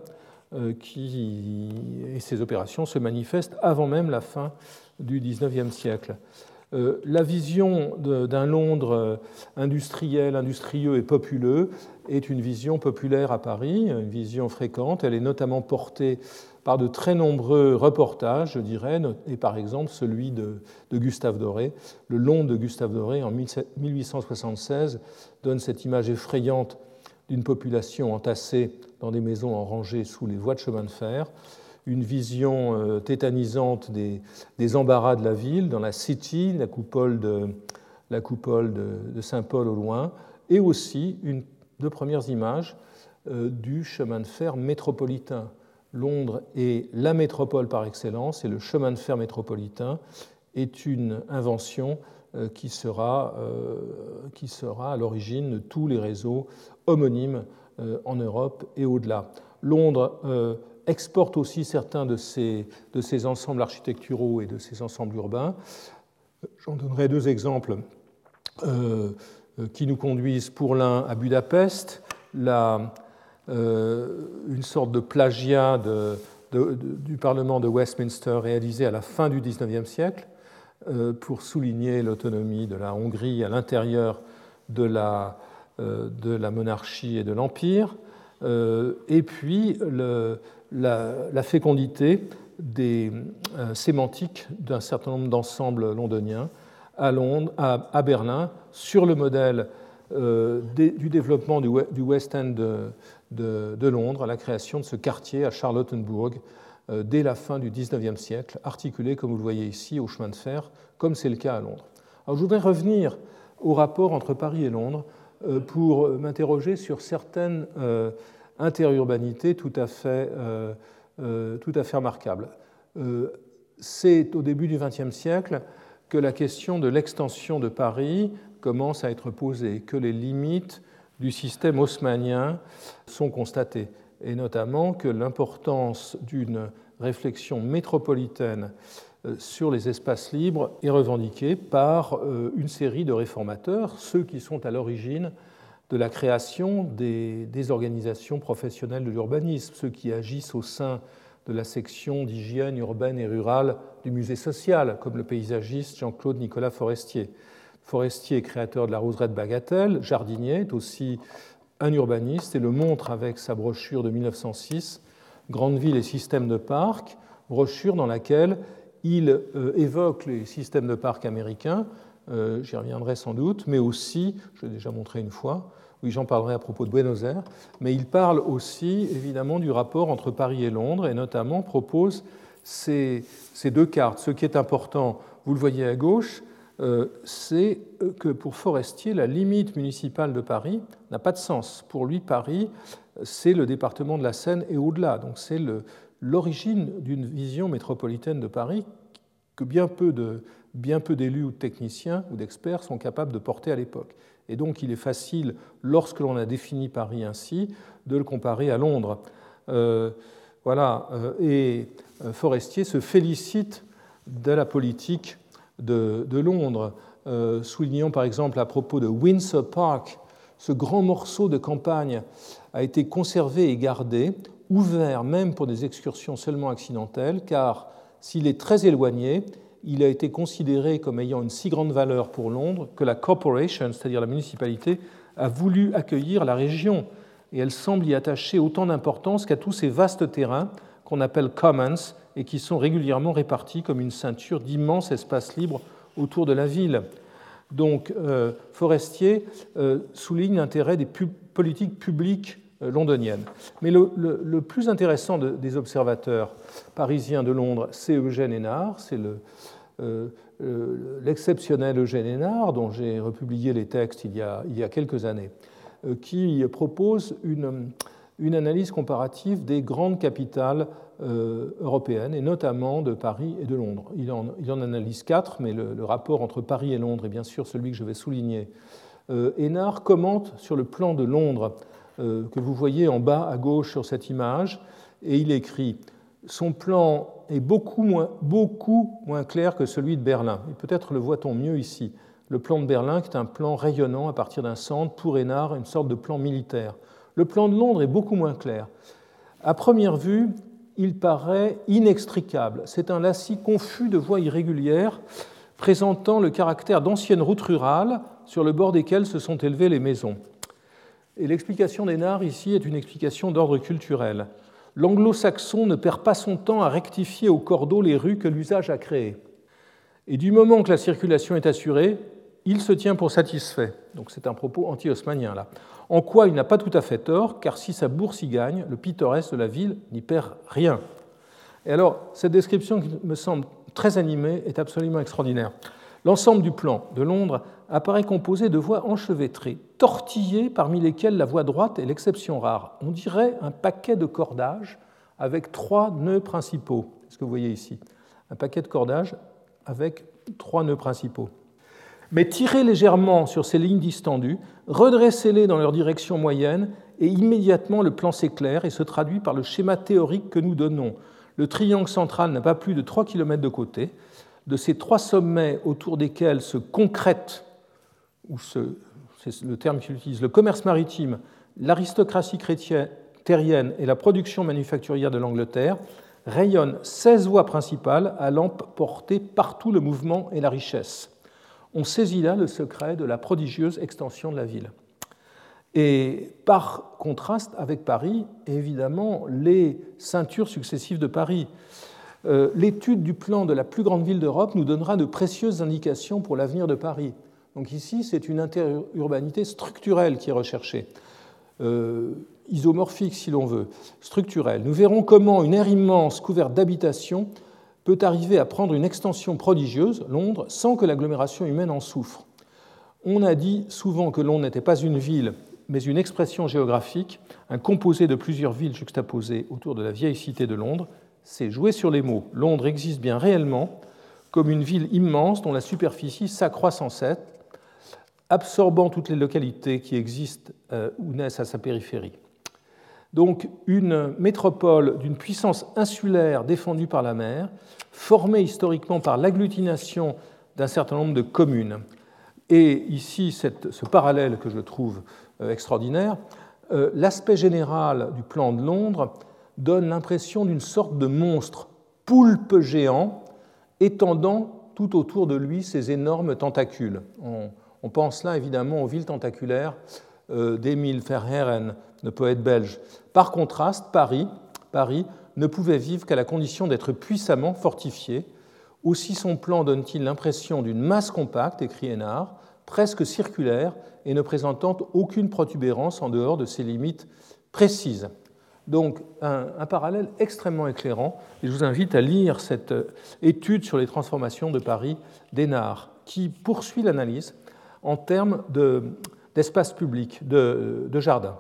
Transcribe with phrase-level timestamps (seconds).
[0.52, 1.70] euh, qui,
[2.16, 4.52] et ces opérations se manifestent avant même la fin
[5.00, 6.16] du XIXe siècle.
[6.74, 9.16] Euh, la vision d'un Londres euh,
[9.58, 11.70] industriel, industrieux et populeux
[12.08, 15.04] est une vision populaire à Paris, une vision fréquente.
[15.04, 16.18] Elle est notamment portée
[16.64, 21.74] par de très nombreux reportages, je dirais, et par exemple celui de, Gustave Doré.
[22.08, 25.00] Le Londres de Gustave Doré en 1876
[25.44, 26.78] donne cette image effrayante
[27.30, 31.28] d'une population entassée dans des maisons en rangée sous les voies de chemin de fer,
[31.86, 37.50] une vision euh, tétanisante des, embarras de la ville, dans la City, la coupole de,
[38.12, 40.12] de, Saint-Paul au loin,
[40.50, 41.44] et aussi une,
[41.80, 42.76] de premières images
[43.28, 45.50] euh, du chemin de fer métropolitain.
[45.94, 50.00] Londres est la métropole par excellence et le chemin de fer métropolitain
[50.56, 52.00] est une invention
[52.36, 53.36] euh, qui sera,
[54.36, 56.48] qui sera à l'origine de tous les réseaux
[56.88, 57.46] homonymes
[57.80, 59.32] euh, en Europe et au-delà.
[59.62, 62.66] Londres euh, exporte aussi certains de ces
[63.26, 65.56] ensembles architecturaux et de ces ensembles urbains.
[66.58, 67.78] J'en donnerai deux exemples
[68.64, 69.12] euh,
[69.72, 72.94] qui nous conduisent pour l'un à Budapest, la,
[73.50, 75.82] une sorte de plagiat
[76.52, 80.28] du Parlement de Westminster réalisé à la fin du XIXe siècle
[81.20, 84.22] pour souligner l'autonomie de la Hongrie à l'intérieur
[84.70, 85.38] de la,
[85.80, 87.96] euh, de la monarchie et de l'Empire,
[88.44, 89.80] euh, et puis
[90.72, 92.28] la, fécondité
[92.60, 93.12] des
[93.58, 96.50] euh, sémantiques d'un certain nombre d'ensembles londoniens
[96.98, 99.68] à, Londres, à, Berlin, sur le modèle
[100.12, 102.56] du développement du, West End
[103.32, 106.40] de, Londres, à la création de ce quartier à Charlottenburg
[106.90, 110.36] dès la fin du XIXe siècle, articulé, comme vous le voyez ici, au chemin de
[110.36, 111.86] fer, comme c'est le cas à Londres.
[112.26, 113.18] Alors, je voudrais revenir
[113.60, 115.06] au rapport entre Paris et Londres
[115.68, 117.68] pour m'interroger sur certaines
[118.58, 120.30] interurbanités tout à fait,
[121.18, 122.50] tout à fait remarquables.
[123.78, 125.62] C'est au début du XXe siècle
[126.10, 130.82] que la question de l'extension de Paris commence à être posée, que les limites
[131.20, 132.60] du système haussmanien
[133.06, 133.90] sont constatées,
[134.24, 138.72] et notamment que l'importance d'une réflexion métropolitaine
[139.26, 144.40] euh, sur les espaces libres est revendiquée par euh, une série de réformateurs, ceux qui
[144.40, 145.32] sont à l'origine
[145.90, 151.02] de la création des, des organisations professionnelles de l'urbanisme, ceux qui agissent au sein
[151.48, 156.70] de la section d'hygiène urbaine et rurale du musée social, comme le paysagiste Jean-Claude Nicolas
[156.70, 157.32] Forestier.
[157.90, 161.20] Forestier est créateur de la roseraie de Bagatelle, jardinier, est aussi
[161.80, 165.02] un urbaniste et le montre avec sa brochure de 1906,
[165.50, 167.18] Grande ville et système de parc,
[167.50, 168.60] brochure dans laquelle
[169.04, 171.88] il euh, évoque les systèmes de parc américains,
[172.30, 175.72] euh, j'y reviendrai sans doute, mais aussi, je l'ai déjà montré une fois,
[176.04, 177.44] oui, j'en parlerai à propos de Buenos Aires,
[177.82, 182.24] mais il parle aussi évidemment du rapport entre Paris et Londres et notamment propose
[182.62, 183.26] ces,
[183.66, 184.20] deux cartes.
[184.20, 186.44] Ce qui est important, vous le voyez à gauche,
[187.24, 187.80] c'est
[188.20, 191.86] que pour Forestier, la limite municipale de Paris n'a pas de sens.
[191.90, 192.70] Pour lui, Paris,
[193.24, 195.18] c'est le département de la Seine et au-delà.
[195.18, 195.60] Donc c'est
[196.22, 198.86] l'origine d'une vision métropolitaine de Paris
[199.56, 200.14] que bien peu
[201.16, 204.16] d'élus ou de techniciens ou d'experts sont capables de porter à l'époque.
[204.48, 207.74] Et donc il est facile, lorsque l'on a défini Paris ainsi,
[208.08, 209.22] de le comparer à Londres.
[209.70, 210.12] Euh,
[210.64, 211.08] voilà.
[211.12, 211.88] Euh, et
[212.26, 213.84] euh, Forestier se félicite
[214.28, 215.38] de la politique
[215.80, 216.94] de, Londres,
[217.64, 220.20] soulignant par exemple à propos de Windsor Park,
[220.58, 222.22] ce grand morceau de campagne
[222.74, 224.34] a été conservé et gardé,
[224.70, 227.88] ouvert même pour des excursions seulement accidentelles, car
[228.20, 229.46] s'il est très éloigné,
[229.84, 233.92] il a été considéré comme ayant une si grande valeur pour Londres que la corporation,
[233.94, 235.00] c'est-à-dire la municipalité,
[235.38, 237.06] a voulu accueillir la région.
[237.54, 240.70] Et elle semble y attacher autant d'importance qu'à tous ces vastes terrains
[241.06, 245.82] qu'on appelle commons et qui sont régulièrement répartis comme une ceinture d'immenses espaces libres
[246.18, 247.04] autour de la ville.
[247.70, 253.44] Donc, euh, Forestier euh, souligne l'intérêt des politiques publiques euh, londoniennes.
[253.82, 256.56] Mais le, plus intéressant des observateurs
[256.96, 260.32] parisiens de Londres, c'est Eugène Hénard, c'est le,
[261.22, 265.52] l'exceptionnel Eugène Hénard, dont j'ai republié les textes il y a, quelques années,
[266.22, 267.92] qui propose une,
[268.56, 270.88] analyse comparative des grandes capitales
[271.22, 274.12] européennes, et notamment de Paris et de Londres.
[274.16, 277.92] Il en, analyse quatre, mais le, rapport entre Paris et Londres est bien sûr celui
[277.92, 278.70] que je vais souligner.
[279.58, 281.76] Hénard commente sur le plan de Londres
[282.18, 284.82] que vous voyez en bas à gauche sur cette image,
[285.24, 285.98] et il écrit
[286.46, 290.62] Son plan est beaucoup moins, beaucoup moins clair que celui de Berlin.
[290.70, 292.14] Et peut-être le voit-on mieux ici.
[292.48, 295.76] Le plan de Berlin, qui est un plan rayonnant à partir d'un centre, pour Hénard,
[295.76, 296.96] une sorte de plan militaire.
[297.36, 298.88] Le plan de Londres est beaucoup moins clair.
[299.62, 300.50] À première vue,
[301.00, 302.84] il paraît inextricable.
[302.86, 305.20] C'est un lacis confus de voies irrégulières
[305.78, 310.38] présentant le caractère d'anciennes routes rurales sur le bord desquelles se sont élevées les maisons.
[311.38, 314.46] Et l'explication d'Hénard ici est une explication d'ordre culturel
[314.96, 318.98] l'anglo-saxon ne perd pas son temps à rectifier au cordeau les rues que l'usage a
[318.98, 319.38] créées.
[320.28, 322.18] Et du moment que la circulation est assurée,
[322.66, 323.94] il se tient pour satisfait.
[324.16, 325.68] Donc c'est un propos anti-haussmanien là.
[326.10, 328.86] En quoi il n'a pas tout à fait tort, car si sa bourse y gagne,
[328.90, 331.00] le pittoresque de la ville n'y perd rien.
[331.86, 335.72] Et alors, cette description qui me semble très animée est absolument extraordinaire.
[336.26, 341.64] L'ensemble du plan de Londres apparaît composé de voies enchevêtrées, tortillées parmi lesquelles la voie
[341.64, 342.98] droite est l'exception rare.
[343.02, 345.00] On dirait un paquet de cordages
[345.38, 347.06] avec trois nœuds principaux.
[347.30, 348.00] Ce que vous voyez ici?
[348.50, 349.36] Un paquet de cordages
[349.86, 350.26] avec
[350.58, 351.50] trois nœuds principaux.
[352.32, 354.58] Mais tirez légèrement sur ces lignes distendues,
[354.88, 359.64] redressez-les dans leur direction moyenne, et immédiatement le plan s'éclaire et se traduit par le
[359.64, 361.16] schéma théorique que nous donnons.
[361.58, 364.12] Le triangle central n'a pas plus de 3 km de côté.
[364.68, 367.66] De ces trois sommets autour desquels se concrètent
[368.50, 371.40] ou c'est le terme qu'il utilise, le commerce maritime,
[371.80, 373.10] l'aristocratie chrétienne
[373.44, 375.98] terrienne et la production manufacturière de l'Angleterre,
[376.46, 381.30] rayonnent 16 voies principales allant porter partout le mouvement et la richesse.
[381.94, 384.92] On saisit là le secret de la prodigieuse extension de la ville.
[385.96, 391.68] Et par contraste avec Paris, évidemment, les ceintures successives de Paris.
[392.46, 396.42] Euh, l'étude du plan de la plus grande ville d'Europe nous donnera de précieuses indications
[396.42, 397.34] pour l'avenir de Paris.
[397.76, 401.08] Donc ici, c'est une interurbanité structurelle qui est recherchée,
[401.82, 402.34] euh,
[402.70, 403.88] isomorphique si l'on veut,
[404.22, 404.84] structurelle.
[404.84, 407.48] Nous verrons comment une aire immense couverte d'habitations
[408.10, 412.48] peut arriver à prendre une extension prodigieuse, Londres, sans que l'agglomération humaine en souffre.
[413.24, 415.54] On a dit souvent que Londres n'était pas une ville,
[415.90, 417.40] mais une expression géographique,
[417.70, 421.08] un composé de plusieurs villes juxtaposées autour de la vieille cité de Londres.
[421.44, 422.46] C'est jouer sur les mots.
[422.52, 424.02] Londres existe bien réellement
[424.50, 427.38] comme une ville immense dont la superficie s'accroît sans cesse,
[428.50, 432.34] absorbant toutes les localités qui existent euh, ou naissent à sa périphérie.
[433.34, 437.70] Donc une métropole d'une puissance insulaire défendue par la mer,
[438.12, 440.36] formée historiquement par l'agglutination
[440.78, 442.00] d'un certain nombre de communes.
[442.70, 445.22] Et ici, ce parallèle que je trouve
[445.62, 446.38] euh, extraordinaire,
[446.92, 449.34] euh, l'aspect général du plan de Londres
[449.78, 451.90] donne l'impression d'une sorte de monstre
[452.26, 453.44] poulpe géant
[454.00, 457.22] étendant tout autour de lui ses énormes tentacules.
[457.42, 459.96] On, pense là évidemment aux villes tentaculaires
[460.50, 461.22] euh, d'Émile
[462.22, 463.00] Verhaeren, le poète belge.
[463.34, 464.48] Par contraste, Paris,
[464.92, 468.46] Paris ne pouvait vivre qu'à la condition d'être puissamment fortifié.
[469.04, 472.56] Aussi son plan donne-t-il l'impression d'une masse compacte, écrit Hénard,
[472.86, 473.94] presque circulaire
[474.26, 477.28] et ne présentant aucune protubérance en dehors de ses limites
[477.72, 478.30] précises.
[478.88, 483.08] Donc un, parallèle extrêmement éclairant, et je vous invite à lire cette euh,
[483.44, 485.16] étude sur les transformations de Paris
[485.54, 487.54] d'Hénard, qui poursuit l'analyse
[488.02, 488.64] en termes
[489.54, 491.60] d'espace public, de, de jardins.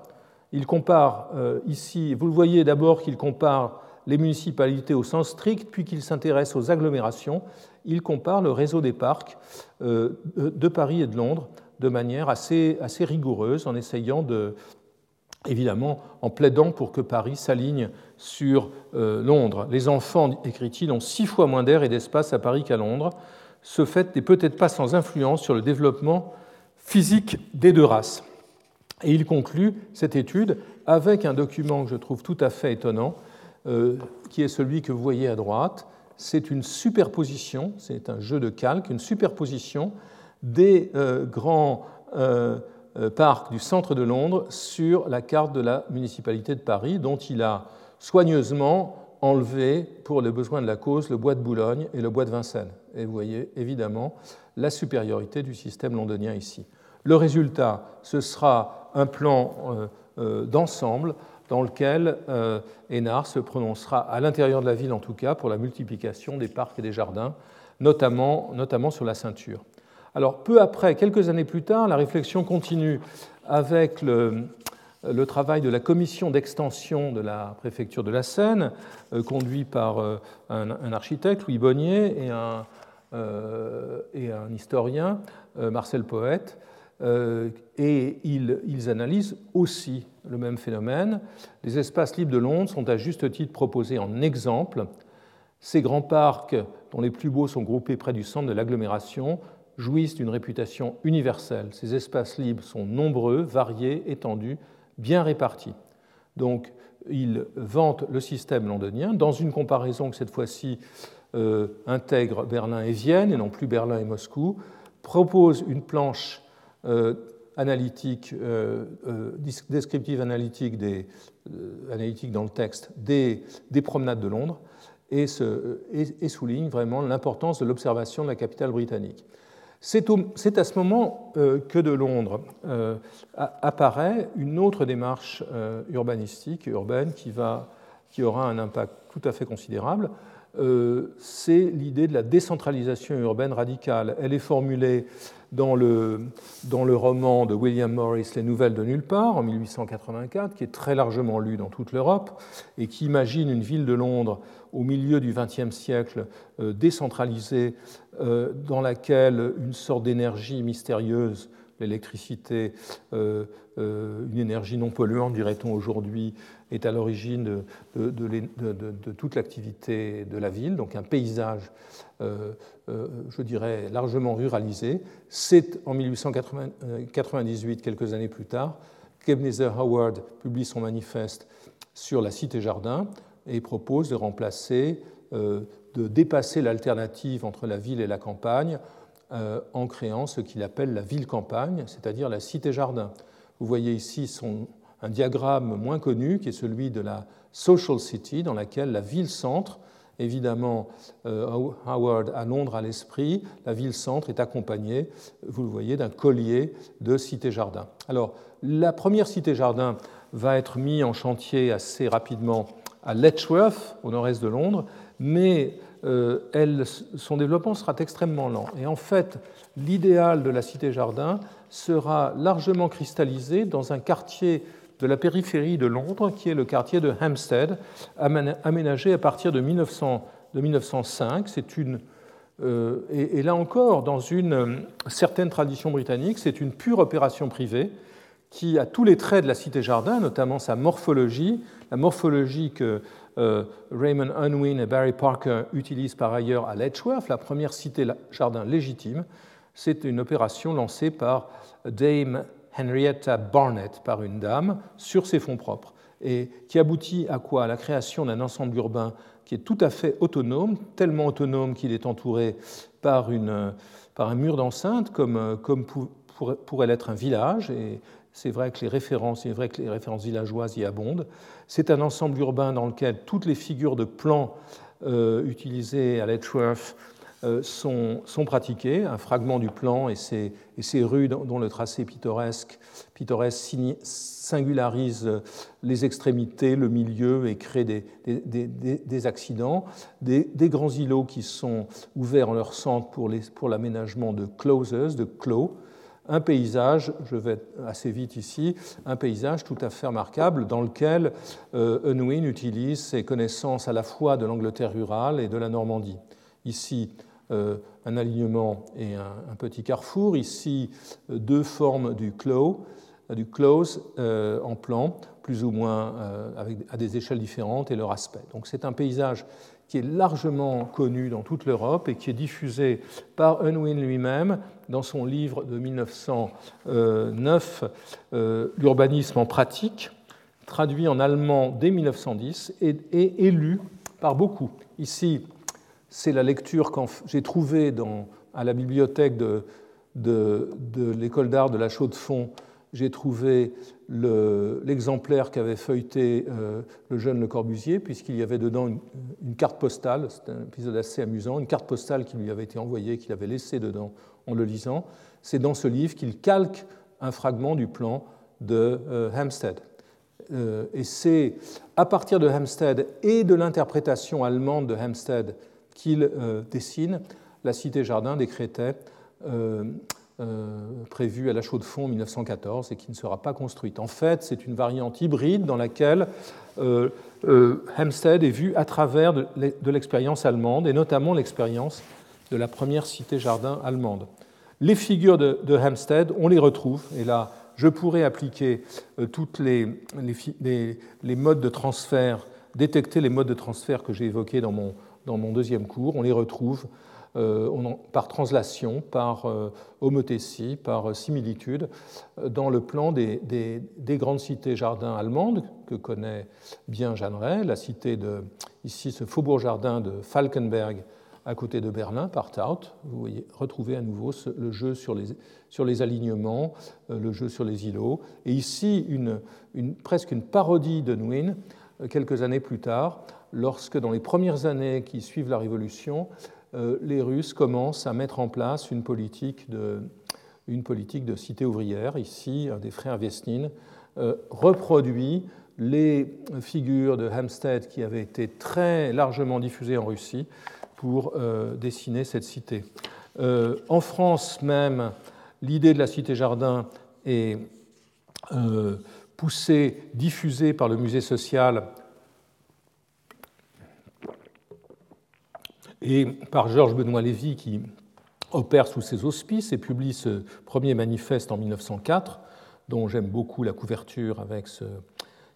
[0.52, 5.70] Il compare euh, ici, vous le voyez d'abord qu'il compare les municipalités au sens strict,
[5.72, 7.43] puis qu'il s'intéresse aux agglomérations.
[7.86, 9.38] Il compare le réseau des parcs
[9.82, 11.47] euh, de Paris et de Londres
[11.80, 14.56] de manière assez, rigoureuse, en essayant de,
[15.47, 19.68] évidemment, en plaidant pour que Paris s'aligne sur euh, Londres.
[19.70, 23.12] Les enfants, écrit-il, ont six fois moins d'air et d'espace à Paris qu'à Londres.
[23.62, 26.34] Ce fait n'est peut-être pas sans influence sur le développement
[26.78, 28.24] physique des deux races.
[29.04, 33.16] Et il conclut cette étude avec un document que je trouve tout à fait étonnant,
[33.68, 33.97] euh,
[34.30, 35.88] qui est celui que vous voyez à droite.
[36.18, 39.93] C'est une superposition, c'est un jeu de calque, une superposition
[40.43, 41.86] des euh, grands
[42.16, 42.60] euh,
[43.16, 47.41] parcs du centre de Londres sur la carte de la municipalité de Paris, dont il
[47.41, 47.66] a
[48.00, 52.26] soigneusement enlevé, pour les besoins de la cause, le bois de Boulogne et le bois
[52.26, 52.72] de Vincennes.
[52.95, 54.16] Et vous voyez évidemment
[54.58, 56.66] la supériorité du système londonien ici.
[57.04, 59.88] Le résultat, ce sera un plan euh,
[60.18, 61.16] euh, d'ensemble
[61.50, 62.60] dans lequel euh,
[62.90, 66.48] Hénard se prononcera, à l'intérieur de la ville en tout cas, pour la multiplication des
[66.48, 67.34] parcs et des jardins,
[67.80, 69.64] notamment, notamment sur la ceinture.
[70.16, 73.00] Alors peu après, quelques années plus tard, la réflexion continue
[73.48, 74.50] avec le,
[75.28, 78.72] travail de la commission d'extension de la préfecture de la Seine,
[79.26, 80.04] conduit par
[80.50, 82.66] un, architecte, Louis Bonnier, et un,
[84.14, 85.20] et un historien,
[85.56, 86.60] Marcel Poète,
[87.02, 91.22] et ils, analysent aussi le même phénomène.
[91.64, 94.86] Les espaces libres de Londres sont à juste titre proposés en exemple.
[95.62, 96.56] Ces grands parcs,
[96.91, 99.39] dont les plus beaux sont groupés près du centre de l'agglomération,
[99.78, 101.68] jouissent d'une réputation universelle.
[101.72, 104.58] Ces espaces libres sont nombreux, variés, étendus,
[104.97, 105.74] bien répartis.
[106.36, 106.74] Donc,
[107.10, 110.80] ils vantent le système londonien dans une comparaison que cette fois-ci
[111.36, 114.58] euh, intègre Berlin et Vienne et non plus Berlin et Moscou,
[115.02, 116.49] propose une planche euh,
[117.59, 119.32] analytique, euh, euh,
[119.69, 121.07] descriptive analytique, des,
[122.32, 124.61] dans le texte des, des promenades de Londres
[125.11, 129.25] et, souligne vraiment l'importance de l'observation de la capitale britannique.
[129.82, 130.07] C'est
[130.57, 132.41] à ce moment que de Londres
[133.34, 135.43] apparaît une autre démarche
[135.89, 140.11] urbanistique urbaine qui aura un impact tout à fait considérable.
[140.56, 144.16] C'est l'idée de la décentralisation urbaine radicale.
[144.20, 145.06] Elle est formulée
[145.52, 146.22] dans le,
[146.66, 150.95] dans roman de William Morris, Les Nouvelles de nulle part, en 1884, qui est très
[150.95, 152.41] largement lu dans toute l'Europe,
[152.78, 154.41] et qui imagine une ville de Londres
[154.74, 156.28] au milieu du XXe siècle
[156.60, 157.76] euh, décentralisée,
[158.22, 162.73] euh, dans laquelle une sorte d'énergie mystérieuse l'électricité,
[163.13, 163.45] euh,
[163.77, 166.34] une énergie non polluante, dirait-on aujourd'hui,
[166.71, 167.63] est à l'origine
[167.95, 171.71] de, toute l'activité de la ville, donc un paysage
[172.21, 172.51] euh,
[172.89, 175.01] euh, je dirais, largement ruralisé.
[175.30, 178.77] C'est en 1898, quelques années plus tard,
[179.23, 181.47] qu'Ebenezer Howard publie son manifeste
[181.93, 183.07] sur la cité-jardin
[183.47, 185.01] et propose de remplacer,
[185.34, 185.61] euh,
[185.93, 188.80] de dépasser l'alternative entre la ville et la campagne
[189.32, 193.11] en créant ce qu'il appelle la ville-campagne, c'est-à-dire la cité-jardin.
[193.59, 194.39] Vous voyez ici
[195.01, 199.80] un diagramme moins connu qui est celui de la social city, dans laquelle la ville-centre
[200.19, 200.89] évidemment
[201.25, 205.09] euh, Howard à Londres à l'esprit, la ville-centre est accompagnée,
[205.47, 207.88] vous le voyez, d'un collier de cité-jardin.
[208.07, 209.97] Alors, la première cité-jardin
[210.34, 212.67] va être mise en chantier assez rapidement
[213.03, 214.86] à Letchworth, au nord-est de Londres,
[215.19, 218.68] mais son développement sera extrêmement lent.
[218.80, 219.39] Et en fait,
[219.76, 221.39] l'idéal de la cité-jardin
[221.70, 224.64] sera largement cristallisé dans un quartier
[225.00, 227.78] de la périphérie de Londres, qui est le quartier de Hampstead,
[228.18, 231.47] aménagé à partir de, 1905.
[231.47, 232.00] C'est une,
[232.64, 234.76] euh, et, là encore, dans une euh,
[235.08, 237.91] certaine tradition britannique, c'est une pure opération privée
[238.50, 241.62] qui a tous les traits de la cité-jardin, notamment sa morphologie,
[241.92, 243.02] la morphologie que
[243.38, 249.26] euh, Raymond Unwin et Barry Parker utilisent par ailleurs à Letchworth, la première cité-jardin légitime.
[249.74, 251.50] C'est une opération lancée par
[251.86, 252.44] Dame
[252.78, 257.64] Henrietta Barnett par une dame sur ses fonds propres et qui aboutit à quoi?
[257.64, 259.14] À la création d'un ensemble urbain
[259.46, 262.56] qui est tout à fait autonome, tellement autonome qu'il est entouré
[263.02, 263.74] par, une,
[264.16, 267.72] par un mur d'enceinte comme, comme pourrait l'être un village.
[267.72, 268.00] Et
[268.32, 271.26] c'est vrai que les références, c'est vrai que les références villageoises y abondent.
[271.72, 274.55] C'est un ensemble urbain dans lequel toutes les figures de plan
[275.05, 276.95] euh, utilisées à Letchworth
[277.43, 282.05] euh, sont, sont, pratiquées, un fragment du plan et ces, et rues dont le tracé
[282.05, 282.80] pittoresque,
[284.01, 285.30] singularise
[285.84, 289.86] les extrémités, le milieu et crée des, accidents,
[290.24, 295.24] des, grands îlots qui sont ouverts en leur centre pour l'aménagement pour de closes, de
[295.24, 295.78] clos,
[296.30, 298.75] un paysage, je vais assez vite ici,
[299.05, 301.34] un paysage tout à fait remarquable dans lequel
[301.73, 306.17] euh, Unwin utilise ses connaissances à la fois de l'Angleterre rurale et de la Normandie.
[306.65, 307.11] Ici,
[307.51, 310.38] euh, un alignement et un, petit carrefour.
[310.38, 310.91] Ici,
[311.32, 312.86] euh, deux formes du clos,
[313.32, 316.13] euh, du close en plan, plus ou moins
[316.57, 318.43] avec, à des échelles différentes et leur aspect.
[318.53, 319.45] Donc c'est un paysage
[319.90, 323.02] qui est largement connu dans toute l'Europe et qui est diffusé
[323.36, 327.84] par Unwin lui-même dans son livre de 1909,
[328.78, 330.12] L'urbanisme en pratique,
[330.66, 333.80] traduit en allemand dès 1910 et, et, et lu
[334.22, 334.70] par beaucoup.
[335.00, 335.46] Ici,
[336.10, 337.94] c'est la lecture que j'ai trouvée
[338.54, 339.64] à la bibliothèque de,
[341.18, 342.50] l'école d'art de la Chaux-de-Fonds.
[342.92, 343.74] J'ai trouvé
[344.10, 350.28] l'exemplaire qu'avait feuilleté euh, le jeune Le Corbusier, puisqu'il y avait dedans une, carte postale,
[350.30, 353.48] c'est un épisode assez amusant, une carte postale qui lui avait été envoyée, qu'il avait
[353.48, 354.14] laissée dedans
[354.48, 355.06] en le lisant.
[355.44, 356.86] C'est dans ce livre qu'il calque
[357.22, 358.26] un fragment du plan
[358.62, 359.82] de euh, Hampstead.
[360.52, 361.54] Euh, et c'est
[361.96, 365.56] à partir de Hampstead et de l'interprétation allemande de Hampstead
[365.94, 367.22] qu'il euh, dessine
[367.64, 368.96] la cité-jardin des Crétais
[371.10, 374.00] prévue à la Chaux-de-Fonds en 1914 et qui ne sera pas construite.
[374.00, 376.28] En fait, c'est une variante hybride dans laquelle
[376.78, 382.02] Hempstead est vu à travers de l'expérience allemande et notamment l'expérience
[382.52, 384.28] de la première cité-jardin allemande.
[384.82, 388.84] Les figures de, Hampstead, on les retrouve, et là, je pourrais appliquer
[389.32, 389.88] toutes les,
[390.62, 395.38] les, modes de transfert, détecter les modes de transfert que j'ai évoqués dans mon, dans
[395.38, 399.71] mon deuxième cours, on les retrouve euh, par translation, par euh,
[400.01, 401.89] homothétie, par similitude,
[402.39, 403.39] euh, dans le plan des,
[404.07, 406.47] grandes cités-jardins allemandes que connaît
[406.88, 408.43] bien Jeanneret, la cité de,
[408.84, 411.03] ici, ce faubourg-jardin de Falkenberg
[411.45, 412.80] à côté de Berlin, par Taut.
[413.05, 416.73] Vous voyez, retrouvez à nouveau le jeu sur les, alignements,
[417.07, 418.19] le jeu sur les îlots.
[418.45, 419.39] Et ici, une,
[420.03, 421.55] presque une parodie de Nguyen,
[422.09, 427.22] quelques années plus tard, lorsque dans les premières années qui suivent la Révolution, euh, les
[427.22, 430.01] Russes commencent à mettre en place une politique de,
[430.67, 432.17] une politique de cité ouvrière.
[432.17, 433.70] Ici, un des frères Vesnine
[434.17, 435.45] euh, reproduit
[435.78, 440.45] les figures de Hampstead qui avaient été très largement diffusées en Russie
[440.95, 442.84] pour euh, dessiner cette cité.
[443.39, 445.11] en France même,
[445.61, 446.88] l'idée de la cité-jardin
[447.26, 447.57] est
[449.38, 451.84] poussée, diffusée par le musée social
[456.02, 457.82] et par Georges Benoît Lévy qui
[458.52, 462.39] opère sous ses auspices et publie ce premier manifeste en 1904,
[462.88, 464.68] dont j'aime beaucoup la couverture avec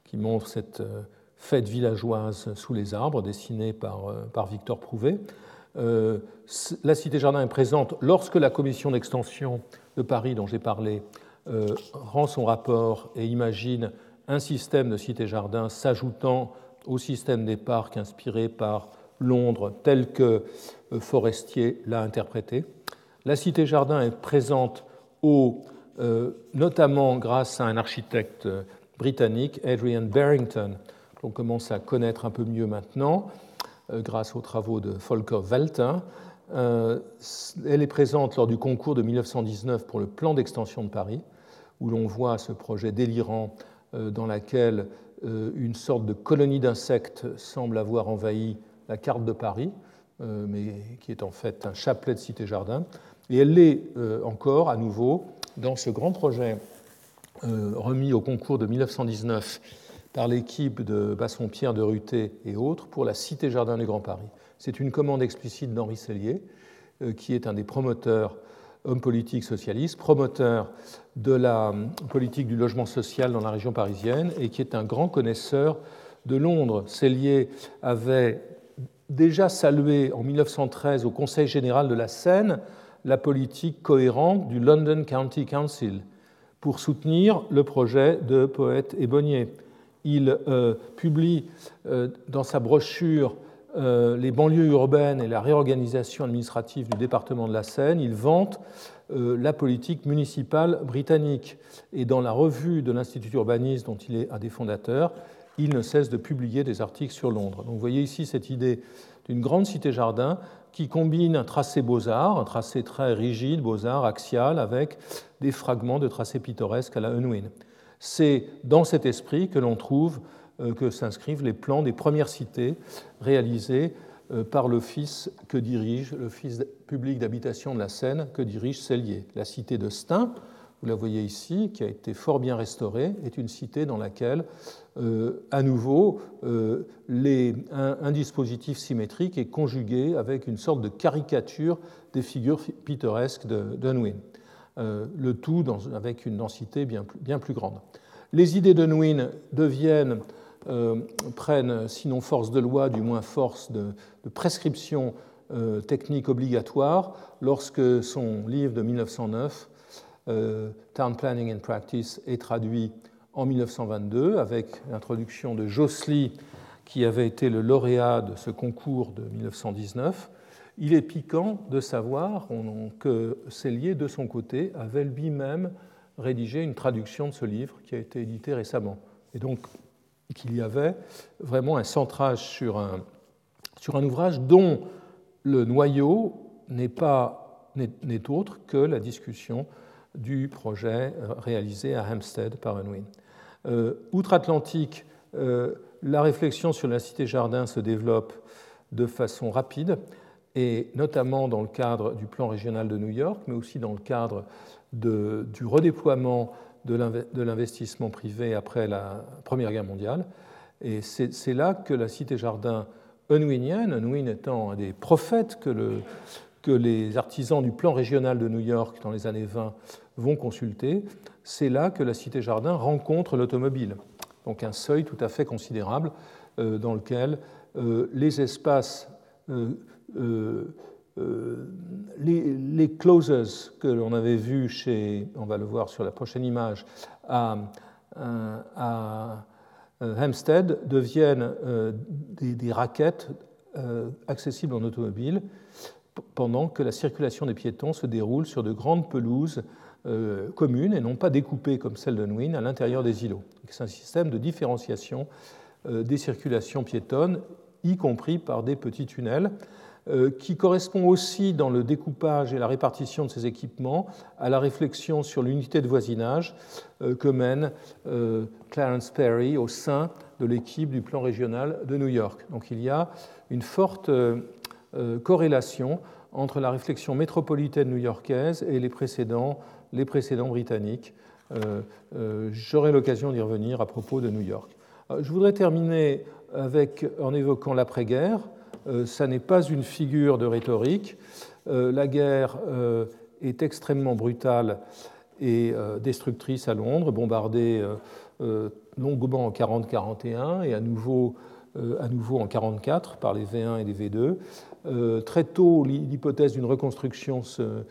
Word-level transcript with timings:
qui 0.03 0.17
montre 0.17 0.47
cette 0.47 0.81
euh, 0.81 1.01
fête 1.37 1.67
villageoise 1.67 2.53
sous 2.53 2.73
les 2.73 2.93
arbres 2.93 3.21
dessinée 3.21 3.73
par, 3.73 4.09
euh, 4.09 4.25
par 4.31 4.45
Victor 4.45 4.79
Prouvé. 4.79 5.19
Euh, 5.75 6.19
la 6.83 6.93
Cité-Jardin 6.93 7.41
est 7.41 7.47
présente 7.47 7.95
lorsque 7.99 8.35
la 8.35 8.51
commission 8.51 8.91
d'extension 8.91 9.61
de 9.97 10.03
Paris, 10.03 10.35
dont 10.35 10.45
j'ai 10.45 10.59
parlé, 10.59 11.01
rend 11.93 12.25
son 12.25 12.45
rapport 12.45 13.09
et 13.17 13.25
imagine 13.25 13.91
un 14.29 14.39
système 14.39 14.89
de 14.89 14.95
Cité-Jardin 14.95 15.67
s'ajoutant 15.67 16.53
au 16.85 16.97
système 16.97 17.43
des 17.43 17.57
parcs 17.57 17.97
inspiré 17.97 18.47
par 18.47 18.91
Londres 19.19 19.73
tel 19.83 20.11
que 20.11 20.43
euh, 20.91 20.99
Forestier 20.99 21.81
l'a 21.85 22.01
interprété. 22.01 22.65
La 23.25 23.35
cité-jardin 23.35 24.01
est 24.01 24.11
présente 24.11 24.85
au, 25.21 25.61
euh, 25.99 26.31
notamment 26.53 27.17
grâce 27.17 27.61
à 27.61 27.65
un 27.65 27.77
architecte 27.77 28.45
euh, 28.45 28.63
britannique, 28.97 29.59
Adrian 29.63 30.03
Barrington, 30.03 30.77
qu'on 31.19 31.31
commence 31.31 31.71
à 31.71 31.79
connaître 31.79 32.25
un 32.25 32.31
peu 32.31 32.43
mieux 32.43 32.67
maintenant, 32.67 33.27
grâce 33.91 34.35
aux 34.35 34.41
travaux 34.41 34.79
de 34.79 34.91
Volker 34.91 35.41
Weltin. 35.43 36.03
elle 36.53 37.01
est 37.81 37.87
présente 37.87 38.35
lors 38.35 38.47
du 38.47 38.57
concours 38.57 38.95
de 38.95 39.01
1919 39.01 39.85
pour 39.85 39.99
le 39.99 40.05
plan 40.05 40.33
d'extension 40.33 40.83
de 40.83 40.89
Paris, 40.89 41.21
où 41.79 41.89
l'on 41.89 42.07
voit 42.07 42.37
ce 42.37 42.51
projet 42.51 42.91
délirant 42.91 43.55
dans 43.93 44.27
lequel 44.27 44.87
une 45.23 45.75
sorte 45.75 46.05
de 46.05 46.13
colonie 46.13 46.59
d'insectes 46.59 47.25
semble 47.37 47.77
avoir 47.77 48.09
envahi 48.09 48.57
la 48.89 48.97
carte 48.97 49.25
de 49.25 49.31
Paris. 49.31 49.71
mais 50.19 50.75
qui 51.01 51.11
est 51.11 51.23
en 51.23 51.31
fait 51.31 51.65
un 51.65 51.73
chapelet 51.73 52.13
de 52.13 52.19
cité-jardin. 52.19 52.85
Et 53.29 53.37
elle 53.37 53.53
l'est 53.53 53.81
encore 54.23 54.69
à 54.69 54.77
nouveau 54.77 55.25
dans 55.57 55.75
ce 55.75 55.89
grand 55.89 56.11
projet 56.11 56.57
remis 57.41 58.13
au 58.13 58.21
concours 58.21 58.57
de 58.57 58.65
1919 58.65 59.59
par 60.13 60.27
l'équipe 60.27 60.81
de 60.81 61.15
Basson-Pierre 61.15 61.73
de 61.73 61.81
Ruté 61.81 62.31
et 62.45 62.55
autres 62.55 62.85
pour 62.87 63.03
la 63.03 63.13
Cité-Jardin 63.13 63.77
du 63.77 63.85
Grand 63.85 63.99
Paris. 63.99 64.27
C'est 64.59 64.79
une 64.79 64.91
commande 64.91 65.23
explicite 65.23 65.73
d'Henri 65.73 65.97
Sellier, 65.97 66.41
qui 67.17 67.33
est 67.33 67.47
un 67.47 67.53
des 67.53 67.63
promoteurs 67.63 68.37
homme 68.85 69.01
politique 69.01 69.43
socialiste, 69.43 69.97
promoteur 69.97 70.69
de 71.15 71.33
la 71.33 71.73
politique 72.09 72.47
du 72.47 72.55
logement 72.55 72.85
social 72.85 73.31
dans 73.31 73.39
la 73.39 73.51
région 73.51 73.71
parisienne 73.71 74.31
et 74.37 74.49
qui 74.49 74.61
est 74.61 74.75
un 74.75 74.83
grand 74.83 75.07
connaisseur 75.07 75.77
de 76.25 76.35
Londres. 76.35 76.83
Cellier 76.87 77.49
avait 77.81 78.41
déjà 79.15 79.49
salué 79.49 80.11
en 80.13 80.23
1913 80.23 81.05
au 81.05 81.11
Conseil 81.11 81.47
général 81.47 81.87
de 81.87 81.95
la 81.95 82.07
Seine 82.07 82.59
la 83.05 83.17
politique 83.17 83.81
cohérente 83.83 84.47
du 84.47 84.59
London 84.59 85.03
County 85.05 85.45
Council 85.45 86.01
pour 86.61 86.79
soutenir 86.79 87.43
le 87.49 87.63
projet 87.63 88.17
de 88.21 88.45
poète 88.45 88.95
ébonnier. 88.97 89.49
Il 90.05 90.37
euh, 90.47 90.75
publie 90.95 91.45
euh, 91.85 92.07
dans 92.29 92.43
sa 92.43 92.59
brochure 92.59 93.35
euh, 93.75 94.15
les 94.17 94.31
banlieues 94.31 94.67
urbaines 94.67 95.21
et 95.21 95.27
la 95.27 95.41
réorganisation 95.41 96.23
administrative 96.23 96.89
du 96.89 96.97
département 96.97 97.47
de 97.47 97.53
la 97.53 97.63
Seine, 97.63 97.99
il 97.99 98.13
vante 98.13 98.59
la 99.09 99.53
politique 99.53 100.05
municipale 100.07 100.79
britannique. 100.83 101.57
Et 101.91 102.05
dans 102.05 102.21
la 102.21 102.31
revue 102.31 102.81
de 102.81 102.91
l'Institut 102.91 103.29
d'urbanisme 103.29 103.85
dont 103.85 103.97
il 103.97 104.15
est 104.15 104.31
un 104.31 104.39
des 104.39 104.49
fondateurs, 104.49 105.11
il 105.57 105.73
ne 105.73 105.81
cesse 105.81 106.09
de 106.09 106.17
publier 106.17 106.63
des 106.63 106.81
articles 106.81 107.13
sur 107.13 107.31
Londres. 107.31 107.63
Donc 107.63 107.73
vous 107.73 107.79
voyez 107.79 108.01
ici 108.01 108.25
cette 108.25 108.49
idée 108.49 108.81
d'une 109.25 109.41
grande 109.41 109.65
cité-jardin 109.65 110.39
qui 110.71 110.87
combine 110.87 111.35
un 111.35 111.43
tracé 111.43 111.81
beaux-arts, 111.81 112.39
un 112.39 112.43
tracé 112.43 112.83
très 112.83 113.13
rigide, 113.13 113.61
beaux-arts, 113.61 114.05
axial, 114.05 114.57
avec 114.57 114.97
des 115.39 115.51
fragments 115.51 115.99
de 115.99 116.07
tracés 116.07 116.39
pittoresques 116.39 116.97
à 116.97 116.99
la 116.99 117.09
Unwin. 117.09 117.49
C'est 117.99 118.47
dans 118.63 118.83
cet 118.83 119.05
esprit 119.05 119.49
que 119.49 119.59
l'on 119.59 119.75
trouve 119.75 120.19
euh, 120.59 120.73
que 120.73 120.89
s'inscrivent 120.89 121.43
les 121.43 121.53
plans 121.53 121.83
des 121.83 121.93
premières 121.93 122.27
cités 122.27 122.75
réalisées 123.21 123.93
euh, 124.31 124.43
par 124.43 124.67
l'office 124.67 125.31
que 125.47 125.57
dirige 125.57 126.13
l'office 126.13 126.63
public 126.87 127.19
d'habitation 127.19 127.73
de 127.73 127.79
la 127.79 127.89
Seine 127.89 128.27
que 128.33 128.41
dirige 128.41 128.81
Cellier. 128.81 129.25
La 129.35 129.45
cité 129.45 129.77
de 129.77 129.89
Stein, 129.89 130.33
vous 130.83 130.89
la 130.89 130.95
voyez 130.95 131.21
ici, 131.21 131.71
qui 131.73 131.83
a 131.83 131.87
été 131.87 132.13
fort 132.13 132.39
bien 132.39 132.55
restaurée, 132.55 133.15
est 133.23 133.37
une 133.37 133.47
cité 133.47 133.85
dans 133.85 133.97
laquelle, 133.97 134.43
euh, 134.97 135.45
à 135.49 135.63
nouveau, 135.63 136.19
un, 136.43 138.11
dispositif 138.11 138.77
symétrique 138.77 139.37
est 139.37 139.47
conjugué 139.47 140.15
avec 140.15 140.45
une 140.45 140.57
sorte 140.57 140.81
de 140.81 140.89
caricature 140.89 141.79
des 142.11 142.21
figures 142.21 142.59
pittoresques 142.85 143.47
d'Unwin. 143.47 144.15
le 144.77 145.33
tout 145.33 145.63
avec 145.95 146.25
une 146.25 146.37
densité 146.37 146.85
bien 146.85 147.39
plus, 147.39 147.53
grande. 147.53 147.79
Les 148.33 148.57
idées 148.57 148.73
d'Unwin 148.73 149.29
deviennent 149.53 150.19
euh, 150.69 151.01
prennent, 151.35 151.89
sinon 151.89 152.21
force 152.21 152.49
de 152.49 152.59
loi, 152.61 152.87
du 152.87 153.01
moins 153.01 153.21
force 153.21 153.71
de, 153.71 153.93
prescription 154.33 155.13
euh, 155.51 155.81
technique 155.81 156.29
obligatoire 156.29 157.15
lorsque 157.41 158.01
son 158.01 158.47
livre 158.47 158.73
de 158.73 158.81
1909, 158.81 159.67
euh, 159.67 159.72
Town 160.25 161.15
Planning 161.17 161.53
and 161.53 161.59
Practice, 161.59 162.21
est 162.27 162.41
traduit 162.41 162.91
en 163.33 163.45
1922 163.45 164.37
avec 164.37 164.81
l'introduction 164.89 165.55
de 165.55 165.67
Josely, 165.67 166.33
qui 166.85 167.05
avait 167.05 167.27
été 167.27 167.49
le 167.49 167.61
lauréat 167.61 168.21
de 168.21 168.35
ce 168.35 168.49
concours 168.49 169.11
de 169.11 169.23
1919. 169.23 170.29
Il 170.77 170.93
est 170.93 171.01
piquant 171.01 171.59
de 171.69 171.79
savoir 171.79 172.47
que 172.99 173.37
Cellier, 173.47 173.95
de 173.95 174.07
son 174.07 174.27
côté, 174.27 174.71
avait 174.75 175.03
lui-même 175.03 175.71
rédigé 176.17 176.61
une 176.61 176.75
traduction 176.75 177.27
de 177.27 177.33
ce 177.33 177.45
livre 177.45 177.79
qui 177.85 177.95
a 177.95 177.97
été 177.97 178.21
édité 178.21 178.53
récemment. 178.53 178.97
Et 179.33 179.39
donc, 179.39 179.59
qu'il 180.33 180.55
y 180.55 180.61
avait 180.61 180.95
vraiment 181.39 181.77
un 181.77 181.83
centrage 181.83 182.39
sur 182.39 182.79
un, 182.79 183.03
ouvrage 184.03 184.39
dont 184.39 184.81
le 185.43 185.65
noyau 185.65 186.33
n'est 186.69 186.89
autre 188.29 188.59
que 188.65 188.77
la 188.77 188.99
discussion 188.99 189.65
du 190.15 190.47
projet 190.47 191.13
euh, 191.21 191.33
réalisé 191.37 191.95
à 191.95 192.03
Hampstead 192.03 192.55
par 192.57 192.77
Unwin. 192.77 193.05
Euh, 193.65 193.93
Outre-Atlantique, 194.11 195.05
euh, 195.35 195.75
la 196.01 196.21
réflexion 196.21 196.73
sur 196.73 196.87
la 196.87 196.99
cité-jardin 196.99 197.65
se 197.65 197.79
développe 197.79 198.33
de 198.91 199.05
façon 199.05 199.49
rapide, 199.49 199.97
et 200.55 200.91
notamment 200.93 201.47
dans 201.47 201.61
le 201.61 201.67
cadre 201.67 202.13
du 202.13 202.25
plan 202.25 202.47
régional 202.47 202.87
de 202.87 202.97
New 202.97 203.09
York, 203.09 203.41
mais 203.47 203.55
aussi 203.55 203.79
dans 203.79 203.93
le 203.93 203.99
cadre 203.99 204.45
du 204.91 205.65
redéploiement 205.65 206.51
de 206.85 207.41
l'investissement 207.41 208.11
privé 208.11 208.53
après 208.53 208.87
la 208.87 209.25
Première 209.45 209.71
Guerre 209.71 209.83
mondiale. 209.83 210.25
Et 210.81 211.01
c'est 211.01 211.53
là 211.55 211.73
que 211.73 211.95
la 211.95 212.07
cité-jardin 212.07 212.85
unwinienne, 213.31 213.93
Unwin 213.93 214.27
étant 214.27 214.71
un 214.71 214.75
des 214.75 214.93
prophètes 214.93 215.59
que 215.59 216.71
les 216.71 217.17
artisans 217.17 217.63
du 217.63 217.71
plan 217.71 217.93
régional 217.93 218.37
de 218.37 218.47
New 218.47 218.59
York 218.59 218.97
dans 219.01 219.11
les 219.11 219.25
années 219.25 219.45
20 219.45 219.73
vont 220.17 220.35
consulter, 220.35 221.03
c'est 221.43 221.69
là 221.69 221.89
que 221.89 222.03
la 222.03 222.13
cité-jardin 222.13 222.73
rencontre 222.73 223.37
l'automobile. 223.37 223.95
Donc 224.45 224.63
un 224.63 224.71
seuil 224.71 225.05
tout 225.05 225.17
à 225.19 225.29
fait 225.29 225.45
considérable 225.45 226.11
euh, 226.59 226.77
dans 226.77 226.93
lequel 226.93 227.39
euh, 227.75 228.09
les 228.13 228.39
espaces 228.39 229.09
euh, 229.49 229.71
euh, 230.17 231.67
les, 232.17 232.91
clauses 232.97 233.75
que 233.79 233.87
l'on 233.87 234.13
avait 234.13 234.35
vues 234.35 234.69
chez, 234.69 235.27
on 235.35 235.45
va 235.45 235.57
le 235.57 235.65
voir 235.65 235.89
sur 235.89 236.03
la 236.03 236.11
prochaine 236.11 236.43
image, 236.43 236.85
à, 237.27 237.57
Hampstead 240.01 240.87
deviennent 240.87 241.53
des, 242.41 242.71
raquettes 242.71 243.29
accessibles 244.27 244.73
en 244.73 244.81
automobile 244.81 245.43
pendant 246.33 246.67
que 246.67 246.81
la 246.81 246.91
circulation 246.91 247.45
des 247.45 247.53
piétons 247.53 247.93
se 247.93 248.07
déroule 248.07 248.45
sur 248.45 248.63
de 248.63 248.71
grandes 248.71 249.09
pelouses 249.09 249.63
communes 250.55 250.93
et 250.93 250.99
non 250.99 251.15
pas 251.15 251.29
découpées 251.29 251.77
comme 251.77 251.95
celle 251.95 252.15
de 252.15 252.25
Nwyn 252.25 252.55
à 252.55 252.61
l'intérieur 252.61 253.03
des 253.03 253.23
îlots. 253.23 253.43
C'est 253.69 253.83
un 253.83 253.87
système 253.87 254.29
de 254.29 254.37
différenciation 254.37 255.27
des 255.87 256.17
circulations 256.17 256.83
piétonnes, 256.83 257.39
y 257.83 257.95
compris 257.95 258.37
par 258.37 258.63
des 258.63 258.75
petits 258.75 259.05
tunnels 259.05 259.49
euh, 260.09 260.29
qui 260.29 260.57
correspond 260.57 261.07
aussi 261.07 261.53
dans 261.53 261.69
le 261.69 261.81
découpage 261.81 262.53
et 262.53 262.59
la 262.59 262.67
répartition 262.67 263.23
de 263.23 263.31
ces 263.31 263.45
équipements 263.45 264.07
à 264.37 264.49
la 264.49 264.59
réflexion 264.59 265.23
sur 265.23 265.41
l'unité 265.41 265.81
de 265.81 265.87
voisinage 265.87 266.57
euh, 267.01 267.15
que 267.15 267.29
mène 267.29 267.71
euh, 268.05 268.43
Clarence 268.69 269.11
Perry 269.11 269.55
au 269.55 269.69
sein 269.69 270.11
de 270.41 270.45
l'équipe 270.45 270.89
du 270.89 271.01
plan 271.01 271.21
régional 271.21 271.79
de 271.85 271.95
New 271.95 272.09
York. 272.09 272.45
Donc 272.49 272.69
il 272.69 272.81
y 272.81 272.89
a 272.89 273.11
une 273.49 273.61
forte 273.61 274.11
corrélation 275.23 275.99
entre 276.33 276.59
la 276.59 276.69
réflexion 276.69 277.15
métropolitaine 277.15 277.89
new-yorkaise 277.89 278.63
et 278.63 278.79
les 278.79 278.89
précédents, 278.89 279.59
les 279.93 280.05
précédents 280.05 280.49
britanniques. 280.49 281.13
J'aurai 282.51 282.91
l'occasion 282.91 283.31
d'y 283.31 283.39
revenir 283.39 283.79
à 283.79 283.85
propos 283.85 284.19
de 284.19 284.29
New 284.29 284.41
York. 284.41 284.75
Je 285.21 285.31
voudrais 285.31 285.53
terminer 285.53 286.25
avec, 286.53 287.05
en 287.21 287.33
évoquant 287.33 287.73
l'après-guerre. 287.73 288.39
Euh, 288.87 289.05
ça 289.05 289.27
n'est 289.27 289.39
pas 289.39 289.61
une 289.61 289.83
figure 289.83 290.37
de 290.37 290.45
rhétorique. 290.45 291.17
Euh, 291.67 291.91
la 291.91 292.07
guerre 292.07 292.57
euh, 292.67 293.05
est 293.41 293.61
extrêmement 293.61 294.15
brutale 294.15 294.79
et 295.41 295.73
destructrice 296.01 296.69
à 296.69 296.73
Londres, 296.73 297.11
bombardée 297.11 297.83
longuement 298.97 299.47
en 299.47 299.51
40-41 299.51 300.63
et 300.63 300.73
à 300.73 300.79
nouveau, 300.79 301.35
en 301.75 302.47
44 302.47 303.17
par 303.17 303.33
les 303.33 303.43
V1 303.43 303.81
et 303.81 303.83
les 303.83 303.93
V2. 303.93 305.23
très 305.23 305.43
tôt, 305.43 305.83
l'hypothèse 305.83 306.53
d'une 306.53 306.63
reconstruction 306.63 307.43
se, 307.43 307.83